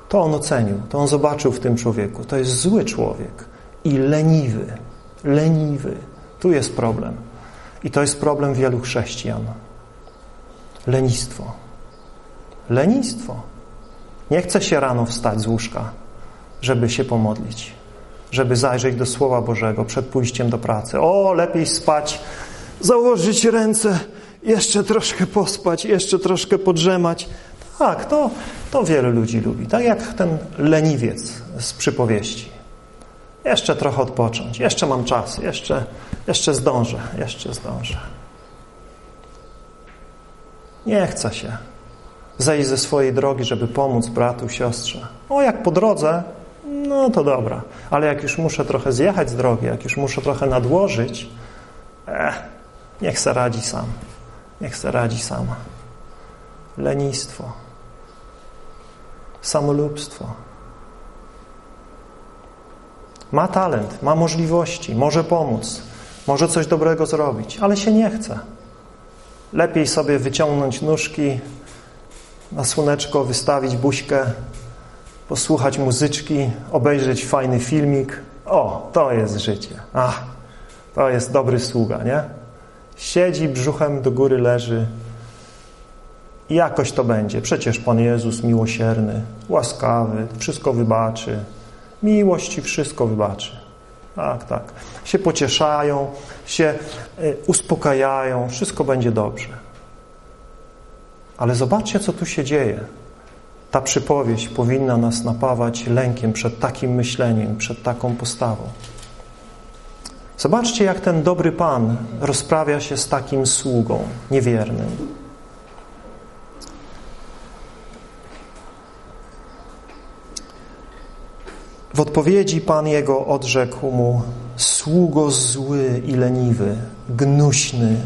To 0.08 0.22
on 0.22 0.34
ocenił, 0.34 0.80
to 0.88 0.98
on 0.98 1.08
zobaczył 1.08 1.52
w 1.52 1.60
tym 1.60 1.76
człowieku. 1.76 2.24
To 2.24 2.36
jest 2.36 2.60
zły 2.60 2.84
człowiek 2.84 3.44
i 3.84 3.98
leniwy. 3.98 4.66
Leniwy. 5.24 5.96
Tu 6.40 6.52
jest 6.52 6.76
problem. 6.76 7.27
I 7.84 7.90
to 7.90 8.00
jest 8.00 8.20
problem 8.20 8.54
wielu 8.54 8.80
chrześcijan. 8.80 9.44
Lenistwo. 10.86 11.52
Lenistwo. 12.70 13.42
Nie 14.30 14.42
chce 14.42 14.62
się 14.62 14.80
rano 14.80 15.06
wstać 15.06 15.40
z 15.40 15.46
łóżka, 15.46 15.90
żeby 16.60 16.90
się 16.90 17.04
pomodlić 17.04 17.78
żeby 18.30 18.56
zajrzeć 18.56 18.96
do 18.96 19.06
Słowa 19.06 19.42
Bożego 19.42 19.84
przed 19.84 20.06
pójściem 20.06 20.50
do 20.50 20.58
pracy. 20.58 21.00
O, 21.00 21.32
lepiej 21.32 21.66
spać, 21.66 22.20
założyć 22.80 23.44
ręce, 23.44 23.98
jeszcze 24.42 24.84
troszkę 24.84 25.26
pospać, 25.26 25.84
jeszcze 25.84 26.18
troszkę 26.18 26.58
podrzemać. 26.58 27.28
Tak, 27.78 28.04
to, 28.04 28.30
to 28.70 28.84
wielu 28.84 29.10
ludzi 29.10 29.40
lubi. 29.40 29.66
Tak 29.66 29.84
jak 29.84 30.14
ten 30.14 30.38
leniwiec 30.58 31.32
z 31.58 31.72
przypowieści. 31.72 32.48
Jeszcze 33.44 33.76
trochę 33.76 34.02
odpocząć, 34.02 34.58
jeszcze 34.58 34.86
mam 34.86 35.04
czas, 35.04 35.38
jeszcze, 35.38 35.84
jeszcze 36.28 36.54
zdążę, 36.54 36.98
jeszcze 37.18 37.54
zdążę. 37.54 38.00
Nie 40.86 41.06
chce 41.06 41.34
się 41.34 41.56
zejść 42.38 42.68
ze 42.68 42.78
swojej 42.78 43.12
drogi, 43.12 43.44
żeby 43.44 43.68
pomóc 43.68 44.06
bratu, 44.06 44.48
siostrze. 44.48 45.08
O, 45.28 45.42
jak 45.42 45.62
po 45.62 45.70
drodze, 45.70 46.22
no 46.64 47.10
to 47.10 47.24
dobra. 47.24 47.62
Ale 47.90 48.06
jak 48.06 48.22
już 48.22 48.38
muszę 48.38 48.64
trochę 48.64 48.92
zjechać 48.92 49.30
z 49.30 49.36
drogi, 49.36 49.66
jak 49.66 49.84
już 49.84 49.96
muszę 49.96 50.22
trochę 50.22 50.46
nadłożyć, 50.46 51.30
eh, 52.06 52.42
niech 53.02 53.18
se 53.20 53.32
radzi 53.32 53.62
sam. 53.62 53.86
Niech 54.60 54.76
se 54.76 54.90
radzi 54.90 55.18
sama. 55.18 55.56
Lenistwo. 56.78 57.52
Samolubstwo. 59.40 60.26
Ma 63.32 63.48
talent, 63.48 64.02
ma 64.02 64.14
możliwości, 64.14 64.94
może 64.94 65.24
pomóc, 65.24 65.87
może 66.28 66.48
coś 66.48 66.66
dobrego 66.66 67.06
zrobić, 67.06 67.58
ale 67.60 67.76
się 67.76 67.92
nie 67.92 68.10
chce. 68.10 68.38
Lepiej 69.52 69.86
sobie 69.86 70.18
wyciągnąć 70.18 70.82
nóżki, 70.82 71.40
na 72.52 72.64
słoneczko 72.64 73.24
wystawić 73.24 73.76
buźkę, 73.76 74.24
posłuchać 75.28 75.78
muzyczki, 75.78 76.50
obejrzeć 76.72 77.26
fajny 77.26 77.60
filmik. 77.60 78.20
O, 78.46 78.90
to 78.92 79.12
jest 79.12 79.36
życie. 79.36 79.74
Ach, 79.94 80.24
to 80.94 81.10
jest 81.10 81.32
dobry 81.32 81.60
sługa, 81.60 82.02
nie? 82.04 82.22
Siedzi, 82.96 83.48
brzuchem 83.48 84.02
do 84.02 84.10
góry 84.10 84.38
leży 84.38 84.86
i 86.50 86.54
jakoś 86.54 86.92
to 86.92 87.04
będzie. 87.04 87.42
Przecież 87.42 87.78
Pan 87.78 88.00
Jezus 88.00 88.42
miłosierny, 88.42 89.22
łaskawy, 89.48 90.26
wszystko 90.38 90.72
wybaczy. 90.72 91.38
Miłości 92.02 92.62
wszystko 92.62 93.06
wybaczy. 93.06 93.57
Tak, 94.18 94.44
tak. 94.44 94.62
Się 95.04 95.18
pocieszają, 95.18 96.10
się 96.46 96.74
y, 97.18 97.36
uspokajają, 97.46 98.48
wszystko 98.48 98.84
będzie 98.84 99.10
dobrze. 99.10 99.48
Ale 101.36 101.54
zobaczcie, 101.54 102.00
co 102.00 102.12
tu 102.12 102.26
się 102.26 102.44
dzieje. 102.44 102.80
Ta 103.70 103.80
przypowieść 103.80 104.48
powinna 104.48 104.96
nas 104.96 105.24
napawać 105.24 105.86
lękiem 105.86 106.32
przed 106.32 106.58
takim 106.58 106.94
myśleniem, 106.94 107.56
przed 107.56 107.82
taką 107.82 108.16
postawą. 108.16 108.62
Zobaczcie, 110.38 110.84
jak 110.84 111.00
ten 111.00 111.22
dobry 111.22 111.52
Pan 111.52 111.96
rozprawia 112.20 112.80
się 112.80 112.96
z 112.96 113.08
takim 113.08 113.46
sługą 113.46 114.02
niewiernym. 114.30 115.17
W 121.94 122.00
odpowiedzi 122.00 122.60
Pan 122.60 122.86
jego 122.86 123.26
odrzekł 123.26 123.90
mu 123.90 124.22
sługo 124.56 125.30
zły 125.30 126.02
i 126.06 126.12
leniwy, 126.12 126.76
gnuśny, 127.08 127.96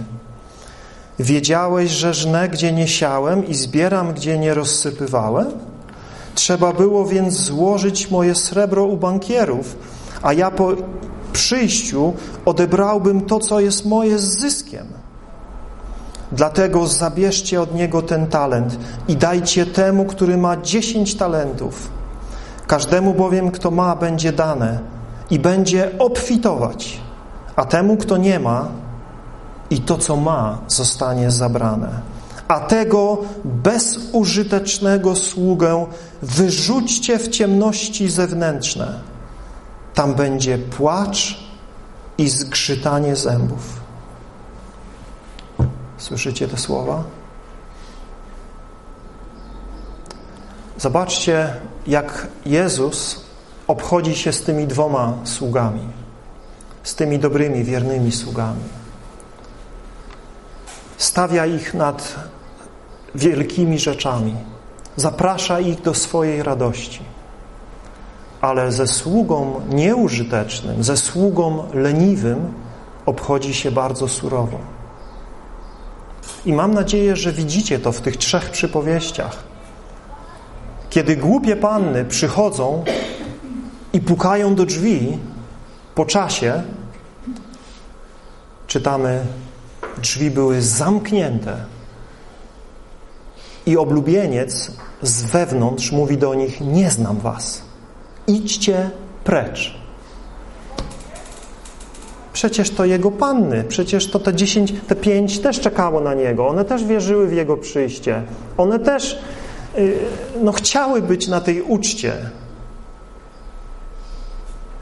Wiedziałeś, 1.18 1.90
że 1.90 2.14
żnę, 2.14 2.48
gdzie 2.48 2.72
nie 2.72 2.88
siałem 2.88 3.48
i 3.48 3.54
zbieram, 3.54 4.12
gdzie 4.12 4.38
nie 4.38 4.54
rozsypywałem? 4.54 5.46
Trzeba 6.34 6.72
było 6.72 7.06
więc 7.06 7.34
złożyć 7.34 8.10
moje 8.10 8.34
srebro 8.34 8.84
u 8.84 8.96
bankierów, 8.96 9.76
a 10.22 10.32
ja 10.32 10.50
po 10.50 10.72
przyjściu 11.32 12.12
odebrałbym 12.44 13.20
to, 13.20 13.38
co 13.38 13.60
jest 13.60 13.86
moje 13.86 14.18
z 14.18 14.38
zyskiem. 14.38 14.86
Dlatego 16.32 16.86
zabierzcie 16.86 17.60
od 17.60 17.74
niego 17.74 18.02
ten 18.02 18.26
talent 18.26 18.78
i 19.08 19.16
dajcie 19.16 19.66
temu, 19.66 20.04
który 20.04 20.36
ma 20.36 20.56
dziesięć 20.56 21.14
talentów. 21.14 21.88
Każdemu 22.66 23.14
bowiem, 23.14 23.50
kto 23.50 23.70
ma, 23.70 23.96
będzie 23.96 24.32
dane 24.32 24.78
i 25.30 25.38
będzie 25.38 25.98
obfitować, 25.98 27.00
a 27.56 27.64
temu, 27.64 27.96
kto 27.96 28.16
nie 28.16 28.40
ma, 28.40 28.68
i 29.70 29.80
to, 29.80 29.98
co 29.98 30.16
ma, 30.16 30.58
zostanie 30.68 31.30
zabrane. 31.30 32.00
A 32.48 32.60
tego 32.60 33.18
bezużytecznego 33.44 35.16
sługę 35.16 35.86
wyrzućcie 36.22 37.18
w 37.18 37.28
ciemności 37.28 38.10
zewnętrzne. 38.10 39.00
Tam 39.94 40.14
będzie 40.14 40.58
płacz 40.58 41.40
i 42.18 42.28
zgrzytanie 42.28 43.16
zębów. 43.16 43.80
Słyszycie 45.98 46.48
te 46.48 46.56
słowa? 46.56 47.02
Zobaczcie, 50.78 51.56
jak 51.86 52.26
Jezus 52.46 53.24
obchodzi 53.66 54.16
się 54.16 54.32
z 54.32 54.42
tymi 54.42 54.66
dwoma 54.66 55.14
sługami, 55.24 55.88
z 56.82 56.94
tymi 56.94 57.18
dobrymi, 57.18 57.64
wiernymi 57.64 58.12
sługami 58.12 58.82
stawia 61.02 61.46
ich 61.46 61.74
nad 61.74 62.14
wielkimi 63.14 63.78
rzeczami, 63.78 64.34
zaprasza 64.96 65.60
ich 65.60 65.82
do 65.82 65.94
swojej 65.94 66.42
radości. 66.42 67.00
Ale 68.40 68.72
ze 68.72 68.86
sługą 68.86 69.60
nieużytecznym, 69.68 70.84
ze 70.84 70.96
sługą 70.96 71.68
leniwym 71.74 72.52
obchodzi 73.06 73.54
się 73.54 73.70
bardzo 73.70 74.08
surowo. 74.08 74.58
I 76.46 76.52
mam 76.52 76.74
nadzieję, 76.74 77.16
że 77.16 77.32
widzicie 77.32 77.78
to 77.78 77.92
w 77.92 78.00
tych 78.00 78.16
trzech 78.16 78.50
przypowieściach. 78.50 79.51
Kiedy 80.92 81.16
głupie 81.16 81.56
panny 81.56 82.04
przychodzą 82.04 82.84
i 83.92 84.00
pukają 84.00 84.54
do 84.54 84.66
drzwi 84.66 85.18
po 85.94 86.06
czasie, 86.06 86.62
czytamy 88.66 89.20
drzwi 90.02 90.30
były 90.30 90.62
zamknięte 90.62 91.56
i 93.66 93.76
oblubieniec 93.76 94.72
z 95.02 95.22
wewnątrz 95.22 95.92
mówi 95.92 96.18
do 96.18 96.34
nich, 96.34 96.60
nie 96.60 96.90
znam 96.90 97.16
was, 97.16 97.62
idźcie 98.26 98.90
precz. 99.24 99.74
Przecież 102.32 102.70
to 102.70 102.84
jego 102.84 103.10
panny, 103.10 103.64
przecież 103.68 104.10
to 104.10 104.18
te 104.18 104.34
dziesięć, 104.34 104.72
te 104.88 104.96
pięć 104.96 105.38
też 105.38 105.60
czekało 105.60 106.00
na 106.00 106.14
niego, 106.14 106.48
one 106.48 106.64
też 106.64 106.84
wierzyły 106.84 107.28
w 107.28 107.32
jego 107.32 107.56
przyjście, 107.56 108.22
one 108.56 108.78
też 108.78 109.18
no, 110.42 110.52
chciały 110.52 111.02
być 111.02 111.28
na 111.28 111.40
tej 111.40 111.62
uczcie. 111.62 112.30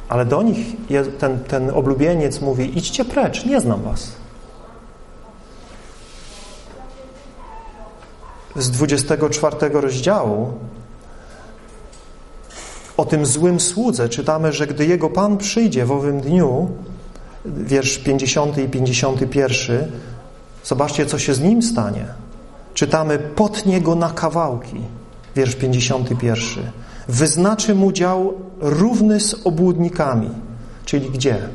Ale 0.09 0.25
do 0.25 0.43
nich 0.43 0.67
ten, 1.19 1.39
ten 1.39 1.71
oblubieniec 1.71 2.41
mówi, 2.41 2.79
idźcie 2.79 3.05
precz, 3.05 3.45
nie 3.45 3.61
znam 3.61 3.83
was. 3.83 4.21
z 8.57 8.71
24 8.71 9.81
rozdziału 9.81 10.53
o 12.97 13.05
tym 13.05 13.27
złym 13.27 13.61
słudze 13.61 14.09
czytamy, 14.09 14.53
że 14.53 14.67
gdy 14.67 14.87
jego 14.87 15.11
Pan 15.11 15.39
przyjdzie 15.39 15.87
w 15.87 15.93
owym 15.93 16.21
dniu, 16.21 16.71
wiersz 17.45 17.99
50 17.99 18.59
i 18.59 18.69
51, 18.69 19.91
zobaczcie, 20.65 21.07
co 21.07 21.19
się 21.19 21.35
z 21.35 21.41
nim 21.41 21.63
stanie. 21.63 22.07
Czytamy, 22.81 23.19
potnie 23.19 23.81
go 23.81 23.95
na 23.95 24.11
kawałki, 24.11 24.81
wiersz 25.37 25.57
51. 25.57 26.71
Wyznaczy 27.09 27.75
mu 27.75 27.93
dział 27.93 28.35
równy 28.61 29.21
z 29.21 29.47
obłudnikami, 29.47 30.31
czyli 30.85 31.11
gdzie? 31.11 31.49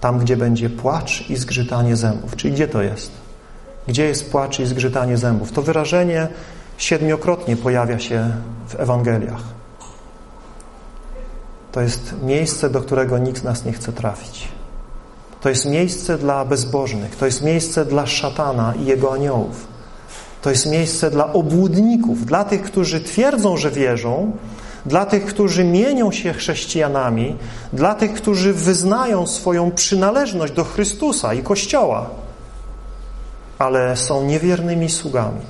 Tam, 0.00 0.18
gdzie 0.18 0.36
będzie 0.36 0.70
płacz 0.70 1.30
i 1.30 1.36
zgrzytanie 1.36 1.96
zębów. 1.96 2.36
Czyli 2.36 2.54
gdzie 2.54 2.68
to 2.68 2.82
jest? 2.82 3.10
Gdzie 3.88 4.04
jest 4.04 4.30
płacz 4.30 4.60
i 4.60 4.66
zgrzytanie 4.66 5.16
zębów? 5.16 5.52
To 5.52 5.62
wyrażenie 5.62 6.28
siedmiokrotnie 6.78 7.56
pojawia 7.56 7.98
się 7.98 8.30
w 8.68 8.80
Ewangeliach. 8.80 9.42
To 11.72 11.80
jest 11.80 12.14
miejsce, 12.22 12.70
do 12.70 12.80
którego 12.80 13.18
nikt 13.18 13.40
z 13.40 13.44
nas 13.44 13.64
nie 13.64 13.72
chce 13.72 13.92
trafić. 13.92 14.48
To 15.40 15.48
jest 15.48 15.66
miejsce 15.66 16.18
dla 16.18 16.44
bezbożnych, 16.44 17.16
to 17.16 17.26
jest 17.26 17.42
miejsce 17.42 17.84
dla 17.84 18.06
szatana 18.06 18.74
i 18.74 18.84
jego 18.84 19.12
aniołów. 19.12 19.73
To 20.44 20.50
jest 20.50 20.66
miejsce 20.66 21.10
dla 21.10 21.32
obłudników, 21.32 22.26
dla 22.26 22.44
tych, 22.44 22.62
którzy 22.62 23.00
twierdzą, 23.00 23.56
że 23.56 23.70
wierzą, 23.70 24.32
dla 24.86 25.06
tych, 25.06 25.26
którzy 25.26 25.64
mienią 25.64 26.12
się 26.12 26.32
chrześcijanami, 26.32 27.36
dla 27.72 27.94
tych, 27.94 28.14
którzy 28.14 28.52
wyznają 28.52 29.26
swoją 29.26 29.70
przynależność 29.70 30.52
do 30.52 30.64
Chrystusa 30.64 31.34
i 31.34 31.42
Kościoła 31.42 32.10
ale 33.58 33.96
są 33.96 34.24
niewiernymi 34.24 34.90
sługami. 34.90 35.40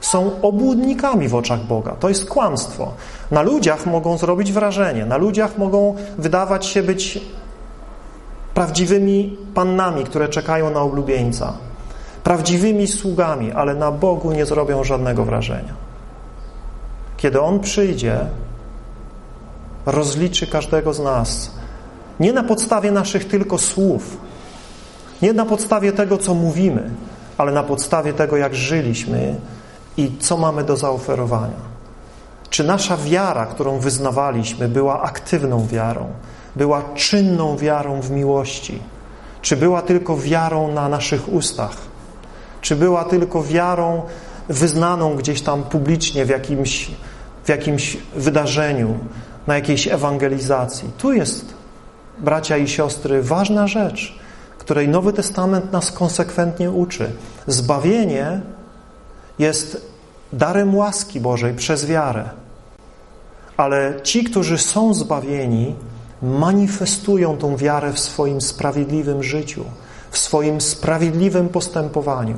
Są 0.00 0.40
obłudnikami 0.42 1.28
w 1.28 1.34
oczach 1.34 1.64
Boga. 1.64 1.96
To 2.00 2.08
jest 2.08 2.28
kłamstwo. 2.28 2.92
Na 3.30 3.42
ludziach 3.42 3.86
mogą 3.86 4.18
zrobić 4.18 4.52
wrażenie, 4.52 5.06
na 5.06 5.16
ludziach 5.16 5.58
mogą 5.58 5.96
wydawać 6.18 6.66
się 6.66 6.82
być 6.82 7.20
prawdziwymi 8.54 9.36
pannami, 9.54 10.04
które 10.04 10.28
czekają 10.28 10.70
na 10.70 10.80
oblubieńca, 10.80 11.52
prawdziwymi 12.24 12.86
sługami, 12.86 13.52
ale 13.52 13.74
na 13.74 13.92
Bogu 13.92 14.32
nie 14.32 14.46
zrobią 14.46 14.84
żadnego 14.84 15.24
wrażenia. 15.24 15.74
Kiedy 17.16 17.40
On 17.40 17.60
przyjdzie, 17.60 18.20
rozliczy 19.86 20.46
każdego 20.46 20.94
z 20.94 21.00
nas 21.00 21.50
Nie 22.20 22.32
na 22.32 22.42
podstawie 22.42 22.90
naszych 22.90 23.28
tylko 23.28 23.58
słów, 23.58 24.16
nie 25.22 25.32
na 25.32 25.46
podstawie 25.46 25.92
tego, 25.92 26.18
co 26.18 26.34
mówimy, 26.34 26.90
ale 27.38 27.52
na 27.52 27.62
podstawie 27.62 28.12
tego, 28.12 28.36
jak 28.36 28.54
żyliśmy 28.54 29.34
i 29.96 30.12
co 30.20 30.36
mamy 30.36 30.64
do 30.64 30.76
zaoferowania. 30.76 31.68
Czy 32.50 32.64
nasza 32.64 32.96
wiara, 32.96 33.46
którą 33.46 33.78
wyznawaliśmy, 33.78 34.68
była 34.68 35.02
aktywną 35.02 35.66
wiarą, 35.66 36.06
była 36.56 36.82
czynną 36.94 37.56
wiarą 37.56 38.00
w 38.00 38.10
miłości? 38.10 38.82
Czy 39.42 39.56
była 39.56 39.82
tylko 39.82 40.16
wiarą 40.16 40.72
na 40.72 40.88
naszych 40.88 41.32
ustach? 41.32 41.76
Czy 42.60 42.76
była 42.76 43.04
tylko 43.04 43.42
wiarą 43.42 44.02
wyznaną 44.48 45.16
gdzieś 45.16 45.42
tam 45.42 45.62
publicznie 45.62 46.24
w 46.24 46.28
jakimś, 46.28 46.90
w 47.44 47.48
jakimś 47.48 47.96
wydarzeniu, 48.16 48.98
na 49.46 49.54
jakiejś 49.54 49.88
ewangelizacji? 49.88 50.90
Tu 50.98 51.12
jest, 51.12 51.54
bracia 52.18 52.56
i 52.56 52.68
siostry, 52.68 53.22
ważna 53.22 53.66
rzecz, 53.66 54.18
której 54.58 54.88
Nowy 54.88 55.12
Testament 55.12 55.72
nas 55.72 55.92
konsekwentnie 55.92 56.70
uczy. 56.70 57.10
Zbawienie 57.46 58.40
jest 59.38 59.86
darem 60.32 60.74
łaski 60.74 61.20
Bożej 61.20 61.54
przez 61.54 61.86
wiarę. 61.86 62.30
Ale 63.56 63.94
ci, 64.02 64.24
którzy 64.24 64.58
są 64.58 64.94
zbawieni, 64.94 65.74
manifestują 66.22 67.36
tą 67.36 67.56
wiarę 67.56 67.92
w 67.92 67.98
swoim 67.98 68.40
sprawiedliwym 68.40 69.22
życiu, 69.22 69.64
w 70.10 70.18
swoim 70.18 70.60
sprawiedliwym 70.60 71.48
postępowaniu. 71.48 72.36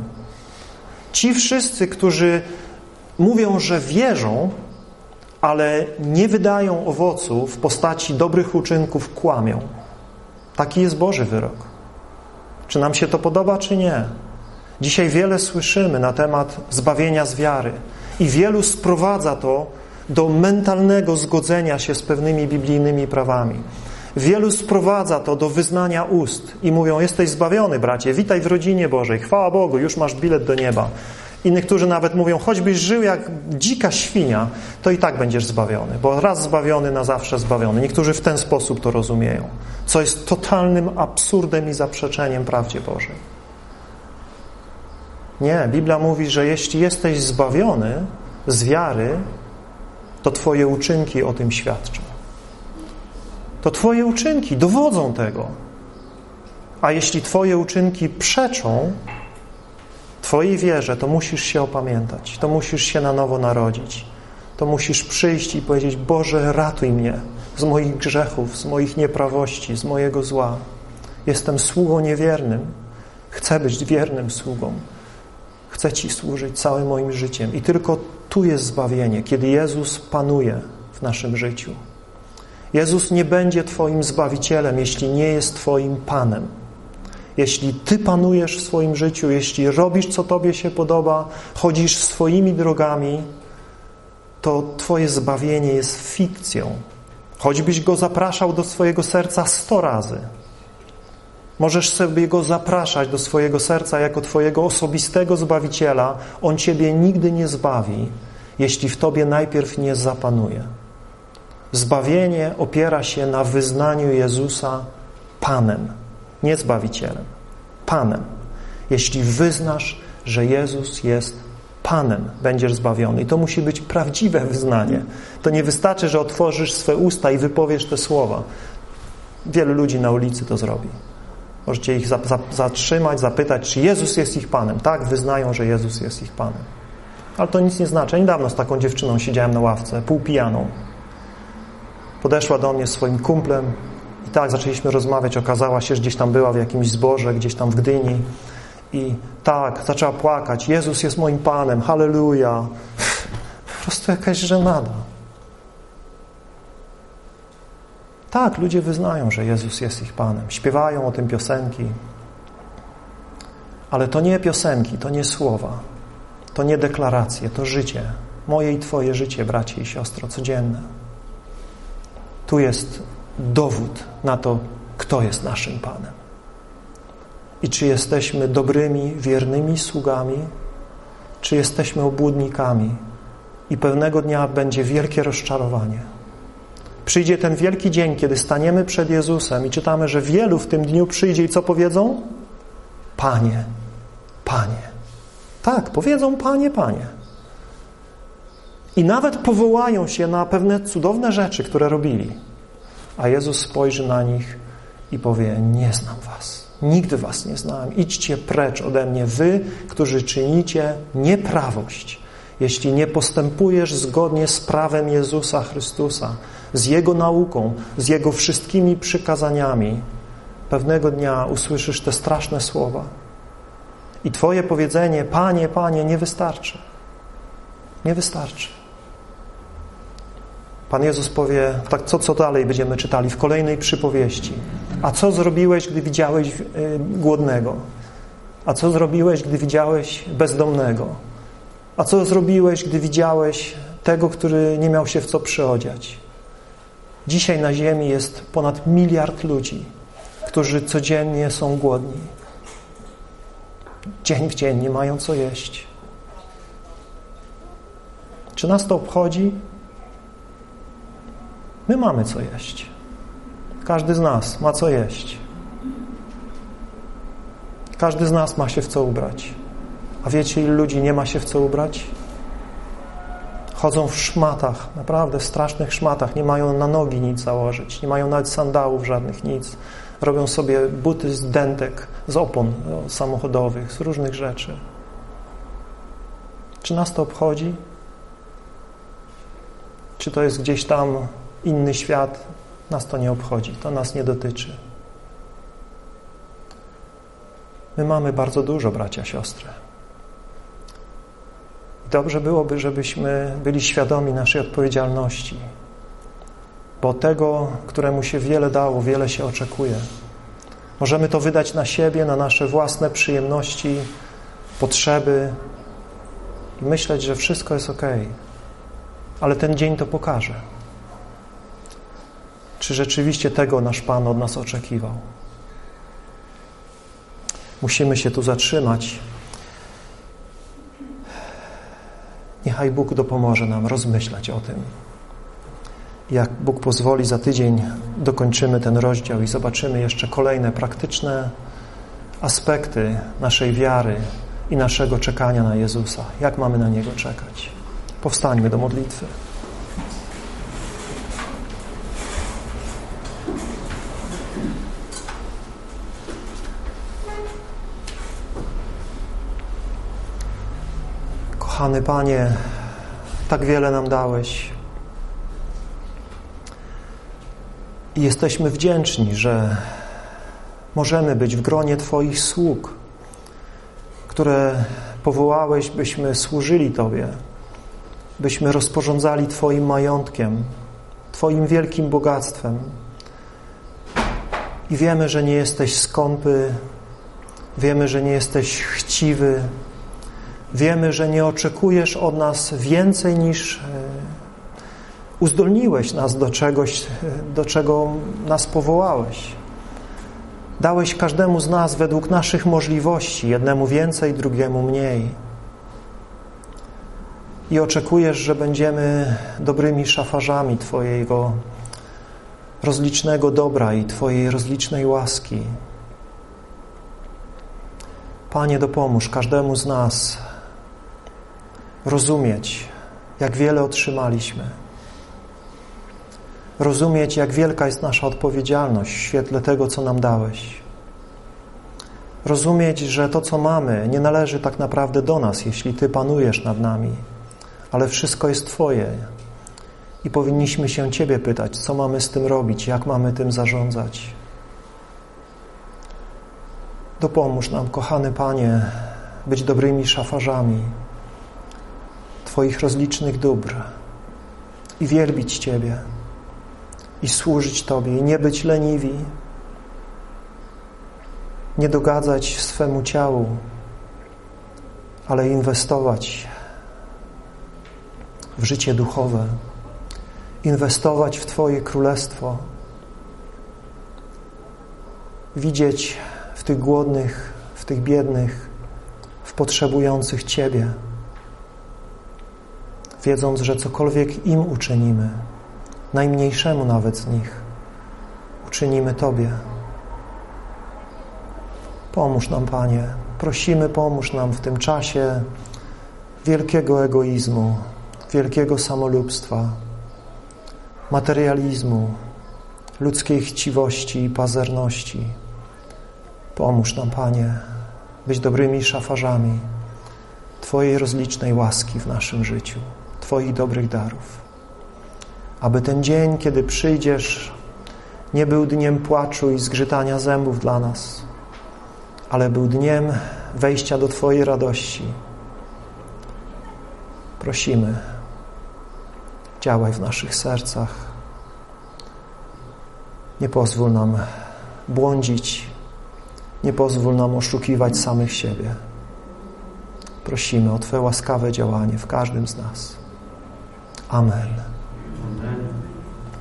Ci 1.12 1.34
wszyscy, 1.34 1.86
którzy 1.86 2.42
mówią, 3.18 3.58
że 3.58 3.80
wierzą, 3.80 4.50
ale 5.40 5.86
nie 6.00 6.28
wydają 6.28 6.86
owocu 6.86 7.46
w 7.46 7.56
postaci 7.56 8.14
dobrych 8.14 8.54
uczynków, 8.54 9.14
kłamią. 9.14 9.60
Taki 10.56 10.80
jest 10.80 10.96
Boży 10.96 11.24
wyrok. 11.24 11.56
Czy 12.68 12.78
nam 12.78 12.94
się 12.94 13.08
to 13.08 13.18
podoba, 13.18 13.58
czy 13.58 13.76
nie? 13.76 14.04
Dzisiaj 14.80 15.08
wiele 15.08 15.38
słyszymy 15.38 16.00
na 16.00 16.12
temat 16.12 16.56
zbawienia 16.70 17.26
z 17.26 17.34
wiary 17.34 17.72
i 18.20 18.26
wielu 18.26 18.62
sprowadza 18.62 19.36
to 19.36 19.66
do 20.08 20.28
mentalnego 20.28 21.16
zgodzenia 21.16 21.78
się 21.78 21.94
z 21.94 22.02
pewnymi 22.02 22.46
biblijnymi 22.46 23.06
prawami. 23.06 23.54
Wielu 24.16 24.50
sprowadza 24.50 25.20
to 25.20 25.36
do 25.36 25.50
wyznania 25.50 26.04
ust 26.04 26.52
i 26.62 26.72
mówią: 26.72 27.00
Jesteś 27.00 27.30
zbawiony, 27.30 27.78
bracie, 27.78 28.14
witaj 28.14 28.40
w 28.40 28.46
rodzinie 28.46 28.88
Bożej, 28.88 29.18
chwała 29.18 29.50
Bogu, 29.50 29.78
już 29.78 29.96
masz 29.96 30.14
bilet 30.14 30.44
do 30.44 30.54
nieba. 30.54 30.88
I 31.44 31.52
niektórzy 31.52 31.86
nawet 31.86 32.14
mówią: 32.14 32.38
choćbyś 32.38 32.78
żył 32.78 33.02
jak 33.02 33.20
dzika 33.48 33.90
świnia, 33.90 34.46
to 34.82 34.90
i 34.90 34.98
tak 34.98 35.18
będziesz 35.18 35.44
zbawiony, 35.44 35.98
bo 36.02 36.20
raz 36.20 36.42
zbawiony, 36.42 36.92
na 36.92 37.04
zawsze 37.04 37.38
zbawiony. 37.38 37.80
Niektórzy 37.80 38.14
w 38.14 38.20
ten 38.20 38.38
sposób 38.38 38.80
to 38.80 38.90
rozumieją, 38.90 39.44
co 39.86 40.00
jest 40.00 40.26
totalnym 40.26 40.98
absurdem 40.98 41.68
i 41.68 41.72
zaprzeczeniem 41.72 42.44
prawdzie 42.44 42.80
Bożej. 42.80 43.30
Nie, 45.40 45.68
Biblia 45.72 45.98
mówi, 45.98 46.30
że 46.30 46.46
jeśli 46.46 46.80
jesteś 46.80 47.20
zbawiony 47.20 48.04
z 48.46 48.64
wiary, 48.64 49.16
to 50.22 50.30
Twoje 50.30 50.66
uczynki 50.66 51.22
o 51.22 51.32
tym 51.32 51.52
świadczą. 51.52 52.09
To 53.62 53.70
Twoje 53.70 54.06
uczynki 54.06 54.56
dowodzą 54.56 55.12
tego. 55.12 55.46
A 56.80 56.92
jeśli 56.92 57.22
Twoje 57.22 57.58
uczynki 57.58 58.08
przeczą 58.08 58.92
Twojej 60.22 60.58
wierze, 60.58 60.96
to 60.96 61.06
musisz 61.06 61.42
się 61.42 61.62
opamiętać, 61.62 62.38
to 62.38 62.48
musisz 62.48 62.82
się 62.82 63.00
na 63.00 63.12
nowo 63.12 63.38
narodzić. 63.38 64.04
To 64.56 64.66
musisz 64.66 65.04
przyjść 65.04 65.54
i 65.54 65.62
powiedzieć: 65.62 65.96
Boże, 65.96 66.52
ratuj 66.52 66.92
mnie 66.92 67.20
z 67.56 67.64
moich 67.64 67.96
grzechów, 67.96 68.56
z 68.56 68.64
moich 68.64 68.96
nieprawości, 68.96 69.76
z 69.76 69.84
mojego 69.84 70.22
zła. 70.22 70.56
Jestem 71.26 71.58
sługą 71.58 72.00
niewiernym. 72.00 72.66
Chcę 73.30 73.60
być 73.60 73.84
wiernym 73.84 74.30
sługą. 74.30 74.72
Chcę 75.68 75.92
Ci 75.92 76.10
służyć 76.10 76.58
całym 76.58 76.86
moim 76.86 77.12
życiem. 77.12 77.54
I 77.54 77.62
tylko 77.62 77.98
tu 78.28 78.44
jest 78.44 78.64
zbawienie, 78.64 79.22
kiedy 79.22 79.48
Jezus 79.48 79.98
panuje 79.98 80.60
w 80.92 81.02
naszym 81.02 81.36
życiu. 81.36 81.70
Jezus 82.72 83.10
nie 83.10 83.24
będzie 83.24 83.64
Twoim 83.64 84.02
Zbawicielem, 84.02 84.78
jeśli 84.78 85.08
nie 85.08 85.24
jest 85.24 85.54
Twoim 85.54 85.96
Panem. 85.96 86.48
Jeśli 87.36 87.74
Ty 87.74 87.98
panujesz 87.98 88.58
w 88.58 88.66
swoim 88.66 88.96
życiu, 88.96 89.30
jeśli 89.30 89.70
robisz, 89.70 90.06
co 90.06 90.24
Tobie 90.24 90.54
się 90.54 90.70
podoba, 90.70 91.28
chodzisz 91.54 91.96
swoimi 91.96 92.52
drogami, 92.52 93.22
to 94.42 94.74
Twoje 94.76 95.08
zbawienie 95.08 95.72
jest 95.72 96.00
fikcją. 96.00 96.72
Choćbyś 97.38 97.80
Go 97.80 97.96
zapraszał 97.96 98.52
do 98.52 98.64
swojego 98.64 99.02
serca 99.02 99.46
sto 99.46 99.80
razy, 99.80 100.18
Możesz 101.58 101.88
sobie 101.88 102.28
Go 102.28 102.42
zapraszać 102.42 103.08
do 103.08 103.18
swojego 103.18 103.60
serca 103.60 104.00
jako 104.00 104.20
Twojego 104.20 104.64
osobistego 104.64 105.36
Zbawiciela. 105.36 106.18
On 106.42 106.58
Ciebie 106.58 106.92
nigdy 106.92 107.32
nie 107.32 107.48
zbawi, 107.48 108.08
jeśli 108.58 108.88
w 108.88 108.96
Tobie 108.96 109.26
najpierw 109.26 109.78
nie 109.78 109.94
zapanuje. 109.94 110.64
Zbawienie 111.72 112.54
opiera 112.58 113.02
się 113.02 113.26
na 113.26 113.44
wyznaniu 113.44 114.12
Jezusa 114.12 114.84
Panem, 115.40 115.92
nie 116.42 116.56
Zbawicielem, 116.56 117.24
Panem. 117.86 118.20
Jeśli 118.90 119.22
wyznasz, 119.22 120.00
że 120.24 120.46
Jezus 120.46 121.04
jest 121.04 121.36
Panem, 121.82 122.30
będziesz 122.42 122.74
zbawiony. 122.74 123.22
I 123.22 123.26
to 123.26 123.36
musi 123.36 123.62
być 123.62 123.80
prawdziwe 123.80 124.40
wyznanie. 124.40 125.02
To 125.42 125.50
nie 125.50 125.62
wystarczy, 125.62 126.08
że 126.08 126.20
otworzysz 126.20 126.72
swe 126.72 126.96
usta 126.96 127.30
i 127.30 127.38
wypowiesz 127.38 127.86
te 127.86 127.96
słowa. 127.96 128.42
Wielu 129.46 129.74
ludzi 129.74 130.00
na 130.00 130.10
ulicy 130.10 130.44
to 130.44 130.56
zrobi. 130.56 130.88
Możecie 131.66 131.96
ich 131.96 132.08
za, 132.08 132.18
za, 132.24 132.38
zatrzymać, 132.52 133.20
zapytać, 133.20 133.74
czy 133.74 133.80
Jezus 133.80 134.16
jest 134.16 134.36
ich 134.36 134.48
Panem. 134.48 134.80
Tak, 134.80 135.04
wyznają, 135.04 135.54
że 135.54 135.66
Jezus 135.66 136.00
jest 136.00 136.22
ich 136.22 136.32
Panem. 136.32 136.62
Ale 137.36 137.48
to 137.48 137.60
nic 137.60 137.80
nie 137.80 137.86
znaczy. 137.86 138.20
Niedawno 138.20 138.50
z 138.50 138.54
taką 138.54 138.78
dziewczyną 138.78 139.18
siedziałem 139.18 139.54
na 139.54 139.60
ławce, 139.60 140.02
półpijaną. 140.02 140.66
Podeszła 142.22 142.58
do 142.58 142.72
mnie 142.72 142.86
swoim 142.86 143.18
kumplem 143.18 143.72
i 144.26 144.30
tak 144.30 144.50
zaczęliśmy 144.50 144.90
rozmawiać. 144.90 145.36
Okazała 145.36 145.80
się, 145.80 145.96
że 145.96 146.00
gdzieś 146.00 146.16
tam 146.16 146.32
była 146.32 146.52
w 146.52 146.56
jakimś 146.56 146.90
zborze, 146.90 147.34
gdzieś 147.34 147.54
tam 147.54 147.70
w 147.70 147.74
Gdyni. 147.74 148.20
I 148.92 149.14
tak, 149.44 149.82
zaczęła 149.86 150.12
płakać. 150.12 150.68
Jezus 150.68 151.02
jest 151.02 151.18
moim 151.18 151.38
Panem, 151.38 151.80
halleluja. 151.80 152.66
Po 153.78 153.84
prostu 153.84 154.10
jakaś 154.10 154.38
żenada. 154.38 154.90
Tak, 158.30 158.58
ludzie 158.58 158.82
wyznają, 158.82 159.30
że 159.30 159.44
Jezus 159.44 159.80
jest 159.80 160.02
ich 160.02 160.12
Panem. 160.12 160.44
Śpiewają 160.48 161.06
o 161.06 161.12
tym 161.12 161.28
piosenki. 161.28 161.84
Ale 163.90 164.08
to 164.08 164.20
nie 164.20 164.40
piosenki, 164.40 164.98
to 164.98 165.10
nie 165.10 165.24
słowa. 165.24 165.78
To 166.54 166.62
nie 166.62 166.78
deklaracje, 166.78 167.50
to 167.50 167.64
życie. 167.64 168.02
Moje 168.48 168.72
i 168.72 168.78
Twoje 168.78 169.14
życie, 169.14 169.44
bracie 169.44 169.80
i 169.82 169.86
siostro, 169.86 170.28
codzienne. 170.28 170.99
Tu 172.50 172.58
jest 172.58 173.02
dowód 173.38 174.04
na 174.24 174.36
to, 174.36 174.58
kto 174.98 175.22
jest 175.22 175.44
naszym 175.44 175.78
Panem. 175.78 176.12
I 177.62 177.68
czy 177.68 177.86
jesteśmy 177.86 178.48
dobrymi, 178.48 179.14
wiernymi 179.16 179.78
sługami, 179.78 180.38
czy 181.40 181.56
jesteśmy 181.56 182.02
obłudnikami. 182.02 182.94
I 183.70 183.76
pewnego 183.76 184.22
dnia 184.22 184.48
będzie 184.48 184.84
wielkie 184.84 185.22
rozczarowanie 185.22 186.00
Przyjdzie 187.04 187.38
ten 187.38 187.56
wielki 187.56 187.90
dzień, 187.90 188.16
kiedy 188.16 188.36
staniemy 188.36 188.84
przed 188.84 189.10
Jezusem 189.10 189.66
i 189.66 189.70
czytamy, 189.70 190.08
że 190.08 190.22
wielu 190.22 190.58
w 190.58 190.66
tym 190.66 190.84
dniu 190.84 191.06
przyjdzie 191.06 191.44
i 191.44 191.48
co 191.48 191.62
powiedzą? 191.62 192.22
Panie, 193.16 193.64
Panie. 194.44 194.90
Tak, 195.62 195.90
powiedzą 195.90 196.36
Panie, 196.36 196.70
Panie. 196.70 197.06
I 198.96 199.04
nawet 199.04 199.36
powołają 199.36 200.06
się 200.06 200.26
na 200.26 200.46
pewne 200.46 200.80
cudowne 200.80 201.32
rzeczy, 201.32 201.64
które 201.64 201.88
robili. 201.88 202.32
A 203.16 203.28
Jezus 203.28 203.60
spojrzy 203.60 204.06
na 204.06 204.22
nich 204.22 204.58
i 205.12 205.18
powie: 205.18 205.60
Nie 205.60 205.92
znam 205.92 206.16
Was. 206.26 206.66
Nigdy 206.82 207.16
Was 207.16 207.46
nie 207.46 207.56
znałem. 207.56 207.96
Idźcie 207.96 208.36
precz 208.36 208.80
ode 208.80 209.06
mnie, 209.06 209.26
Wy, 209.26 209.60
którzy 209.88 210.22
czynicie 210.22 210.94
nieprawość. 211.14 212.20
Jeśli 212.60 212.92
nie 212.92 213.06
postępujesz 213.06 213.94
zgodnie 213.94 214.48
z 214.48 214.60
prawem 214.60 215.08
Jezusa 215.08 215.62
Chrystusa, 215.62 216.36
z 216.72 216.86
Jego 216.86 217.14
nauką, 217.14 217.74
z 217.96 218.08
Jego 218.08 218.32
wszystkimi 218.32 218.96
przykazaniami, 218.96 220.00
pewnego 220.70 221.10
dnia 221.10 221.44
usłyszysz 221.44 222.00
te 222.00 222.12
straszne 222.12 222.60
słowa. 222.60 223.04
I 224.24 224.30
Twoje 224.30 224.62
powiedzenie, 224.62 225.24
Panie, 225.24 225.68
Panie, 225.68 226.04
nie 226.04 226.18
wystarczy. 226.18 226.78
Nie 228.04 228.14
wystarczy. 228.14 228.79
Pan 230.90 231.04
Jezus 231.04 231.28
powie, 231.28 231.74
tak 231.88 232.04
co, 232.04 232.18
co 232.18 232.34
dalej 232.34 232.66
będziemy 232.66 232.96
czytali 232.96 233.30
w 233.30 233.36
kolejnej 233.36 233.78
przypowieści. 233.78 234.52
A 235.02 235.10
co 235.12 235.32
zrobiłeś, 235.32 235.88
gdy 235.88 236.02
widziałeś 236.02 236.60
y, 236.60 236.64
głodnego? 236.98 237.76
A 238.66 238.74
co 238.74 238.90
zrobiłeś, 238.90 239.42
gdy 239.42 239.58
widziałeś 239.58 240.24
bezdomnego? 240.28 241.06
A 241.96 242.04
co 242.04 242.24
zrobiłeś, 242.24 242.84
gdy 242.84 242.98
widziałeś 242.98 243.74
tego, 244.04 244.28
który 244.28 244.78
nie 244.78 244.90
miał 244.90 245.06
się 245.06 245.20
w 245.20 245.26
co 245.26 245.40
przyodziać? 245.40 246.18
Dzisiaj 247.28 247.60
na 247.60 247.74
ziemi 247.74 248.08
jest 248.08 248.40
ponad 248.52 248.86
miliard 248.86 249.44
ludzi, 249.44 249.84
którzy 250.46 250.82
codziennie 250.82 251.50
są 251.50 251.76
głodni. 251.76 252.20
Dzień 254.24 254.50
w 254.50 254.54
dzień 254.54 254.78
nie 254.78 254.90
mają 254.90 255.18
co 255.18 255.34
jeść. 255.34 255.86
Czy 258.54 258.68
nas 258.68 258.86
to 258.86 258.94
obchodzi? 258.94 259.52
My 261.90 261.96
mamy 261.96 262.24
co 262.24 262.40
jeść. 262.40 262.86
Każdy 263.84 264.14
z 264.14 264.20
nas 264.20 264.60
ma 264.60 264.72
co 264.72 264.88
jeść. 264.88 265.38
Każdy 267.98 268.26
z 268.26 268.32
nas 268.32 268.58
ma 268.58 268.68
się 268.68 268.82
w 268.82 268.86
co 268.86 269.02
ubrać. 269.02 269.54
A 270.24 270.30
wiecie, 270.30 270.62
ilu 270.62 270.74
ludzi 270.74 271.02
nie 271.02 271.12
ma 271.12 271.26
się 271.26 271.40
w 271.40 271.44
co 271.44 271.60
ubrać? 271.60 272.06
Chodzą 273.74 274.08
w 274.08 274.16
szmatach, 274.16 274.88
naprawdę 274.96 275.38
w 275.38 275.42
strasznych 275.42 275.94
szmatach, 275.94 276.36
nie 276.36 276.44
mają 276.44 276.78
na 276.78 276.86
nogi 276.86 277.20
nic 277.20 277.40
założyć, 277.40 278.02
nie 278.02 278.08
mają 278.08 278.28
nawet 278.28 278.48
sandałów 278.48 279.06
żadnych, 279.06 279.44
nic. 279.44 279.76
Robią 280.20 280.46
sobie 280.46 280.88
buty 280.88 281.34
z 281.34 281.50
dętek, 281.50 282.06
z 282.28 282.36
opon 282.36 282.72
no, 282.90 283.08
samochodowych, 283.08 283.92
z 283.92 284.00
różnych 284.00 284.34
rzeczy. 284.34 284.76
Czy 286.82 286.94
nas 286.94 287.14
to 287.14 287.22
obchodzi? 287.22 287.74
Czy 290.18 290.30
to 290.30 290.42
jest 290.42 290.60
gdzieś 290.60 290.84
tam 290.84 291.26
inny 291.64 291.94
świat? 291.94 292.44
Nas 292.90 293.06
to 293.06 293.18
nie 293.18 293.32
obchodzi, 293.32 293.72
to 293.72 293.90
nas 293.90 294.14
nie 294.14 294.24
dotyczy. 294.24 294.76
My 297.96 298.04
mamy 298.04 298.32
bardzo 298.32 298.62
dużo, 298.62 298.90
bracia, 298.90 299.24
siostry. 299.24 299.68
Dobrze 302.10 302.40
byłoby, 302.40 302.78
żebyśmy 302.78 303.56
byli 303.64 303.80
świadomi 303.80 304.32
naszej 304.32 304.60
odpowiedzialności, 304.60 305.56
bo 307.02 307.14
tego, 307.14 307.72
któremu 307.86 308.22
się 308.22 308.38
wiele 308.38 308.70
dało, 308.70 309.02
wiele 309.02 309.28
się 309.28 309.44
oczekuje. 309.44 309.94
Możemy 311.00 311.28
to 311.28 311.40
wydać 311.40 311.74
na 311.74 311.84
siebie, 311.84 312.24
na 312.24 312.36
nasze 312.36 312.66
własne 312.66 313.10
przyjemności, 313.10 313.96
potrzeby 314.80 315.52
i 316.82 316.84
myśleć, 316.84 317.22
że 317.22 317.34
wszystko 317.34 317.74
jest 317.74 317.90
ok. 317.90 318.02
Ale 319.40 319.56
ten 319.56 319.76
dzień 319.76 319.96
to 319.96 320.06
pokaże. 320.06 320.54
Czy 322.80 322.94
rzeczywiście 322.94 323.50
tego 323.50 323.80
nasz 323.80 324.00
Pan 324.00 324.26
od 324.26 324.38
nas 324.38 324.56
oczekiwał? 324.56 325.12
Musimy 327.82 328.16
się 328.16 328.30
tu 328.30 328.42
zatrzymać 328.42 329.20
Niechaj 332.66 332.90
Bóg 332.90 333.14
dopomoże 333.14 333.66
nam 333.66 333.86
rozmyślać 333.86 334.50
o 334.50 334.60
tym. 334.60 334.74
Jak 336.30 336.50
Bóg 336.52 336.80
pozwoli, 336.80 337.24
za 337.24 337.38
tydzień 337.38 337.82
dokończymy 338.16 338.80
ten 338.80 338.96
rozdział 338.96 339.42
i 339.42 339.46
zobaczymy 339.46 340.00
jeszcze 340.00 340.28
kolejne 340.28 340.72
praktyczne 340.72 341.50
aspekty 342.40 343.18
naszej 343.40 343.72
wiary 343.72 344.16
i 344.70 344.76
naszego 344.76 345.18
czekania 345.18 345.62
na 345.62 345.74
Jezusa. 345.74 346.24
Jak 346.40 346.58
mamy 346.58 346.78
na 346.78 346.88
Niego 346.88 347.10
czekać? 347.16 347.70
Powstańmy 348.22 348.70
do 348.70 348.78
modlitwy. 348.78 349.26
Kochany 361.80 362.02
Panie, 362.02 362.52
tak 363.48 363.64
wiele 363.64 363.90
nam 363.90 364.08
dałeś. 364.08 364.70
I 368.16 368.22
jesteśmy 368.22 368.70
wdzięczni, 368.70 369.34
że 369.34 369.76
możemy 370.94 371.36
być 371.36 371.56
w 371.56 371.60
gronie 371.60 371.96
Twoich 371.96 372.40
sług, 372.40 372.94
które 374.28 374.84
powołałeś, 375.22 375.90
byśmy 375.90 376.34
służyli 376.34 376.90
Tobie, 376.90 377.28
byśmy 378.40 378.72
rozporządzali 378.72 379.46
Twoim 379.46 379.86
majątkiem, 379.86 380.64
Twoim 381.32 381.66
wielkim 381.66 382.10
bogactwem. 382.10 382.78
I 384.90 384.96
wiemy, 384.96 385.28
że 385.28 385.42
nie 385.42 385.54
jesteś 385.54 386.00
skąpy, 386.00 386.74
wiemy, 387.78 388.08
że 388.08 388.22
nie 388.22 388.32
jesteś 388.32 388.82
chciwy, 388.82 389.62
Wiemy, 390.74 391.12
że 391.12 391.28
nie 391.28 391.46
oczekujesz 391.46 392.16
od 392.16 392.36
nas 392.36 392.74
więcej 392.74 393.38
niż 393.38 393.76
e, 393.76 393.80
uzdolniłeś 395.40 396.12
nas 396.12 396.38
do 396.38 396.50
czegoś, 396.50 397.02
e, 397.02 397.06
do 397.54 397.64
czego 397.64 398.08
nas 398.46 398.66
powołałeś. 398.66 399.52
Dałeś 400.80 401.14
każdemu 401.14 401.60
z 401.60 401.68
nas 401.68 401.94
według 401.94 402.30
naszych 402.30 402.66
możliwości, 402.66 403.48
jednemu 403.48 403.86
więcej, 403.86 404.34
drugiemu 404.34 404.82
mniej. 404.82 405.28
I 407.70 407.80
oczekujesz, 407.80 408.36
że 408.36 408.54
będziemy 408.54 409.36
dobrymi 409.58 410.06
szafarzami 410.06 410.78
Twojego 410.78 411.52
rozlicznego 412.82 413.50
dobra 413.50 413.94
i 413.94 414.04
Twojej 414.04 414.50
rozlicznej 414.50 415.06
łaski. 415.06 415.62
Panie, 418.50 418.78
dopomóż 418.78 419.28
każdemu 419.28 419.76
z 419.76 419.86
nas 419.86 420.38
rozumieć, 422.04 422.88
jak 423.40 423.56
wiele 423.56 423.82
otrzymaliśmy. 423.82 424.64
Rozumieć, 426.78 427.36
jak 427.36 427.52
wielka 427.52 427.86
jest 427.86 428.02
nasza 428.02 428.26
odpowiedzialność 428.26 429.14
w 429.14 429.20
świetle 429.20 429.60
tego, 429.60 429.86
co 429.86 430.02
nam 430.02 430.20
dałeś. 430.20 430.80
Rozumieć, 432.44 432.98
że 432.98 433.28
to, 433.28 433.40
co 433.40 433.58
mamy, 433.58 434.08
nie 434.08 434.20
należy 434.20 434.60
tak 434.60 434.78
naprawdę 434.78 435.22
do 435.22 435.38
nas, 435.38 435.66
jeśli 435.66 435.94
Ty 435.94 436.08
panujesz 436.08 436.64
nad 436.64 436.80
nami, 436.80 437.10
ale 437.92 438.08
wszystko 438.08 438.48
jest 438.48 438.66
Twoje. 438.66 439.06
I 440.24 440.30
powinniśmy 440.30 440.88
się 440.88 441.10
Ciebie 441.10 441.38
pytać, 441.38 441.76
co 441.76 441.94
mamy 441.94 442.20
z 442.20 442.30
tym 442.30 442.46
robić, 442.46 442.86
jak 442.86 443.06
mamy 443.06 443.32
tym 443.32 443.52
zarządzać. 443.52 444.34
Dopomóż 447.20 447.70
nam, 447.70 447.88
kochany 447.88 448.32
Panie, 448.32 448.82
być 449.46 449.62
dobrymi 449.62 450.06
szafarzami, 450.06 450.82
Twoich 452.50 452.80
rozlicznych 452.80 453.38
dóbr 453.38 453.74
i 455.00 455.06
wielbić 455.06 455.58
Ciebie 455.58 455.98
i 457.22 457.28
służyć 457.28 457.82
Tobie 457.82 458.18
i 458.18 458.22
nie 458.22 458.38
być 458.38 458.64
leniwi, 458.64 459.14
nie 461.78 461.88
dogadzać 461.88 462.60
swemu 462.60 463.02
ciału, 463.02 463.46
ale 465.28 465.48
inwestować 465.48 466.48
w 468.58 468.64
życie 468.64 468.94
duchowe, 468.94 469.46
inwestować 470.64 471.38
w 471.38 471.46
Twoje 471.46 471.80
królestwo, 471.80 472.58
widzieć 475.56 476.16
w 476.54 476.64
tych 476.64 476.78
głodnych, 476.78 477.52
w 477.74 477.84
tych 477.84 478.02
biednych, 478.02 478.70
w 479.44 479.52
potrzebujących 479.52 480.44
Ciebie 480.44 480.92
wiedząc, 483.24 483.60
że 483.60 483.76
cokolwiek 483.76 484.46
im 484.46 484.72
uczynimy, 484.72 485.28
najmniejszemu 486.14 486.84
nawet 486.84 487.16
z 487.16 487.26
nich, 487.26 487.60
uczynimy 488.66 489.14
Tobie. 489.14 489.50
Pomóż 492.12 492.48
nam, 492.48 492.66
Panie. 492.66 493.04
Prosimy, 493.38 493.88
pomóż 493.88 494.32
nam 494.32 494.52
w 494.52 494.60
tym 494.60 494.76
czasie 494.76 495.42
wielkiego 496.44 497.04
egoizmu, 497.04 497.76
wielkiego 498.32 498.78
samolubstwa, 498.78 499.68
materializmu, 501.10 502.14
ludzkiej 503.00 503.40
chciwości 503.40 504.24
i 504.24 504.30
pazerności. 504.30 505.26
Pomóż 506.54 506.96
nam, 506.96 507.10
Panie, 507.10 507.54
być 508.26 508.40
dobrymi 508.40 508.84
szafarzami 508.84 509.58
Twojej 510.60 510.98
rozlicznej 510.98 511.54
łaski 511.54 512.00
w 512.00 512.06
naszym 512.06 512.44
życiu. 512.44 512.80
Twoich 513.30 513.52
dobrych 513.52 513.88
darów. 513.88 514.40
Aby 515.60 515.82
ten 515.82 516.02
dzień, 516.02 516.38
kiedy 516.38 516.62
przyjdziesz, 516.62 517.52
nie 518.34 518.46
był 518.46 518.66
dniem 518.66 518.98
płaczu 518.98 519.50
i 519.50 519.58
zgrzytania 519.58 520.18
zębów 520.18 520.58
dla 520.58 520.80
nas, 520.80 521.22
ale 522.30 522.50
był 522.50 522.66
dniem 522.66 523.12
wejścia 523.54 523.98
do 523.98 524.08
Twojej 524.08 524.44
radości. 524.44 525.04
Prosimy, 527.38 527.98
działaj 529.60 529.92
w 529.92 530.00
naszych 530.00 530.34
sercach. 530.34 530.94
Nie 533.40 533.48
pozwól 533.48 533.92
nam 533.92 534.18
błądzić, 534.88 535.66
nie 536.64 536.72
pozwól 536.72 537.16
nam 537.16 537.36
oszukiwać 537.36 537.98
samych 537.98 538.32
siebie. 538.32 538.74
Prosimy 540.24 540.72
o 540.72 540.78
Twoje 540.78 541.02
łaskawe 541.02 541.52
działanie 541.52 541.98
w 541.98 542.06
każdym 542.06 542.48
z 542.48 542.56
nas. 542.56 542.99
Amen. 544.12 544.69